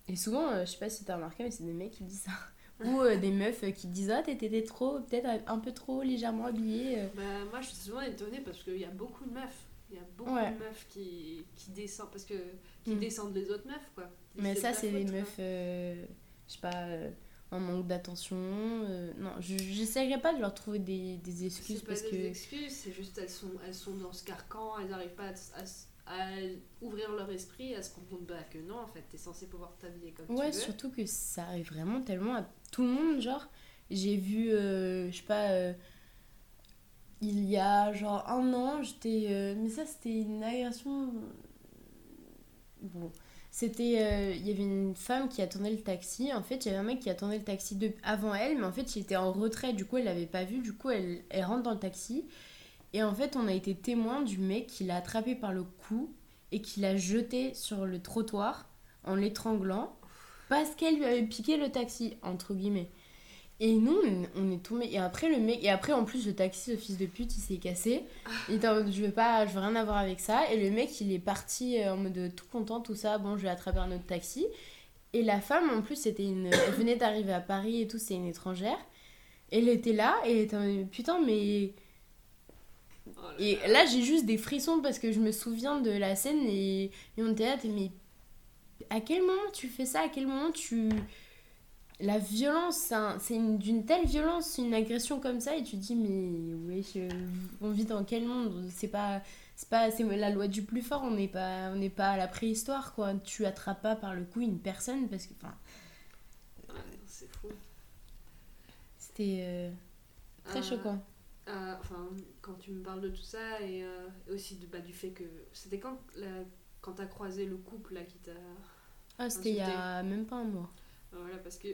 Et 0.08 0.16
souvent, 0.16 0.48
euh, 0.50 0.64
je 0.64 0.70
sais 0.72 0.78
pas 0.78 0.88
si 0.90 1.04
t'as 1.04 1.16
remarqué, 1.16 1.44
mais 1.44 1.50
c'est 1.50 1.64
des 1.64 1.72
mecs 1.72 1.92
qui 1.92 2.04
disent 2.04 2.22
ça. 2.22 2.30
Ou 2.84 3.00
euh, 3.00 3.16
des 3.16 3.30
meufs 3.30 3.64
qui 3.74 3.86
disent 3.86 4.10
Ah, 4.10 4.22
t'étais 4.22 4.62
trop, 4.64 5.00
peut-être 5.00 5.28
un 5.46 5.58
peu 5.58 5.72
trop 5.72 6.02
légèrement 6.02 6.46
habillée. 6.46 7.02
Bah, 7.14 7.22
moi, 7.50 7.60
je 7.60 7.68
suis 7.68 7.76
souvent 7.76 8.00
étonnée 8.00 8.40
parce 8.40 8.62
qu'il 8.64 8.78
y 8.78 8.84
a 8.84 8.90
beaucoup 8.90 9.24
de 9.24 9.30
meufs. 9.32 9.66
Il 9.90 9.96
y 9.96 10.00
a 10.00 10.04
beaucoup 10.16 10.34
Ouais. 10.34 10.52
de 10.52 10.58
meufs 10.58 10.86
qui, 10.88 11.44
qui 11.54 11.70
descendent 11.70 12.10
parce 12.10 12.24
que 12.24 12.34
qui 12.84 12.94
Mm. 12.94 12.98
descendent 12.98 13.34
les 13.34 13.50
autres 13.50 13.66
meufs 13.66 13.90
quoi. 13.94 14.04
Mais 14.36 14.54
ça, 14.56 14.72
c'est 14.72 14.90
quoi. 14.90 15.00
meufs, 15.12 15.34
je 15.38 16.04
sais 16.48 16.58
pas, 16.60 16.86
un 17.52 17.58
manque 17.60 17.86
d'attention. 17.86 18.36
euh, 18.38 19.12
non, 19.18 19.30
je- 19.40 19.56
j'essaierai 19.58 20.20
pas 20.20 20.34
de 20.34 20.40
leur 20.40 20.54
trouver 20.54 20.78
des, 20.80 21.18
des 21.18 21.46
excuses 21.46 21.76
C'est 21.78 21.82
pas 21.84 21.88
parce 21.90 22.02
des 22.02 22.10
que. 22.10 22.16
excuses, 22.16 22.72
c'est 22.72 22.92
juste 22.92 23.18
elles 23.18 23.30
sont, 23.30 23.52
elles 23.66 23.74
sont 23.74 23.94
dans 23.96 24.12
ce 24.12 24.24
carcan, 24.24 24.78
elles 24.80 24.88
n'arrivent 24.88 25.14
pas 25.14 25.28
à, 25.28 25.60
à- 25.60 26.24
à 26.24 26.30
ouvrir 26.80 27.12
leur 27.12 27.30
esprit, 27.30 27.74
à 27.74 27.82
se 27.82 27.94
rendre 27.94 28.08
compte 28.08 28.26
bah, 28.26 28.42
que 28.50 28.58
non, 28.58 28.78
en 28.80 28.86
fait, 28.86 29.02
t'es 29.10 29.18
censé 29.18 29.46
pouvoir 29.46 29.76
t'habiller 29.78 30.12
comme 30.12 30.26
Ouais, 30.30 30.50
tu 30.50 30.56
veux. 30.56 30.62
surtout 30.62 30.90
que 30.90 31.06
ça 31.06 31.44
arrive 31.44 31.68
vraiment 31.72 32.00
tellement 32.02 32.34
à 32.36 32.44
tout 32.72 32.82
le 32.82 32.88
monde. 32.88 33.20
Genre, 33.20 33.46
j'ai 33.90 34.16
vu, 34.16 34.50
euh, 34.52 35.10
je 35.10 35.16
sais 35.18 35.22
pas, 35.22 35.50
euh, 35.50 35.72
il 37.22 37.44
y 37.48 37.56
a 37.56 37.92
genre 37.92 38.28
un 38.28 38.52
an, 38.52 38.82
j'étais. 38.82 39.26
euh, 39.30 39.54
mais 39.56 39.68
ça, 39.70 39.86
c'était 39.86 40.20
une 40.20 40.42
agression. 40.42 41.12
Bon. 42.80 43.12
C'était. 43.52 44.02
euh, 44.02 44.34
Il 44.34 44.48
y 44.48 44.50
avait 44.50 44.64
une 44.64 44.96
femme 44.96 45.28
qui 45.28 45.42
attendait 45.42 45.70
le 45.70 45.80
taxi. 45.80 46.32
En 46.32 46.42
fait, 46.42 46.64
il 46.64 46.68
y 46.68 46.70
avait 46.70 46.78
un 46.80 46.82
mec 46.84 47.00
qui 47.00 47.10
attendait 47.10 47.38
le 47.38 47.44
taxi 47.44 47.76
de... 47.76 47.92
avant 48.02 48.34
elle, 48.34 48.58
mais 48.58 48.64
en 48.64 48.72
fait, 48.72 48.96
il 48.96 49.02
était 49.02 49.16
en 49.16 49.30
retrait. 49.32 49.74
Du 49.74 49.84
coup, 49.86 49.98
elle 49.98 50.06
l'avait 50.06 50.26
pas 50.26 50.44
vu. 50.44 50.58
Du 50.58 50.72
coup, 50.72 50.90
elle, 50.90 51.22
elle 51.30 51.44
rentre 51.44 51.62
dans 51.62 51.72
le 51.72 51.78
taxi. 51.78 52.24
Et 52.94 53.02
en 53.02 53.14
fait, 53.14 53.36
on 53.36 53.46
a 53.48 53.52
été 53.52 53.74
témoin 53.76 54.22
du 54.22 54.38
mec 54.38 54.66
qui 54.66 54.84
l'a 54.84 54.96
attrapé 54.96 55.34
par 55.36 55.52
le 55.52 55.64
cou 55.64 56.12
et 56.52 56.60
qui 56.62 56.80
l'a 56.80 56.96
jeté 56.96 57.54
sur 57.54 57.86
le 57.86 58.00
trottoir 58.02 58.68
en 59.04 59.14
l'étranglant 59.14 59.96
parce 60.48 60.74
qu'elle 60.74 60.96
lui 60.96 61.04
avait 61.04 61.22
piqué 61.24 61.56
le 61.56 61.70
taxi, 61.70 62.16
entre 62.22 62.54
guillemets. 62.54 62.90
Et 63.64 63.74
nous, 63.74 63.96
on- 64.34 64.50
est 64.50 64.60
tombé. 64.62 64.88
Et 64.90 64.98
après, 64.98 65.28
le 65.30 65.38
mec. 65.38 65.62
Et 65.62 65.70
après, 65.70 65.92
en 65.92 66.04
plus, 66.04 66.26
le 66.26 66.34
taxi, 66.34 66.72
ce 66.72 66.76
fils 66.76 66.98
de 66.98 67.06
pute, 67.06 67.36
il 67.36 67.40
s'est 67.40 67.58
cassé. 67.58 68.02
Il 68.48 68.56
était 68.56 68.66
en 68.66 68.74
mode, 68.74 68.92
je 68.92 69.00
veux 69.04 69.12
pas, 69.12 69.46
je 69.46 69.52
veux 69.52 69.60
rien 69.60 69.76
avoir 69.76 69.98
avec 69.98 70.18
ça. 70.18 70.50
Et 70.50 70.60
le 70.62 70.74
mec, 70.74 71.00
il 71.00 71.12
est 71.12 71.20
parti 71.20 71.78
euh, 71.80 71.94
en 71.94 71.96
mode 71.96 72.18
euh, 72.18 72.28
tout 72.34 72.44
content, 72.50 72.80
tout 72.80 72.96
ça. 72.96 73.18
Bon, 73.18 73.36
je 73.36 73.42
vais 73.44 73.48
attraper 73.48 73.78
un 73.78 73.92
autre 73.92 74.04
taxi. 74.06 74.44
Et 75.12 75.22
la 75.22 75.40
femme, 75.40 75.70
en 75.70 75.80
plus, 75.80 75.94
c'était 75.94 76.24
une. 76.24 76.46
Elle 76.52 76.72
venait 76.72 76.96
d'arriver 76.96 77.32
à 77.32 77.40
Paris 77.40 77.82
et 77.82 77.86
tout, 77.86 77.98
c'est 78.00 78.14
une 78.14 78.26
étrangère. 78.26 78.78
Elle 79.52 79.68
était 79.68 79.92
là, 79.92 80.16
et 80.26 80.32
elle 80.32 80.38
était 80.38 80.56
en 80.56 80.66
mode, 80.66 80.88
putain, 80.90 81.20
mais. 81.24 81.72
Oh 83.06 83.10
là 83.22 83.34
Et 83.38 83.58
là. 83.68 83.86
j'ai 83.86 84.02
juste 84.02 84.26
des 84.26 84.38
frissons 84.38 84.80
parce 84.82 84.98
que 84.98 85.12
je 85.12 85.20
me 85.20 85.30
souviens 85.30 85.80
de 85.80 85.90
la 85.90 86.16
scène 86.16 86.40
et, 86.48 86.84
et 86.86 87.22
on 87.22 87.30
était 87.32 87.44
là, 87.46 87.56
mais 87.64 87.90
à 88.90 89.00
quel 89.00 89.20
moment 89.20 89.50
tu 89.52 89.68
fais 89.68 89.86
ça? 89.86 90.00
À 90.00 90.08
quel 90.08 90.26
moment 90.26 90.50
tu. 90.50 90.88
La 92.02 92.18
violence, 92.18 92.76
c'est 92.76 92.94
un- 92.94 93.18
c'est 93.18 93.36
une- 93.36 93.56
d'une 93.58 93.86
telle 93.86 94.06
violence, 94.06 94.58
une 94.58 94.74
agression 94.74 95.20
comme 95.20 95.40
ça, 95.40 95.56
et 95.56 95.62
tu 95.62 95.72
te 95.78 95.82
dis, 95.82 95.94
mais 95.94 96.54
ouais, 96.74 97.08
on 97.62 97.70
vit 97.70 97.84
dans 97.86 98.04
quel 98.04 98.26
monde? 98.26 98.68
C'est 98.74 98.88
pas. 98.88 99.22
C'est 99.56 99.68
pas 99.68 99.90
c'est 99.92 100.02
la 100.04 100.30
loi 100.30 100.48
du 100.48 100.62
plus 100.64 100.82
fort, 100.82 101.02
on 101.04 101.12
n'est 101.12 101.28
pas, 101.28 101.70
on 101.72 101.76
n'est 101.76 101.90
pas 101.90 102.10
à 102.10 102.16
la 102.16 102.26
préhistoire, 102.28 102.94
quoi. 102.94 103.14
Tu 103.24 103.46
attrapes 103.46 103.82
pas 103.82 103.94
par 103.96 104.14
le 104.14 104.24
cou 104.24 104.40
une 104.40 104.58
personne 104.58 105.08
parce 105.08 105.26
que. 105.26 105.34
Enfin, 105.40 105.54
Ouais, 106.68 107.00
c'est 107.06 107.28
fou. 107.28 107.48
c'était 108.98 109.40
euh, 109.42 109.70
très 110.44 110.62
Euh, 110.62 110.62
choquant. 110.62 111.02
euh, 111.48 111.74
enfin, 111.80 112.08
quand 112.40 112.54
tu 112.54 112.72
me 112.72 112.82
parles 112.82 113.00
de 113.02 113.08
tout 113.10 113.22
ça 113.22 113.60
et 113.62 113.84
euh, 113.84 114.08
aussi 114.32 114.56
de, 114.56 114.66
bah, 114.66 114.80
du 114.80 114.92
fait 114.92 115.10
que. 115.10 115.24
C'était 115.52 115.78
quand, 115.80 115.98
la- 116.16 116.44
quand 116.80 116.94
t'as 116.94 117.06
croisé 117.06 117.46
le 117.46 117.56
couple 117.56 117.94
là 117.94 118.04
qui 118.04 118.18
t'a. 118.18 118.32
Ah, 119.18 119.30
c'était 119.30 119.50
il 119.50 119.56
y 119.56 119.60
a 119.60 120.02
même 120.02 120.26
pas 120.26 120.36
un 120.36 120.44
mois. 120.44 120.70
Voilà, 121.12 121.36
parce 121.38 121.58
que. 121.58 121.68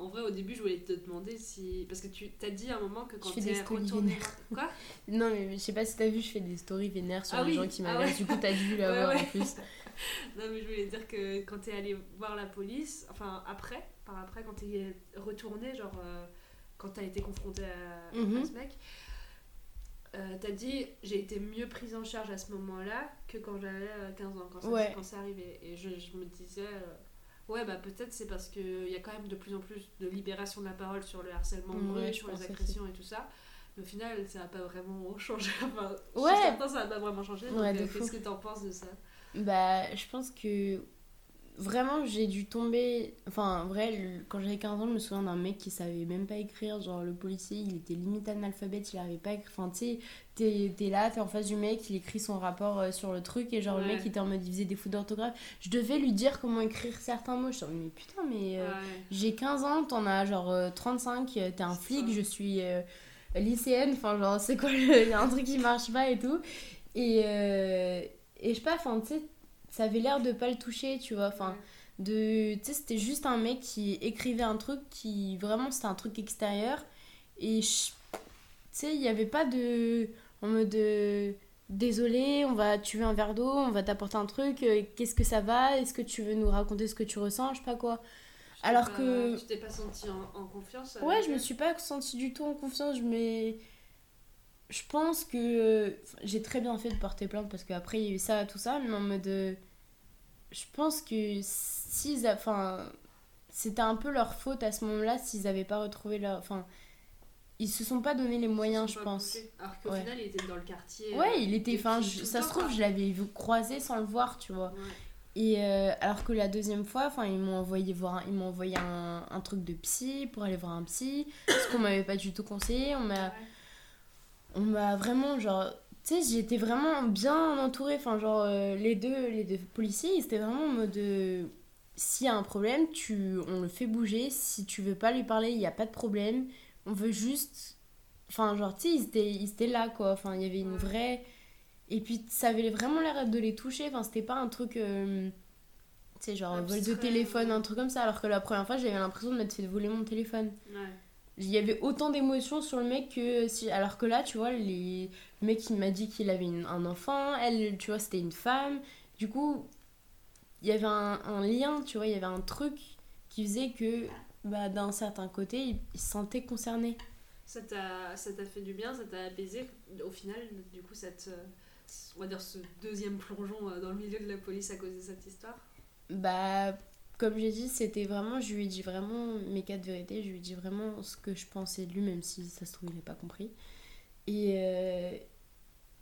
En 0.00 0.08
vrai, 0.08 0.22
au 0.22 0.30
début, 0.30 0.54
je 0.54 0.62
voulais 0.62 0.78
te 0.80 0.92
demander 0.94 1.36
si. 1.36 1.84
Parce 1.88 2.00
que 2.00 2.08
tu 2.08 2.30
t'as 2.38 2.50
dit 2.50 2.70
à 2.70 2.78
un 2.78 2.80
moment 2.80 3.04
que 3.04 3.16
quand 3.16 3.30
fais 3.30 3.40
des 3.42 3.52
t'es 3.52 3.54
stories 3.54 3.82
retourné. 3.84 4.12
vénères. 4.14 4.36
Quoi? 4.52 4.70
Non, 5.08 5.30
mais 5.30 5.52
je 5.52 5.56
sais 5.58 5.72
pas 5.74 5.84
si 5.84 5.96
t'as 5.96 6.08
vu, 6.08 6.20
je 6.20 6.28
fais 6.30 6.40
des 6.40 6.56
stories 6.56 6.88
vénères 6.88 7.26
sur 7.26 7.36
Ah 7.38 7.44
les 7.44 7.50
oui, 7.50 7.54
gens 7.56 7.68
qui 7.68 7.82
ah 7.84 7.92
m'agressent. 7.92 8.12
ouais. 8.18 8.24
Du 8.24 8.26
coup, 8.26 8.36
t'as 8.40 8.52
dû 8.52 8.76
l'avoir 8.78 9.08
Ouais, 9.10 9.14
ouais. 9.16 9.20
en 9.20 9.24
plus. 9.26 9.56
Non, 10.38 10.44
mais 10.50 10.60
je 10.60 10.64
voulais 10.66 10.86
dire 10.86 11.06
que 11.06 11.40
quand 11.42 11.58
t'es 11.58 11.72
allé 11.72 11.94
voir 12.16 12.34
la 12.34 12.46
police, 12.46 13.06
enfin 13.10 13.44
après, 13.46 13.86
par 14.06 14.18
après, 14.18 14.42
quand 14.42 14.54
t'es 14.54 14.96
retourné, 15.16 15.74
genre 15.74 15.92
euh, 16.02 16.24
quand 16.78 16.88
t'as 16.88 17.02
été 17.02 17.20
confronté 17.20 17.64
à, 17.64 18.08
à 18.08 18.14
Mhm. 18.14 18.46
ce 18.46 18.52
mec, 18.52 18.70
euh, 20.16 20.36
t'as 20.40 20.50
dit 20.52 20.86
j'ai 21.02 21.20
été 21.20 21.38
mieux 21.38 21.68
prise 21.68 21.94
en 21.94 22.02
charge 22.02 22.30
à 22.30 22.38
ce 22.38 22.50
moment-là 22.52 23.12
que 23.28 23.38
quand 23.38 23.58
j'avais 23.60 23.90
euh, 24.00 24.12
15 24.12 24.38
ans, 24.38 24.48
quand 24.50 24.60
ça 24.62 24.86
quand 24.94 25.02
c'est 25.02 25.16
arrivé. 25.16 25.58
Et 25.62 25.76
je, 25.76 25.90
je 25.90 26.16
me 26.16 26.24
disais, 26.24 26.62
euh, 26.62 26.94
ouais, 27.50 27.64
bah 27.64 27.76
peut-être 27.76 28.12
c'est 28.12 28.26
parce 28.26 28.48
qu'il 28.48 28.88
y 28.88 28.96
a 28.96 29.00
quand 29.00 29.12
même 29.12 29.28
de 29.28 29.36
plus 29.36 29.54
en 29.54 29.60
plus 29.60 29.90
de 30.00 30.08
libération 30.08 30.60
de 30.60 30.66
la 30.66 30.72
parole 30.72 31.02
sur 31.02 31.22
le 31.22 31.30
harcèlement 31.32 31.74
de 31.74 31.92
rue, 31.92 32.06
je 32.08 32.12
sur 32.12 32.30
les 32.30 32.42
agressions 32.42 32.86
et 32.86 32.92
tout 32.92 33.02
ça. 33.02 33.28
Mais 33.76 33.82
au 33.82 33.86
final, 33.86 34.26
ça 34.28 34.40
n'a 34.40 34.48
pas 34.48 34.62
vraiment 34.62 35.16
changé. 35.18 35.50
Enfin, 35.62 35.94
Ouais. 36.14 36.34
Chez 36.34 36.42
certains, 36.42 36.68
ça 36.68 36.84
n'a 36.84 36.86
pas 36.86 36.98
vraiment 36.98 37.22
changé. 37.22 37.50
Ouais, 37.50 37.76
qu'est-ce 37.76 38.10
que 38.12 38.16
t'en 38.16 38.36
penses 38.36 38.62
de 38.64 38.70
ça? 38.70 38.86
Bah, 39.34 39.94
je 39.94 40.06
pense 40.10 40.30
que 40.30 40.82
vraiment 41.58 42.04
j'ai 42.06 42.26
dû 42.26 42.46
tomber. 42.46 43.14
Enfin, 43.28 43.62
en 43.62 43.66
vrai, 43.66 44.22
quand 44.28 44.40
j'avais 44.40 44.56
15 44.58 44.80
ans, 44.80 44.86
je 44.88 44.92
me 44.94 44.98
souviens 44.98 45.22
d'un 45.24 45.36
mec 45.36 45.58
qui 45.58 45.70
savait 45.70 46.04
même 46.06 46.26
pas 46.26 46.36
écrire. 46.36 46.80
Genre, 46.80 47.02
le 47.02 47.12
policier, 47.12 47.58
il 47.58 47.76
était 47.76 47.94
limite 47.94 48.28
analphabète, 48.28 48.92
il 48.92 48.98
arrivait 48.98 49.18
pas 49.18 49.30
à 49.30 49.32
écrire. 49.34 49.50
Enfin, 49.56 49.70
tu 49.70 49.78
sais, 49.78 49.98
t'es 50.34 50.88
là, 50.90 51.10
t'es 51.10 51.20
en 51.20 51.26
face 51.26 51.46
du 51.46 51.56
mec, 51.56 51.88
il 51.90 51.96
écrit 51.96 52.18
son 52.20 52.38
rapport 52.38 52.78
euh, 52.80 52.92
sur 52.92 53.12
le 53.12 53.22
truc, 53.22 53.52
et 53.52 53.60
genre, 53.60 53.78
le 53.78 53.86
mec, 53.86 54.00
il 54.04 54.08
était 54.08 54.20
en 54.20 54.26
mode, 54.26 54.44
il 54.46 54.50
faisait 54.52 54.64
des 54.64 54.76
fautes 54.76 54.92
d'orthographe. 54.92 55.34
Je 55.60 55.68
devais 55.68 55.98
lui 55.98 56.12
dire 56.12 56.40
comment 56.40 56.60
écrire 56.60 56.94
certains 56.98 57.36
mots. 57.36 57.52
Je 57.52 57.58
suis 57.58 57.66
mais 57.72 57.90
putain, 57.90 58.22
mais. 58.28 58.58
euh, 58.58 58.68
Ouais. 58.68 58.74
J'ai 59.10 59.34
15 59.34 59.64
ans, 59.64 59.84
t'en 59.84 60.06
as 60.06 60.24
genre 60.26 60.50
euh, 60.50 60.70
35, 60.74 61.36
euh, 61.36 61.50
t'es 61.54 61.62
un 61.62 61.74
flic, 61.74 62.06
ça. 62.08 62.14
je 62.14 62.20
suis 62.22 62.60
euh, 62.62 62.80
lycéenne, 63.34 63.90
enfin 63.92 64.18
genre 64.18 64.40
c'est 64.40 64.56
quoi, 64.56 64.70
il 64.72 65.08
y 65.08 65.12
a 65.12 65.20
un 65.20 65.28
truc 65.28 65.44
qui 65.44 65.58
marche 65.58 65.92
pas 65.92 66.08
et 66.10 66.18
tout. 66.18 66.40
Et, 66.94 67.22
euh, 67.24 68.02
et 68.40 68.50
je 68.50 68.54
sais 68.54 68.60
pas, 68.62 68.74
enfin 68.76 69.00
tu 69.00 69.08
sais, 69.08 69.22
ça 69.70 69.84
avait 69.84 70.00
l'air 70.00 70.20
de 70.20 70.32
pas 70.32 70.48
le 70.50 70.56
toucher, 70.56 70.98
tu 70.98 71.14
vois, 71.14 71.28
enfin 71.28 71.56
de, 71.98 72.54
tu 72.54 72.60
sais, 72.64 72.72
c'était 72.74 72.98
juste 72.98 73.26
un 73.26 73.36
mec 73.36 73.60
qui 73.60 73.94
écrivait 74.00 74.42
un 74.42 74.56
truc 74.56 74.80
qui, 74.90 75.36
vraiment 75.38 75.70
c'était 75.70 75.86
un 75.86 75.94
truc 75.94 76.18
extérieur. 76.18 76.84
Et 77.38 77.62
je- 77.62 77.90
tu 78.12 78.18
sais, 78.72 78.94
il 78.94 79.00
y 79.02 79.08
avait 79.08 79.26
pas 79.26 79.44
de, 79.44 80.08
en 80.42 80.48
mode... 80.48 80.74
euh, 80.74 81.32
Désolé, 81.68 82.44
on 82.46 82.52
va 82.54 82.78
tuer 82.78 83.04
un 83.04 83.12
verre 83.14 83.32
d'eau, 83.32 83.48
on 83.48 83.70
va 83.70 83.84
t'apporter 83.84 84.16
un 84.16 84.26
truc, 84.26 84.64
euh, 84.64 84.82
qu'est-ce 84.96 85.14
que 85.14 85.22
ça 85.22 85.40
va 85.40 85.78
Est-ce 85.78 85.94
que 85.94 86.02
tu 86.02 86.20
veux 86.22 86.34
nous 86.34 86.48
raconter 86.50 86.88
ce 86.88 86.96
que 86.96 87.04
tu 87.04 87.20
ressens 87.20 87.54
Je 87.54 87.58
sais 87.60 87.64
pas 87.64 87.76
quoi. 87.76 88.02
Alors 88.64 88.90
pas- 88.90 88.96
que- 88.96 89.38
Tu 89.38 89.46
t'es 89.46 89.56
pas 89.56 89.70
senti 89.70 90.06
en, 90.10 90.40
en 90.40 90.46
confiance 90.46 90.98
Ouais, 91.00 91.14
avec 91.14 91.26
je 91.28 91.32
me 91.32 91.38
suis 91.38 91.54
pas 91.54 91.78
sentie 91.78 92.16
du 92.16 92.32
tout 92.32 92.44
en 92.44 92.54
confiance, 92.54 92.96
mais 93.02 93.56
je 94.70 94.82
pense 94.88 95.24
que 95.24 95.94
j'ai 96.22 96.40
très 96.42 96.60
bien 96.60 96.78
fait 96.78 96.88
de 96.90 96.94
porter 96.96 97.28
plainte 97.28 97.48
parce 97.50 97.64
qu'après 97.64 98.00
il 98.00 98.04
y 98.04 98.08
a 98.08 98.14
eu 98.14 98.18
ça, 98.18 98.46
tout 98.46 98.58
ça, 98.58 98.80
mais 98.84 98.92
en 98.94 99.00
mode. 99.00 99.26
euh, 99.26 99.54
Je 100.52 100.62
pense 100.72 101.02
que 101.02 101.38
s'ils. 101.42 102.26
a- 102.26 102.34
Enfin. 102.34 102.90
C'était 103.52 103.82
un 103.82 103.96
peu 103.96 104.10
leur 104.10 104.34
faute 104.34 104.62
à 104.62 104.70
ce 104.70 104.84
moment-là 104.84 105.18
s'ils 105.18 105.46
avaient 105.48 105.64
pas 105.64 105.78
retrouvé 105.82 106.18
leur. 106.18 106.38
Enfin. 106.38 106.64
Ils 107.58 107.68
se 107.68 107.84
sont 107.84 108.00
pas 108.00 108.14
donné 108.14 108.38
les 108.38 108.48
moyens, 108.48 108.90
je 108.92 108.98
pense. 109.00 109.24
poussés. 109.32 109.52
Alors 109.58 109.78
qu'au 109.80 109.90
Ouais. 109.90 110.00
final, 110.00 110.18
il 110.18 110.26
était 110.28 110.46
dans 110.46 110.54
le 110.56 110.62
quartier. 110.62 111.14
Ouais, 111.14 111.28
euh, 111.32 111.36
il 111.40 111.52
était. 111.52 111.72
depuis 111.72 111.86
Enfin, 111.86 112.00
ça 112.02 112.40
se 112.42 112.48
trouve, 112.48 112.62
quoi. 112.64 112.72
je 112.72 112.80
l'avais 112.80 113.10
vu 113.10 113.26
croiser 113.26 113.80
sans 113.80 113.96
le 113.98 114.04
voir, 114.04 114.38
tu 114.38 114.52
vois. 114.52 114.68
Ouais. 114.72 114.80
Et 115.36 115.62
euh, 115.62 115.92
alors 116.00 116.24
que 116.24 116.32
la 116.32 116.48
deuxième 116.48 116.84
fois, 116.84 117.06
enfin, 117.08 117.26
ils 117.26 117.38
m'ont 117.38 117.56
envoyé 117.58 117.92
voir, 117.92 118.14
un- 118.16 118.22
ils 118.26 118.32
m'ont 118.32 118.46
envoyé 118.48 118.76
un, 118.78 119.26
un 119.30 119.40
truc 119.40 119.62
de 119.62 119.74
psy 119.74 120.26
pour 120.32 120.42
aller 120.44 120.56
voir 120.56 120.72
un 120.72 120.82
psy, 120.84 121.26
ce 121.48 121.70
qu'on 121.72 121.78
m'avait 121.80 122.02
pas 122.02 122.16
du 122.16 122.32
tout 122.32 122.42
conseillé. 122.44 122.96
On 122.96 123.00
m'a, 123.00 123.26
Ouais. 123.26 123.32
On 124.54 124.60
m'a 124.60 124.96
vraiment 124.96 125.38
genre, 125.38 125.70
tu 126.04 126.22
sais, 126.22 126.36
j'étais 126.36 126.56
vraiment 126.56 127.02
bien 127.04 127.58
entourée. 127.58 127.96
Enfin, 127.96 128.18
genre 128.18 128.42
euh, 128.42 128.74
les 128.76 128.94
deux, 128.94 129.28
les 129.30 129.44
deux 129.44 129.58
policiers, 129.74 130.10
ils 130.16 130.24
étaient 130.24 130.38
vraiment 130.38 130.64
en 130.64 130.68
mode, 130.68 130.96
euh, 130.96 131.46
s'il 131.96 132.26
y 132.26 132.30
a 132.30 132.34
un 132.34 132.42
problème, 132.42 132.88
tu, 132.92 133.38
on 133.48 133.60
le 133.60 133.68
fait 133.68 133.86
bouger. 133.86 134.30
Si 134.30 134.64
tu 134.66 134.82
veux 134.82 134.94
pas 134.94 135.12
lui 135.12 135.24
parler, 135.24 135.50
il 135.50 135.58
y 135.60 135.66
a 135.66 135.70
pas 135.70 135.86
de 135.86 135.90
problème. 135.90 136.46
On 136.86 136.92
veut 136.92 137.12
juste, 137.12 137.78
enfin, 138.30 138.56
genre, 138.56 138.74
tu 138.76 138.82
sais, 138.82 138.94
ils 138.94 139.02
étaient, 139.04 139.30
ils 139.30 139.50
étaient 139.50 139.66
là 139.66 139.88
quoi. 139.88 140.12
Enfin, 140.12 140.34
il 140.36 140.42
y 140.42 140.46
avait 140.46 140.60
une 140.60 140.76
vraie 140.76 141.24
et 141.88 142.00
puis 142.00 142.24
ça 142.28 142.48
avait 142.48 142.70
vraiment 142.70 143.00
l'air 143.00 143.28
de 143.28 143.38
les 143.38 143.54
toucher. 143.54 143.86
Enfin, 143.88 144.02
c'était 144.02 144.22
pas 144.22 144.34
un 144.36 144.48
truc. 144.48 144.76
euh, 144.76 145.28
tu 146.20 146.26
sais, 146.26 146.36
genre 146.36 146.62
vol 146.62 146.82
de 146.82 146.94
téléphone, 146.94 147.50
un 147.50 147.60
truc 147.62 147.76
comme 147.78 147.90
ça. 147.90 148.02
Alors 148.02 148.20
que 148.20 148.26
la 148.26 148.40
première 148.40 148.66
fois, 148.66 148.76
j'avais 148.76 148.92
l'impression 148.98 149.30
de 149.32 149.36
m'être 149.38 149.54
fait 149.54 149.66
voler 149.66 149.88
mon 149.88 150.04
téléphone. 150.04 150.52
Ouais. 150.68 150.88
Il 151.40 151.46
y 151.50 151.58
avait 151.58 151.80
autant 151.80 152.10
d'émotions 152.10 152.62
sur 152.62 152.78
le 152.78 152.84
mec 152.86 153.10
que 153.16 153.48
si. 153.48 153.70
Alors 153.70 153.98
que 153.98 154.06
là, 154.06 154.22
tu 154.22 154.38
vois, 154.38 154.52
les... 154.52 155.10
le 155.42 155.46
mec 155.46 155.68
il 155.70 155.76
m'a 155.76 155.90
dit 155.90 156.08
qu'il 156.08 156.30
avait 156.30 156.44
une- 156.46 156.66
un 156.66 156.86
enfant. 156.86 157.34
Elle, 157.36 157.78
tu 157.78 157.90
vois, 157.90 157.98
c'était 157.98 158.20
une 158.20 158.32
femme. 158.32 158.80
Du 159.18 159.28
coup, 159.28 159.66
il 160.62 160.68
y 160.68 160.72
avait 160.72 160.86
un, 160.86 161.20
un 161.24 161.42
lien, 161.46 161.82
tu 161.82 161.98
vois, 161.98 162.06
il 162.06 162.12
y 162.12 162.16
avait 162.16 162.24
un 162.26 162.40
truc 162.42 162.74
qui 163.30 163.44
faisait 163.46 163.70
que 163.72 164.06
bah, 164.44 164.68
d'un 164.70 164.92
certain 164.92 165.28
côté, 165.28 165.58
il, 165.62 165.78
il 165.94 166.00
se 166.00 166.08
sentait 166.10 166.42
concerné. 166.44 166.96
Ça 167.44 167.60
t'a 167.62 168.16
ça 168.16 168.32
t'a 168.32 168.44
fait 168.46 168.62
du 168.62 168.72
bien, 168.74 168.94
ça 168.94 169.04
t'a 169.04 169.24
apaisé. 169.24 169.68
Au 170.04 170.10
final, 170.10 170.40
du 170.72 170.82
coup, 170.82 170.94
cette, 170.94 171.28
on 172.16 172.20
va 172.20 172.26
dire 172.26 172.40
ce 172.40 172.58
deuxième 172.82 173.18
plongeon 173.18 173.68
euh, 173.70 173.80
dans 173.80 173.90
le 173.90 173.96
milieu 173.96 174.18
de 174.20 174.26
la 174.26 174.38
police 174.38 174.70
à 174.70 174.76
cause 174.76 174.94
de 174.94 175.00
cette 175.00 175.26
histoire? 175.26 175.58
Bah, 176.10 176.76
comme 177.20 177.38
j'ai 177.38 177.52
dit, 177.52 177.68
c'était 177.68 178.04
vraiment, 178.06 178.40
je 178.40 178.54
lui 178.54 178.64
ai 178.64 178.68
dit 178.68 178.82
vraiment 178.82 179.34
mes 179.50 179.62
quatre 179.62 179.84
vérités, 179.84 180.22
je 180.24 180.30
lui 180.30 180.38
ai 180.38 180.40
dit 180.40 180.54
vraiment 180.54 181.02
ce 181.02 181.16
que 181.18 181.34
je 181.34 181.46
pensais 181.46 181.86
de 181.86 181.92
lui, 181.94 182.02
même 182.02 182.22
si 182.22 182.44
ça 182.50 182.66
se 182.66 182.72
trouve, 182.74 182.90
il 182.92 182.96
n'a 182.96 183.02
pas 183.02 183.14
compris. 183.14 183.52
Et, 184.28 184.54
euh, 184.58 185.12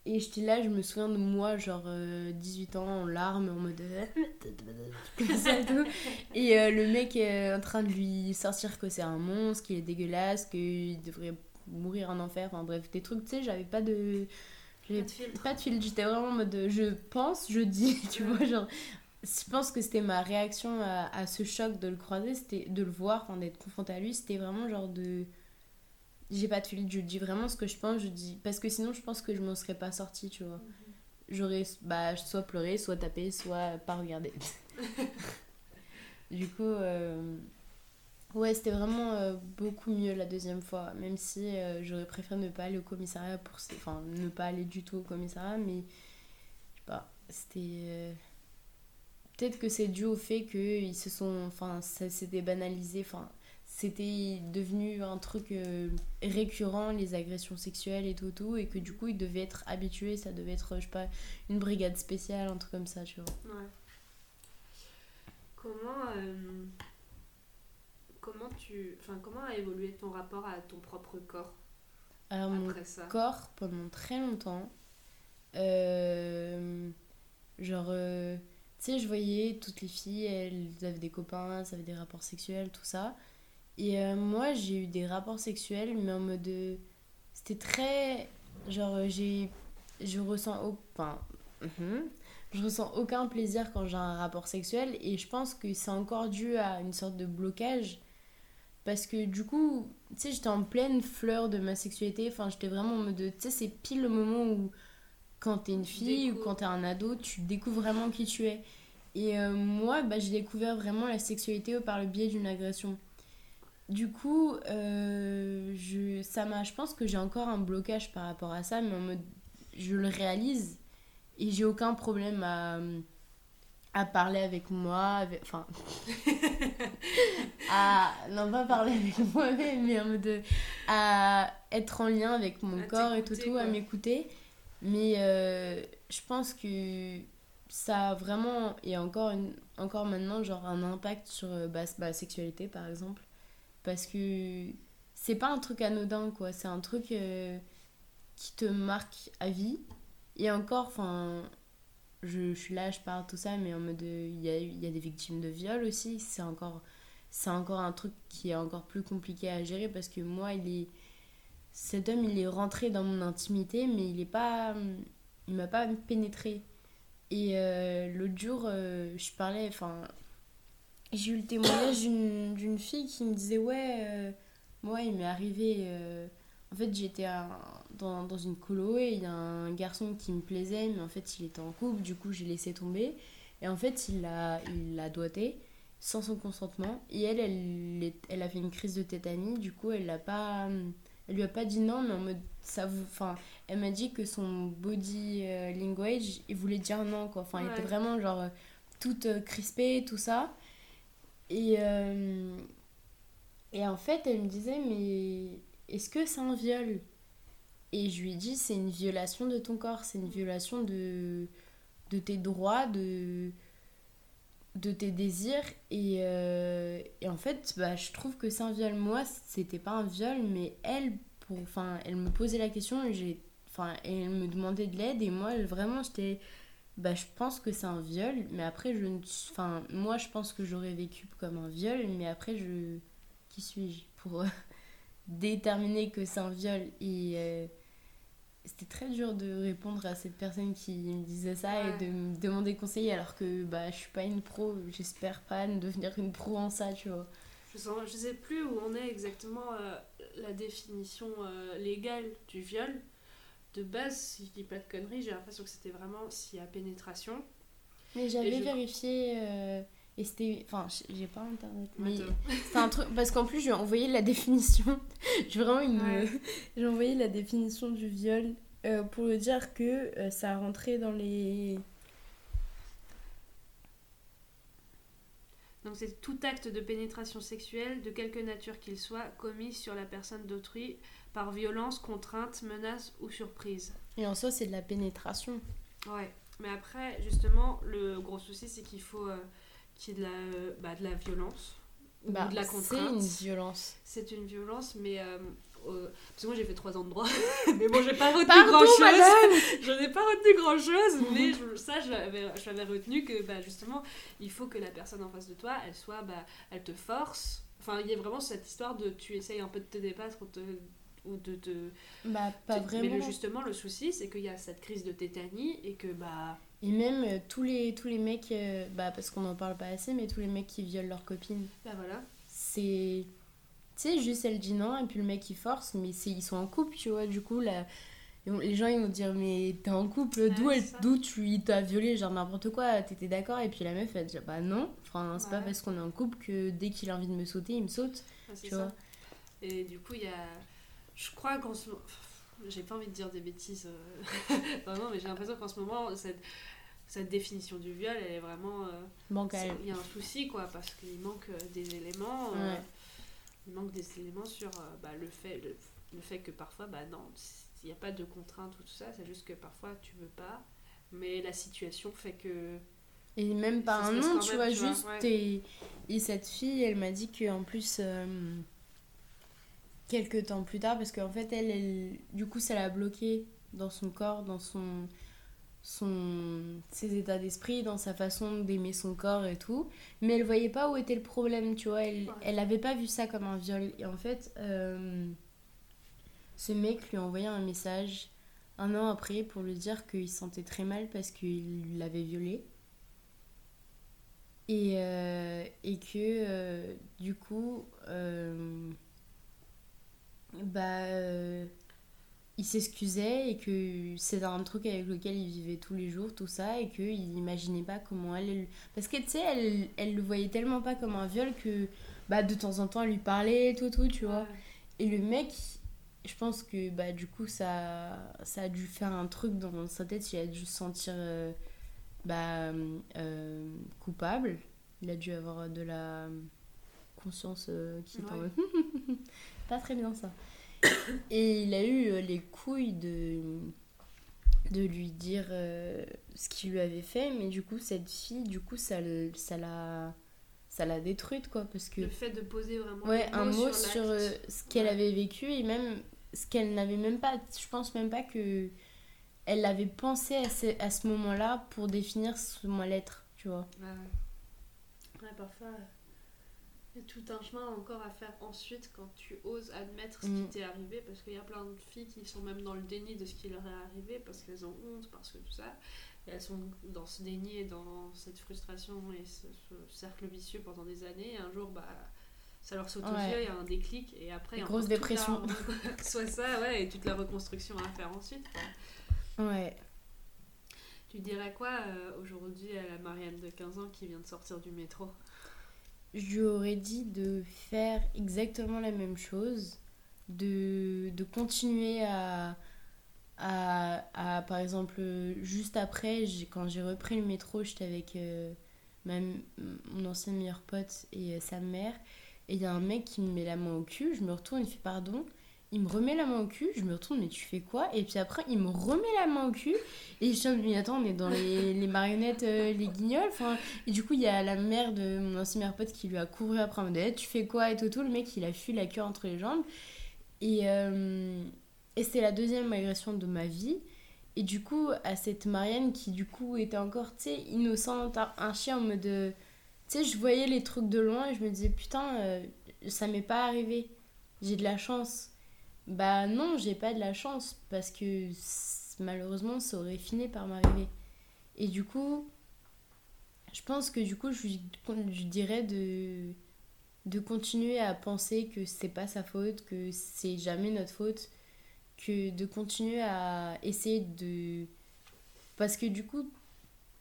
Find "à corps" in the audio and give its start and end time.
132.80-133.14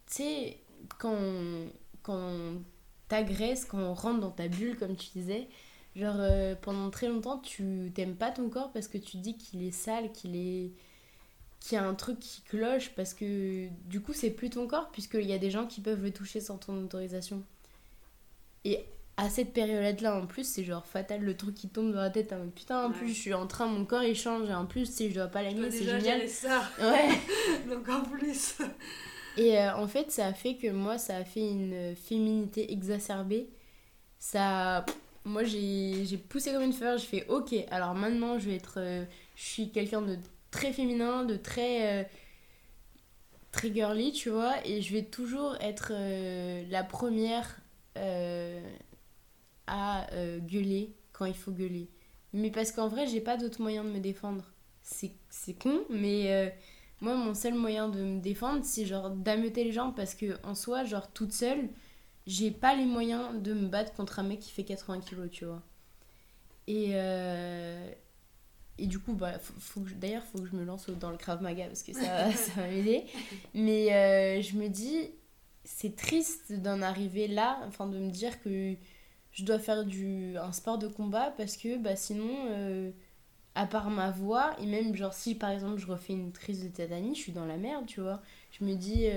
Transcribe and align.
tu 0.07 0.13
sais, 0.13 0.57
quand, 0.97 1.67
quand 2.03 2.15
on 2.17 2.63
t'agresse, 3.09 3.65
quand 3.65 3.79
on 3.79 3.93
rentre 3.93 4.21
dans 4.21 4.31
ta 4.31 4.47
bulle, 4.47 4.77
comme 4.77 4.95
tu 4.95 5.09
disais, 5.13 5.49
genre 5.97 6.15
euh, 6.19 6.55
pendant 6.61 6.89
très 6.89 7.07
longtemps, 7.09 7.39
tu 7.39 7.91
t'aimes 7.93 8.15
pas 8.15 8.31
ton 8.31 8.49
corps 8.49 8.71
parce 8.71 8.87
que 8.87 8.97
tu 8.97 9.17
dis 9.17 9.37
qu'il 9.37 9.63
est 9.63 9.71
sale, 9.71 10.11
qu'il 10.13 10.35
est 10.35 10.71
qu'il 11.59 11.75
y 11.75 11.79
a 11.79 11.83
un 11.83 11.95
truc 11.95 12.19
qui 12.19 12.41
cloche 12.43 12.91
parce 12.95 13.13
que 13.15 13.67
du 13.89 13.99
coup 13.99 14.13
c'est 14.13 14.29
plus 14.29 14.49
ton 14.51 14.67
corps 14.67 14.89
puisqu'il 14.91 15.25
y 15.25 15.33
a 15.33 15.39
des 15.39 15.49
gens 15.51 15.65
qui 15.65 15.81
peuvent 15.81 16.03
le 16.03 16.11
toucher 16.11 16.39
sans 16.39 16.57
ton 16.57 16.77
autorisation. 16.83 17.43
Et 18.63 18.85
à 19.17 19.29
cette 19.31 19.53
période-là 19.53 20.15
en 20.15 20.27
plus 20.27 20.43
c'est 20.47 20.63
genre 20.63 20.85
fatal 20.85 21.21
le 21.21 21.35
truc 21.35 21.55
qui 21.55 21.67
tombe 21.69 21.91
dans 21.93 22.01
la 22.01 22.11
tête. 22.11 22.31
hein. 22.31 22.45
Putain 22.55 22.85
en 22.85 22.89
Ouais. 22.91 22.97
plus 22.97 23.07
je 23.09 23.13
suis 23.19 23.33
en 23.33 23.47
train, 23.47 23.65
mon 23.65 23.85
corps 23.85 24.03
il 24.03 24.15
change 24.15 24.47
et 24.49 24.53
en 24.53 24.67
plus 24.67 24.85
si 24.85 25.09
je 25.09 25.15
dois 25.15 25.27
pas 25.27 25.41
l'aimer 25.41 25.71
c'est 25.71 25.83
génial. 25.85 26.29
ça, 26.29 26.61
Ouais. 26.79 27.09
donc 27.69 27.89
en 27.89 28.01
plus. 28.03 28.55
Et 29.37 29.57
euh, 29.59 29.75
en 29.75 29.87
fait, 29.87 30.11
ça 30.11 30.25
a 30.27 30.33
fait 30.33 30.55
que 30.55 30.67
moi, 30.71 30.97
ça 30.97 31.17
a 31.17 31.23
fait 31.23 31.47
une 31.47 31.95
féminité 31.95 32.71
exacerbée. 32.73 33.49
Ça. 34.17 34.83
Moi 35.27 35.43
j'ai 35.43 36.05
poussé 36.29 36.51
comme 36.51 36.63
une 36.63 36.73
fleur, 36.73 36.97
j'ai 36.97 37.05
fait 37.07 37.27
ok, 37.29 37.53
alors 37.71 37.93
maintenant 37.95 38.39
je 38.39 38.49
vais 38.49 38.55
être. 38.55 38.75
euh, 38.79 39.05
je 39.35 39.43
suis 39.43 39.71
quelqu'un 39.71 40.01
de 40.01 40.17
très 40.51 40.73
féminin, 40.73 41.25
de 41.25 41.35
très. 41.37 42.01
euh, 42.01 42.05
très 43.51 43.73
girly, 43.73 44.11
tu 44.11 44.29
vois, 44.29 44.55
et 44.65 44.81
je 44.81 44.93
vais 44.93 45.03
toujours 45.03 45.55
être 45.61 45.91
euh, 45.93 46.63
la 46.69 46.83
première 46.83 47.57
à 49.65 50.07
gueuler 50.39 50.93
quand 51.13 51.25
il 51.25 51.33
faut 51.35 51.51
gueuler. 51.51 51.89
Mais 52.33 52.51
parce 52.51 52.71
qu'en 52.71 52.87
vrai, 52.87 53.07
j'ai 53.07 53.21
pas 53.21 53.37
d'autre 53.37 53.61
moyen 53.61 53.83
de 53.83 53.89
me 53.89 53.99
défendre. 53.99 54.43
C'est 54.81 55.13
con, 55.59 55.81
mais 55.89 56.53
moi, 57.01 57.15
mon 57.15 57.33
seul 57.33 57.55
moyen 57.55 57.89
de 57.89 57.99
me 58.03 58.19
défendre, 58.21 58.63
c'est 58.63 58.85
genre 58.85 59.09
d'ameuter 59.09 59.63
les 59.63 59.71
gens 59.71 59.91
parce 59.91 60.13
que 60.15 60.37
en 60.43 60.55
soi, 60.55 60.83
genre 60.83 61.11
toute 61.11 61.33
seule, 61.33 61.69
j'ai 62.27 62.51
pas 62.51 62.75
les 62.75 62.85
moyens 62.85 63.41
de 63.41 63.53
me 63.53 63.67
battre 63.67 63.93
contre 63.93 64.19
un 64.19 64.23
mec 64.23 64.41
qui 64.41 64.51
fait 64.51 64.65
80 64.65 64.99
kilos, 64.99 65.29
tu 65.31 65.45
vois. 65.45 65.63
Et, 66.67 66.89
euh, 66.91 67.89
et 68.77 68.85
du 68.85 68.99
coup, 68.99 69.13
bah, 69.13 69.39
faut, 69.39 69.53
faut 69.59 69.79
que 69.79 69.91
d'ailleurs, 69.93 70.25
faut 70.25 70.39
que 70.39 70.45
je 70.45 70.55
me 70.55 70.65
lance 70.65 70.89
dans 70.89 71.09
le 71.09 71.17
Krav 71.17 71.41
Maga 71.41 71.67
parce 71.67 71.83
que 71.83 71.93
ça, 71.93 72.29
ça 72.33 72.61
va 72.61 72.67
m'aider. 72.67 73.05
Mais 73.53 73.93
euh, 73.93 74.41
je 74.41 74.57
me 74.57 74.67
dis, 74.67 75.09
c'est 75.63 75.95
triste 75.95 76.51
d'en 76.51 76.81
arriver 76.81 77.29
là, 77.29 77.59
enfin 77.65 77.87
de 77.87 77.97
me 77.97 78.09
dire 78.09 78.41
que 78.41 78.75
je 79.31 79.45
dois 79.45 79.59
faire 79.59 79.85
du, 79.85 80.37
un 80.37 80.51
sport 80.51 80.77
de 80.77 80.89
combat 80.89 81.33
parce 81.37 81.55
que 81.55 81.77
bah, 81.77 81.95
sinon, 81.95 82.29
euh, 82.49 82.91
à 83.55 83.65
part 83.67 83.89
ma 83.89 84.11
voix, 84.11 84.53
et 84.59 84.65
même 84.65 84.93
genre 84.95 85.13
si 85.13 85.33
par 85.33 85.51
exemple 85.51 85.77
je 85.77 85.87
refais 85.87 86.11
une 86.11 86.33
crise 86.33 86.61
de 86.61 86.67
tétanie, 86.67 87.15
je 87.15 87.21
suis 87.21 87.31
dans 87.31 87.45
la 87.45 87.55
merde, 87.55 87.85
tu 87.85 88.01
vois. 88.01 88.21
Je 88.51 88.65
me 88.65 88.75
dis, 88.75 89.07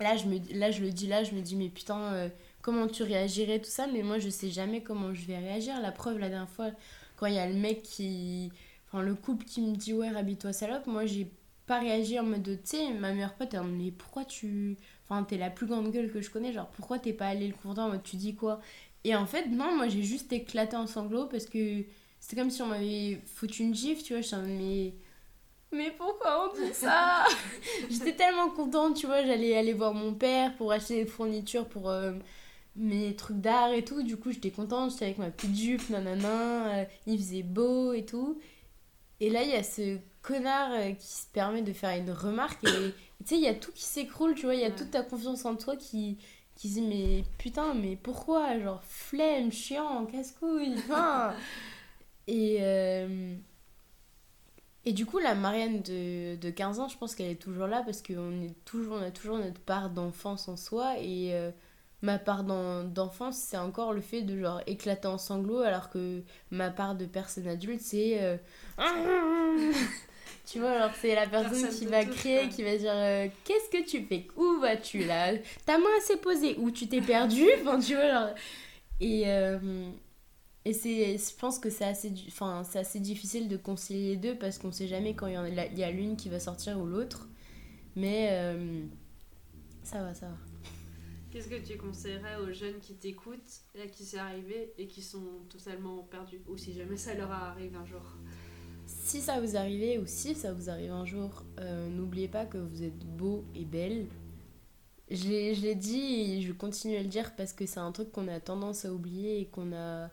là, 0.00 0.16
je 0.16 0.26
me, 0.26 0.38
là 0.58 0.70
je 0.70 0.82
le 0.82 0.90
dis 0.90 1.06
là, 1.06 1.24
je 1.24 1.34
me 1.34 1.40
dis, 1.40 1.56
mais 1.56 1.68
putain, 1.68 1.98
euh, 2.14 2.28
comment 2.62 2.86
tu 2.88 3.02
réagirais, 3.02 3.60
tout 3.60 3.70
ça, 3.70 3.86
mais 3.86 4.02
moi 4.02 4.18
je 4.18 4.28
sais 4.28 4.50
jamais 4.50 4.82
comment 4.82 5.14
je 5.14 5.26
vais 5.26 5.38
réagir. 5.38 5.80
La 5.80 5.92
preuve, 5.92 6.18
la 6.18 6.28
dernière 6.28 6.48
fois, 6.50 6.70
quand 7.16 7.26
il 7.26 7.34
y 7.34 7.38
a 7.38 7.48
le 7.48 7.54
mec 7.54 7.82
qui. 7.82 8.50
Enfin, 8.88 9.02
le 9.02 9.14
couple 9.14 9.44
qui 9.44 9.60
me 9.60 9.76
dit, 9.76 9.92
ouais, 9.92 10.08
habille-toi 10.08 10.52
salope, 10.52 10.86
moi 10.86 11.04
j'ai 11.06 11.30
pas 11.66 11.78
réagi 11.80 12.18
en 12.18 12.24
mode, 12.24 12.42
de, 12.42 12.54
tu 12.54 12.60
sais, 12.64 12.92
ma 12.94 13.12
meilleure 13.12 13.34
pote, 13.34 13.52
elle 13.52 13.62
me 13.62 13.78
dit, 13.78 13.84
mais 13.86 13.90
pourquoi 13.92 14.24
tu. 14.24 14.76
Enfin, 15.04 15.22
t'es 15.24 15.36
la 15.38 15.50
plus 15.50 15.66
grande 15.66 15.90
gueule 15.92 16.10
que 16.10 16.20
je 16.20 16.30
connais, 16.30 16.52
genre 16.52 16.68
pourquoi 16.68 16.98
t'es 16.98 17.12
pas 17.12 17.28
allé 17.28 17.46
le 17.48 17.52
confronter 17.54 17.80
en 17.82 17.88
mode, 17.90 18.02
tu 18.02 18.16
dis 18.16 18.34
quoi? 18.34 18.60
Et 19.04 19.14
en 19.14 19.26
fait, 19.26 19.46
non, 19.46 19.76
moi 19.76 19.88
j'ai 19.88 20.02
juste 20.02 20.32
éclaté 20.32 20.76
en 20.76 20.86
sanglots 20.86 21.26
parce 21.26 21.46
que 21.46 21.84
c'était 22.20 22.36
comme 22.36 22.50
si 22.50 22.62
on 22.62 22.66
m'avait 22.66 23.20
foutu 23.26 23.62
une 23.62 23.74
gifle, 23.74 24.02
tu 24.02 24.14
vois, 24.14 24.22
je 24.22 24.36
mais. 24.36 24.94
Mais 25.72 25.90
pourquoi 25.92 26.50
on 26.50 26.54
dit 26.54 26.72
ça 26.72 27.24
J'étais 27.90 28.14
tellement 28.16 28.48
contente, 28.50 28.96
tu 28.96 29.06
vois, 29.06 29.22
j'allais 29.24 29.56
aller 29.56 29.74
voir 29.74 29.92
mon 29.94 30.14
père 30.14 30.54
pour 30.56 30.72
acheter 30.72 31.04
des 31.04 31.10
fournitures 31.10 31.68
pour 31.68 31.90
euh, 31.90 32.12
mes 32.76 33.14
trucs 33.16 33.40
d'art 33.40 33.72
et 33.72 33.84
tout. 33.84 34.02
Du 34.02 34.16
coup, 34.16 34.32
j'étais 34.32 34.50
contente, 34.50 34.92
j'étais 34.92 35.04
avec 35.06 35.18
ma 35.18 35.30
petite 35.30 35.54
jupe, 35.56 35.90
nanana, 35.90 36.80
euh, 36.80 36.84
il 37.06 37.18
faisait 37.18 37.42
beau 37.42 37.92
et 37.92 38.04
tout. 38.06 38.38
Et 39.20 39.30
là, 39.30 39.42
il 39.42 39.50
y 39.50 39.54
a 39.54 39.62
ce 39.62 39.98
connard 40.22 40.70
euh, 40.72 40.92
qui 40.92 41.06
se 41.08 41.26
permet 41.32 41.62
de 41.62 41.72
faire 41.72 41.96
une 41.98 42.10
remarque 42.12 42.64
et 42.64 42.94
tu 43.20 43.26
sais, 43.26 43.36
il 43.36 43.42
y 43.42 43.48
a 43.48 43.54
tout 43.54 43.72
qui 43.72 43.84
s'écroule, 43.84 44.34
tu 44.34 44.46
vois, 44.46 44.54
il 44.54 44.60
y 44.60 44.64
a 44.64 44.70
Ouais. 44.70 44.74
toute 44.74 44.90
ta 44.92 45.02
confiance 45.02 45.44
en 45.44 45.56
toi 45.56 45.76
qui, 45.76 46.18
qui 46.54 46.68
se 46.68 46.74
dit, 46.74 46.82
mais 46.82 47.24
putain, 47.38 47.74
mais 47.74 47.96
pourquoi 47.96 48.58
Genre, 48.60 48.82
flemme, 48.84 49.52
chiant, 49.52 50.06
casse-couille, 50.06 50.74
enfin. 50.78 51.34
Et, 52.28 52.58
et 54.88 54.92
du 54.92 55.06
coup, 55.06 55.18
la 55.18 55.34
Marianne 55.34 55.80
de, 55.82 56.36
de 56.36 56.50
15 56.50 56.80
ans, 56.80 56.88
je 56.88 56.96
pense 56.96 57.14
qu'elle 57.14 57.30
est 57.30 57.34
toujours 57.42 57.66
là 57.66 57.82
parce 57.84 58.02
qu'on 58.02 58.42
est 58.42 58.54
toujours, 58.64 58.96
on 59.00 59.02
a 59.02 59.10
toujours 59.10 59.38
notre 59.38 59.60
part 59.60 59.90
d'enfance 59.90 60.48
en 60.48 60.56
soi. 60.56 60.94
Et 61.00 61.34
euh, 61.34 61.50
ma 62.02 62.18
part 62.18 62.44
d'en- 62.44 62.84
d'enfance, 62.84 63.36
c'est 63.38 63.56
encore 63.58 63.92
le 63.92 64.00
fait 64.00 64.22
de 64.22 64.38
genre 64.38 64.60
éclater 64.66 65.08
en 65.08 65.18
sanglots, 65.18 65.60
alors 65.62 65.90
que 65.90 66.22
ma 66.50 66.70
part 66.70 66.94
de 66.94 67.06
personne 67.06 67.46
adulte, 67.48 67.80
c'est. 67.80 68.18
euh, 68.22 68.36
tu 70.46 70.60
vois, 70.60 70.70
alors 70.70 70.90
c'est 71.00 71.14
la 71.14 71.26
personne 71.26 71.50
Personne 71.62 71.70
qui 71.78 71.86
va 71.86 72.04
touche, 72.04 72.14
crier, 72.16 72.40
quoi. 72.40 72.48
qui 72.48 72.62
va 72.62 72.76
dire 72.76 72.92
euh, 72.94 73.26
Qu'est-ce 73.44 73.70
que 73.70 73.84
tu 73.86 74.02
fais? 74.04 74.26
Où 74.36 74.58
vas-tu 74.60 75.04
là? 75.04 75.32
Ta 75.66 75.78
main 75.78 75.84
s'est 76.02 76.16
posée 76.16 76.56
Où 76.58 76.70
tu 76.70 76.88
t'es 76.88 77.00
perdu 77.02 77.44
Enfin, 77.60 77.78
tu 77.78 77.94
vois, 77.94 78.08
genre. 78.10 78.28
Et. 79.00 79.24
Et 80.64 80.72
c'est, 80.72 81.16
je 81.16 81.36
pense 81.36 81.58
que 81.58 81.70
c'est 81.70 81.84
assez, 81.84 82.12
enfin, 82.26 82.62
c'est 82.64 82.78
assez 82.78 83.00
difficile 83.00 83.48
de 83.48 83.56
concilier 83.56 84.10
les 84.10 84.16
deux 84.16 84.36
parce 84.36 84.58
qu'on 84.58 84.72
sait 84.72 84.88
jamais 84.88 85.14
quand 85.14 85.26
il 85.26 85.34
y, 85.34 85.36
a, 85.36 85.66
il 85.66 85.78
y 85.78 85.84
a 85.84 85.90
l'une 85.90 86.16
qui 86.16 86.28
va 86.28 86.40
sortir 86.40 86.78
ou 86.78 86.86
l'autre. 86.86 87.28
Mais 87.96 88.28
euh, 88.30 88.84
ça 89.82 90.02
va, 90.02 90.14
ça 90.14 90.28
va. 90.28 90.36
Qu'est-ce 91.30 91.48
que 91.48 91.66
tu 91.66 91.76
conseillerais 91.76 92.36
aux 92.36 92.52
jeunes 92.52 92.78
qui 92.80 92.94
t'écoutent, 92.94 93.62
et 93.74 93.82
à 93.82 93.86
qui 93.86 94.04
c'est 94.04 94.18
arrivé 94.18 94.72
et 94.78 94.86
qui 94.86 95.02
sont 95.02 95.40
totalement 95.48 96.02
perdus? 96.04 96.40
Ou 96.48 96.56
si 96.56 96.72
jamais 96.72 96.96
ça 96.96 97.14
leur 97.14 97.30
arrive 97.30 97.76
un 97.76 97.84
jour? 97.84 98.00
Si 98.86 99.20
ça 99.20 99.38
vous 99.40 99.56
arrive 99.56 100.00
ou 100.02 100.06
si 100.06 100.34
ça 100.34 100.54
vous 100.54 100.70
arrive 100.70 100.90
un 100.90 101.04
jour, 101.04 101.44
euh, 101.60 101.90
n'oubliez 101.90 102.28
pas 102.28 102.46
que 102.46 102.56
vous 102.56 102.82
êtes 102.82 103.04
beau 103.04 103.44
et 103.54 103.64
belle. 103.64 104.06
Je 105.10 105.60
l'ai 105.60 105.74
dit 105.74 106.36
et 106.36 106.40
je 106.40 106.52
continue 106.52 106.96
à 106.96 107.02
le 107.02 107.08
dire 107.08 107.34
parce 107.36 107.52
que 107.52 107.66
c'est 107.66 107.80
un 107.80 107.92
truc 107.92 108.10
qu'on 108.12 108.28
a 108.28 108.40
tendance 108.40 108.84
à 108.84 108.92
oublier 108.92 109.40
et 109.40 109.46
qu'on 109.46 109.72
a, 109.72 110.10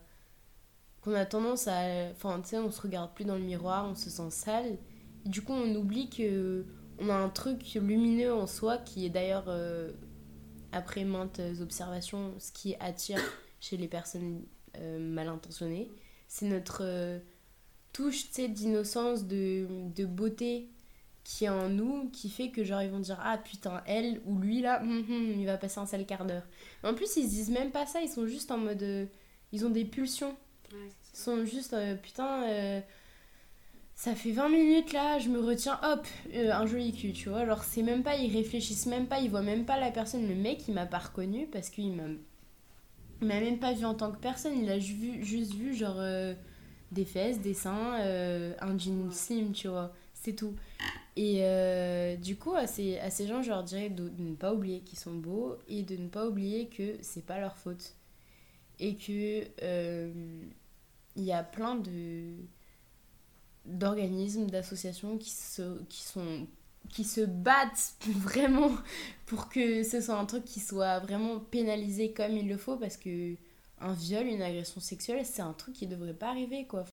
qu'on 1.06 1.14
a 1.14 1.24
tendance 1.24 1.68
à... 1.68 2.10
Enfin, 2.10 2.40
tu 2.42 2.48
sais, 2.48 2.58
on 2.58 2.70
se 2.70 2.80
regarde 2.80 3.14
plus 3.14 3.24
dans 3.24 3.36
le 3.36 3.42
miroir, 3.42 3.86
on 3.88 3.94
se 3.94 4.10
sent 4.10 4.30
sale. 4.30 4.76
Et 5.24 5.28
du 5.28 5.40
coup, 5.40 5.52
on 5.52 5.72
oublie 5.76 6.10
que 6.10 6.66
on 6.98 7.08
a 7.10 7.14
un 7.14 7.28
truc 7.28 7.74
lumineux 7.74 8.34
en 8.34 8.46
soi 8.46 8.78
qui 8.78 9.06
est 9.06 9.10
d'ailleurs, 9.10 9.44
euh, 9.46 9.92
après 10.72 11.04
maintes 11.04 11.40
observations, 11.60 12.34
ce 12.38 12.50
qui 12.50 12.74
attire 12.80 13.20
chez 13.60 13.76
les 13.76 13.86
personnes 13.86 14.42
euh, 14.78 14.98
mal 14.98 15.28
intentionnées. 15.28 15.92
C'est 16.26 16.46
notre... 16.46 16.80
euh, 16.82 17.20
touche 17.92 18.26
tu 18.28 18.32
sais, 18.32 18.48
d'innocence, 18.48 19.26
de, 19.26 20.04
beauté 20.06 20.68
qui 21.22 21.44
est 21.44 21.48
en 21.48 21.68
nous, 21.68 22.10
qui 22.10 22.28
fait 22.30 22.50
que 22.50 22.64
genre 22.64 22.82
ils 22.82 22.90
vont 22.90 23.00
dire 23.00 23.18
ah 23.20 23.38
putain 23.38 23.82
elle 23.86 24.20
ou 24.26 24.38
lui 24.38 24.60
là, 24.60 24.80
hum, 24.82 25.04
hum, 25.08 25.34
il 25.38 25.46
va 25.46 25.56
passer 25.56 25.80
un 25.80 25.86
sale 25.86 26.06
quart 26.06 26.24
d'heure. 26.24 26.46
En 26.84 26.94
plus 26.94 27.16
ils 27.16 27.24
se 27.24 27.30
disent 27.30 27.50
même 27.50 27.70
pas 27.70 27.86
ça, 27.86 28.00
ils 28.00 28.08
sont 28.08 28.26
juste 28.26 28.50
en 28.50 28.58
mode, 28.58 29.08
ils 29.50 29.66
ont 29.66 29.70
des 29.70 29.84
pulsions, 29.84 30.36
Ouais, 30.72 30.90
sont 31.12 31.44
juste 31.44 31.72
euh, 31.72 31.94
putain 31.94 32.42
euh, 32.48 32.80
ça 33.94 34.14
fait 34.14 34.32
20 34.32 34.48
minutes 34.50 34.92
là, 34.92 35.18
je 35.18 35.28
me 35.30 35.40
retiens, 35.40 35.78
hop, 35.82 36.06
euh, 36.34 36.52
un 36.52 36.66
joli 36.66 36.92
cul, 36.92 37.12
tu 37.12 37.30
vois. 37.30 37.40
Alors 37.40 37.64
c'est 37.64 37.82
même 37.82 38.02
pas, 38.02 38.16
ils 38.16 38.30
réfléchissent 38.34 38.86
même 38.86 39.06
pas, 39.06 39.20
ils 39.20 39.30
voient 39.30 39.42
même 39.42 39.64
pas 39.64 39.78
la 39.78 39.90
personne, 39.90 40.28
le 40.28 40.34
mec 40.34 40.68
il 40.68 40.74
m'a 40.74 40.86
pas 40.86 40.98
reconnu 40.98 41.46
parce 41.46 41.70
qu'il 41.70 41.92
m'a 41.92 43.40
même 43.40 43.58
pas 43.58 43.72
vu 43.72 43.84
en 43.84 43.94
tant 43.94 44.12
que 44.12 44.18
personne, 44.18 44.58
il 44.58 44.70
a 44.70 44.78
vu, 44.78 45.24
juste 45.24 45.54
vu 45.54 45.74
genre 45.74 46.00
des 46.92 47.04
fesses, 47.04 47.40
des 47.40 47.54
seins, 47.54 47.94
un 48.60 48.78
jean 48.78 49.10
slim, 49.10 49.52
tu 49.52 49.68
vois, 49.68 49.92
c'est 50.14 50.34
tout. 50.34 50.54
Et 51.16 51.40
euh, 51.42 52.16
du 52.16 52.36
coup, 52.36 52.54
à 52.54 52.66
ces, 52.66 52.98
à 52.98 53.10
ces 53.10 53.26
gens, 53.26 53.42
je 53.42 53.50
leur 53.50 53.64
dirais 53.64 53.90
de, 53.90 54.08
de 54.08 54.22
ne 54.22 54.34
pas 54.34 54.54
oublier 54.54 54.80
qu'ils 54.80 54.98
sont 54.98 55.14
beaux 55.14 55.56
et 55.68 55.82
de 55.82 55.96
ne 55.96 56.08
pas 56.08 56.26
oublier 56.26 56.68
que 56.68 56.98
c'est 57.02 57.24
pas 57.24 57.40
leur 57.40 57.56
faute. 57.56 57.94
Et 58.78 58.96
que 58.96 59.44
euh, 59.62 60.12
il 61.16 61.24
y 61.24 61.32
a 61.32 61.42
plein 61.42 61.76
de 61.76 62.34
d'organismes, 63.64 64.46
d'associations 64.46 65.18
qui 65.18 65.30
se, 65.30 65.82
qui 65.88 66.02
sont 66.02 66.46
qui 66.88 67.04
se 67.04 67.20
battent 67.20 67.94
vraiment 68.08 68.70
pour 69.26 69.48
que 69.48 69.82
ce 69.82 70.00
soit 70.00 70.16
un 70.16 70.26
truc 70.26 70.44
qui 70.44 70.60
soit 70.60 71.00
vraiment 71.00 71.40
pénalisé 71.40 72.12
comme 72.12 72.36
il 72.36 72.48
le 72.48 72.56
faut 72.56 72.76
parce 72.76 72.96
que 72.96 73.34
un 73.80 73.92
viol, 73.92 74.26
une 74.26 74.40
agression 74.40 74.80
sexuelle, 74.80 75.24
c'est 75.24 75.42
un 75.42 75.52
truc 75.52 75.74
qui 75.74 75.86
devrait 75.86 76.14
pas 76.14 76.30
arriver 76.30 76.66
quoi. 76.66 76.84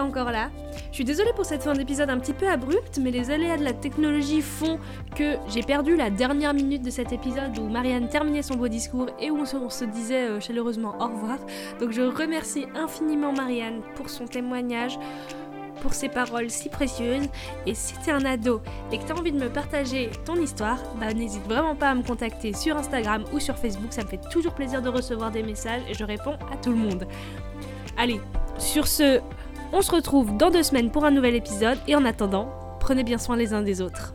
encore 0.00 0.30
là. 0.30 0.50
Je 0.90 0.94
suis 0.94 1.04
désolée 1.04 1.32
pour 1.34 1.44
cette 1.44 1.62
fin 1.62 1.72
d'épisode 1.72 2.10
un 2.10 2.18
petit 2.18 2.32
peu 2.32 2.48
abrupte, 2.48 2.98
mais 3.02 3.10
les 3.10 3.30
aléas 3.30 3.56
de 3.56 3.64
la 3.64 3.72
technologie 3.72 4.42
font 4.42 4.78
que 5.16 5.36
j'ai 5.48 5.62
perdu 5.62 5.96
la 5.96 6.10
dernière 6.10 6.54
minute 6.54 6.82
de 6.82 6.90
cet 6.90 7.12
épisode 7.12 7.58
où 7.58 7.68
Marianne 7.68 8.08
terminait 8.08 8.42
son 8.42 8.54
beau 8.54 8.68
discours 8.68 9.06
et 9.20 9.30
où 9.30 9.38
on 9.40 9.70
se 9.70 9.84
disait 9.84 10.28
euh, 10.28 10.40
chaleureusement 10.40 10.96
au 11.00 11.06
revoir. 11.06 11.38
Donc 11.80 11.90
je 11.90 12.02
remercie 12.02 12.66
infiniment 12.74 13.32
Marianne 13.32 13.80
pour 13.96 14.08
son 14.10 14.26
témoignage 14.26 14.98
pour 15.84 15.92
ses 15.92 16.08
paroles 16.08 16.50
si 16.50 16.70
précieuses. 16.70 17.28
Et 17.66 17.74
si 17.74 17.94
t'es 17.98 18.10
un 18.10 18.24
ado 18.24 18.62
et 18.90 18.98
que 18.98 19.04
t'as 19.04 19.14
envie 19.14 19.32
de 19.32 19.38
me 19.38 19.50
partager 19.50 20.10
ton 20.24 20.36
histoire, 20.36 20.78
bah 20.98 21.12
n'hésite 21.12 21.44
vraiment 21.44 21.74
pas 21.74 21.90
à 21.90 21.94
me 21.94 22.02
contacter 22.02 22.54
sur 22.54 22.76
Instagram 22.76 23.24
ou 23.34 23.38
sur 23.38 23.56
Facebook. 23.56 23.92
Ça 23.92 24.02
me 24.02 24.08
fait 24.08 24.20
toujours 24.30 24.54
plaisir 24.54 24.80
de 24.80 24.88
recevoir 24.88 25.30
des 25.30 25.42
messages 25.42 25.82
et 25.88 25.94
je 25.94 26.04
réponds 26.04 26.38
à 26.50 26.56
tout 26.56 26.70
le 26.70 26.76
monde. 26.76 27.06
Allez, 27.98 28.20
sur 28.58 28.86
ce, 28.86 29.20
on 29.72 29.82
se 29.82 29.90
retrouve 29.90 30.36
dans 30.36 30.50
deux 30.50 30.62
semaines 30.62 30.90
pour 30.90 31.04
un 31.04 31.10
nouvel 31.10 31.34
épisode 31.34 31.78
et 31.88 31.96
en 31.96 32.04
attendant, 32.04 32.48
prenez 32.80 33.02
bien 33.02 33.18
soin 33.18 33.36
les 33.36 33.52
uns 33.52 33.62
des 33.62 33.80
autres. 33.80 34.14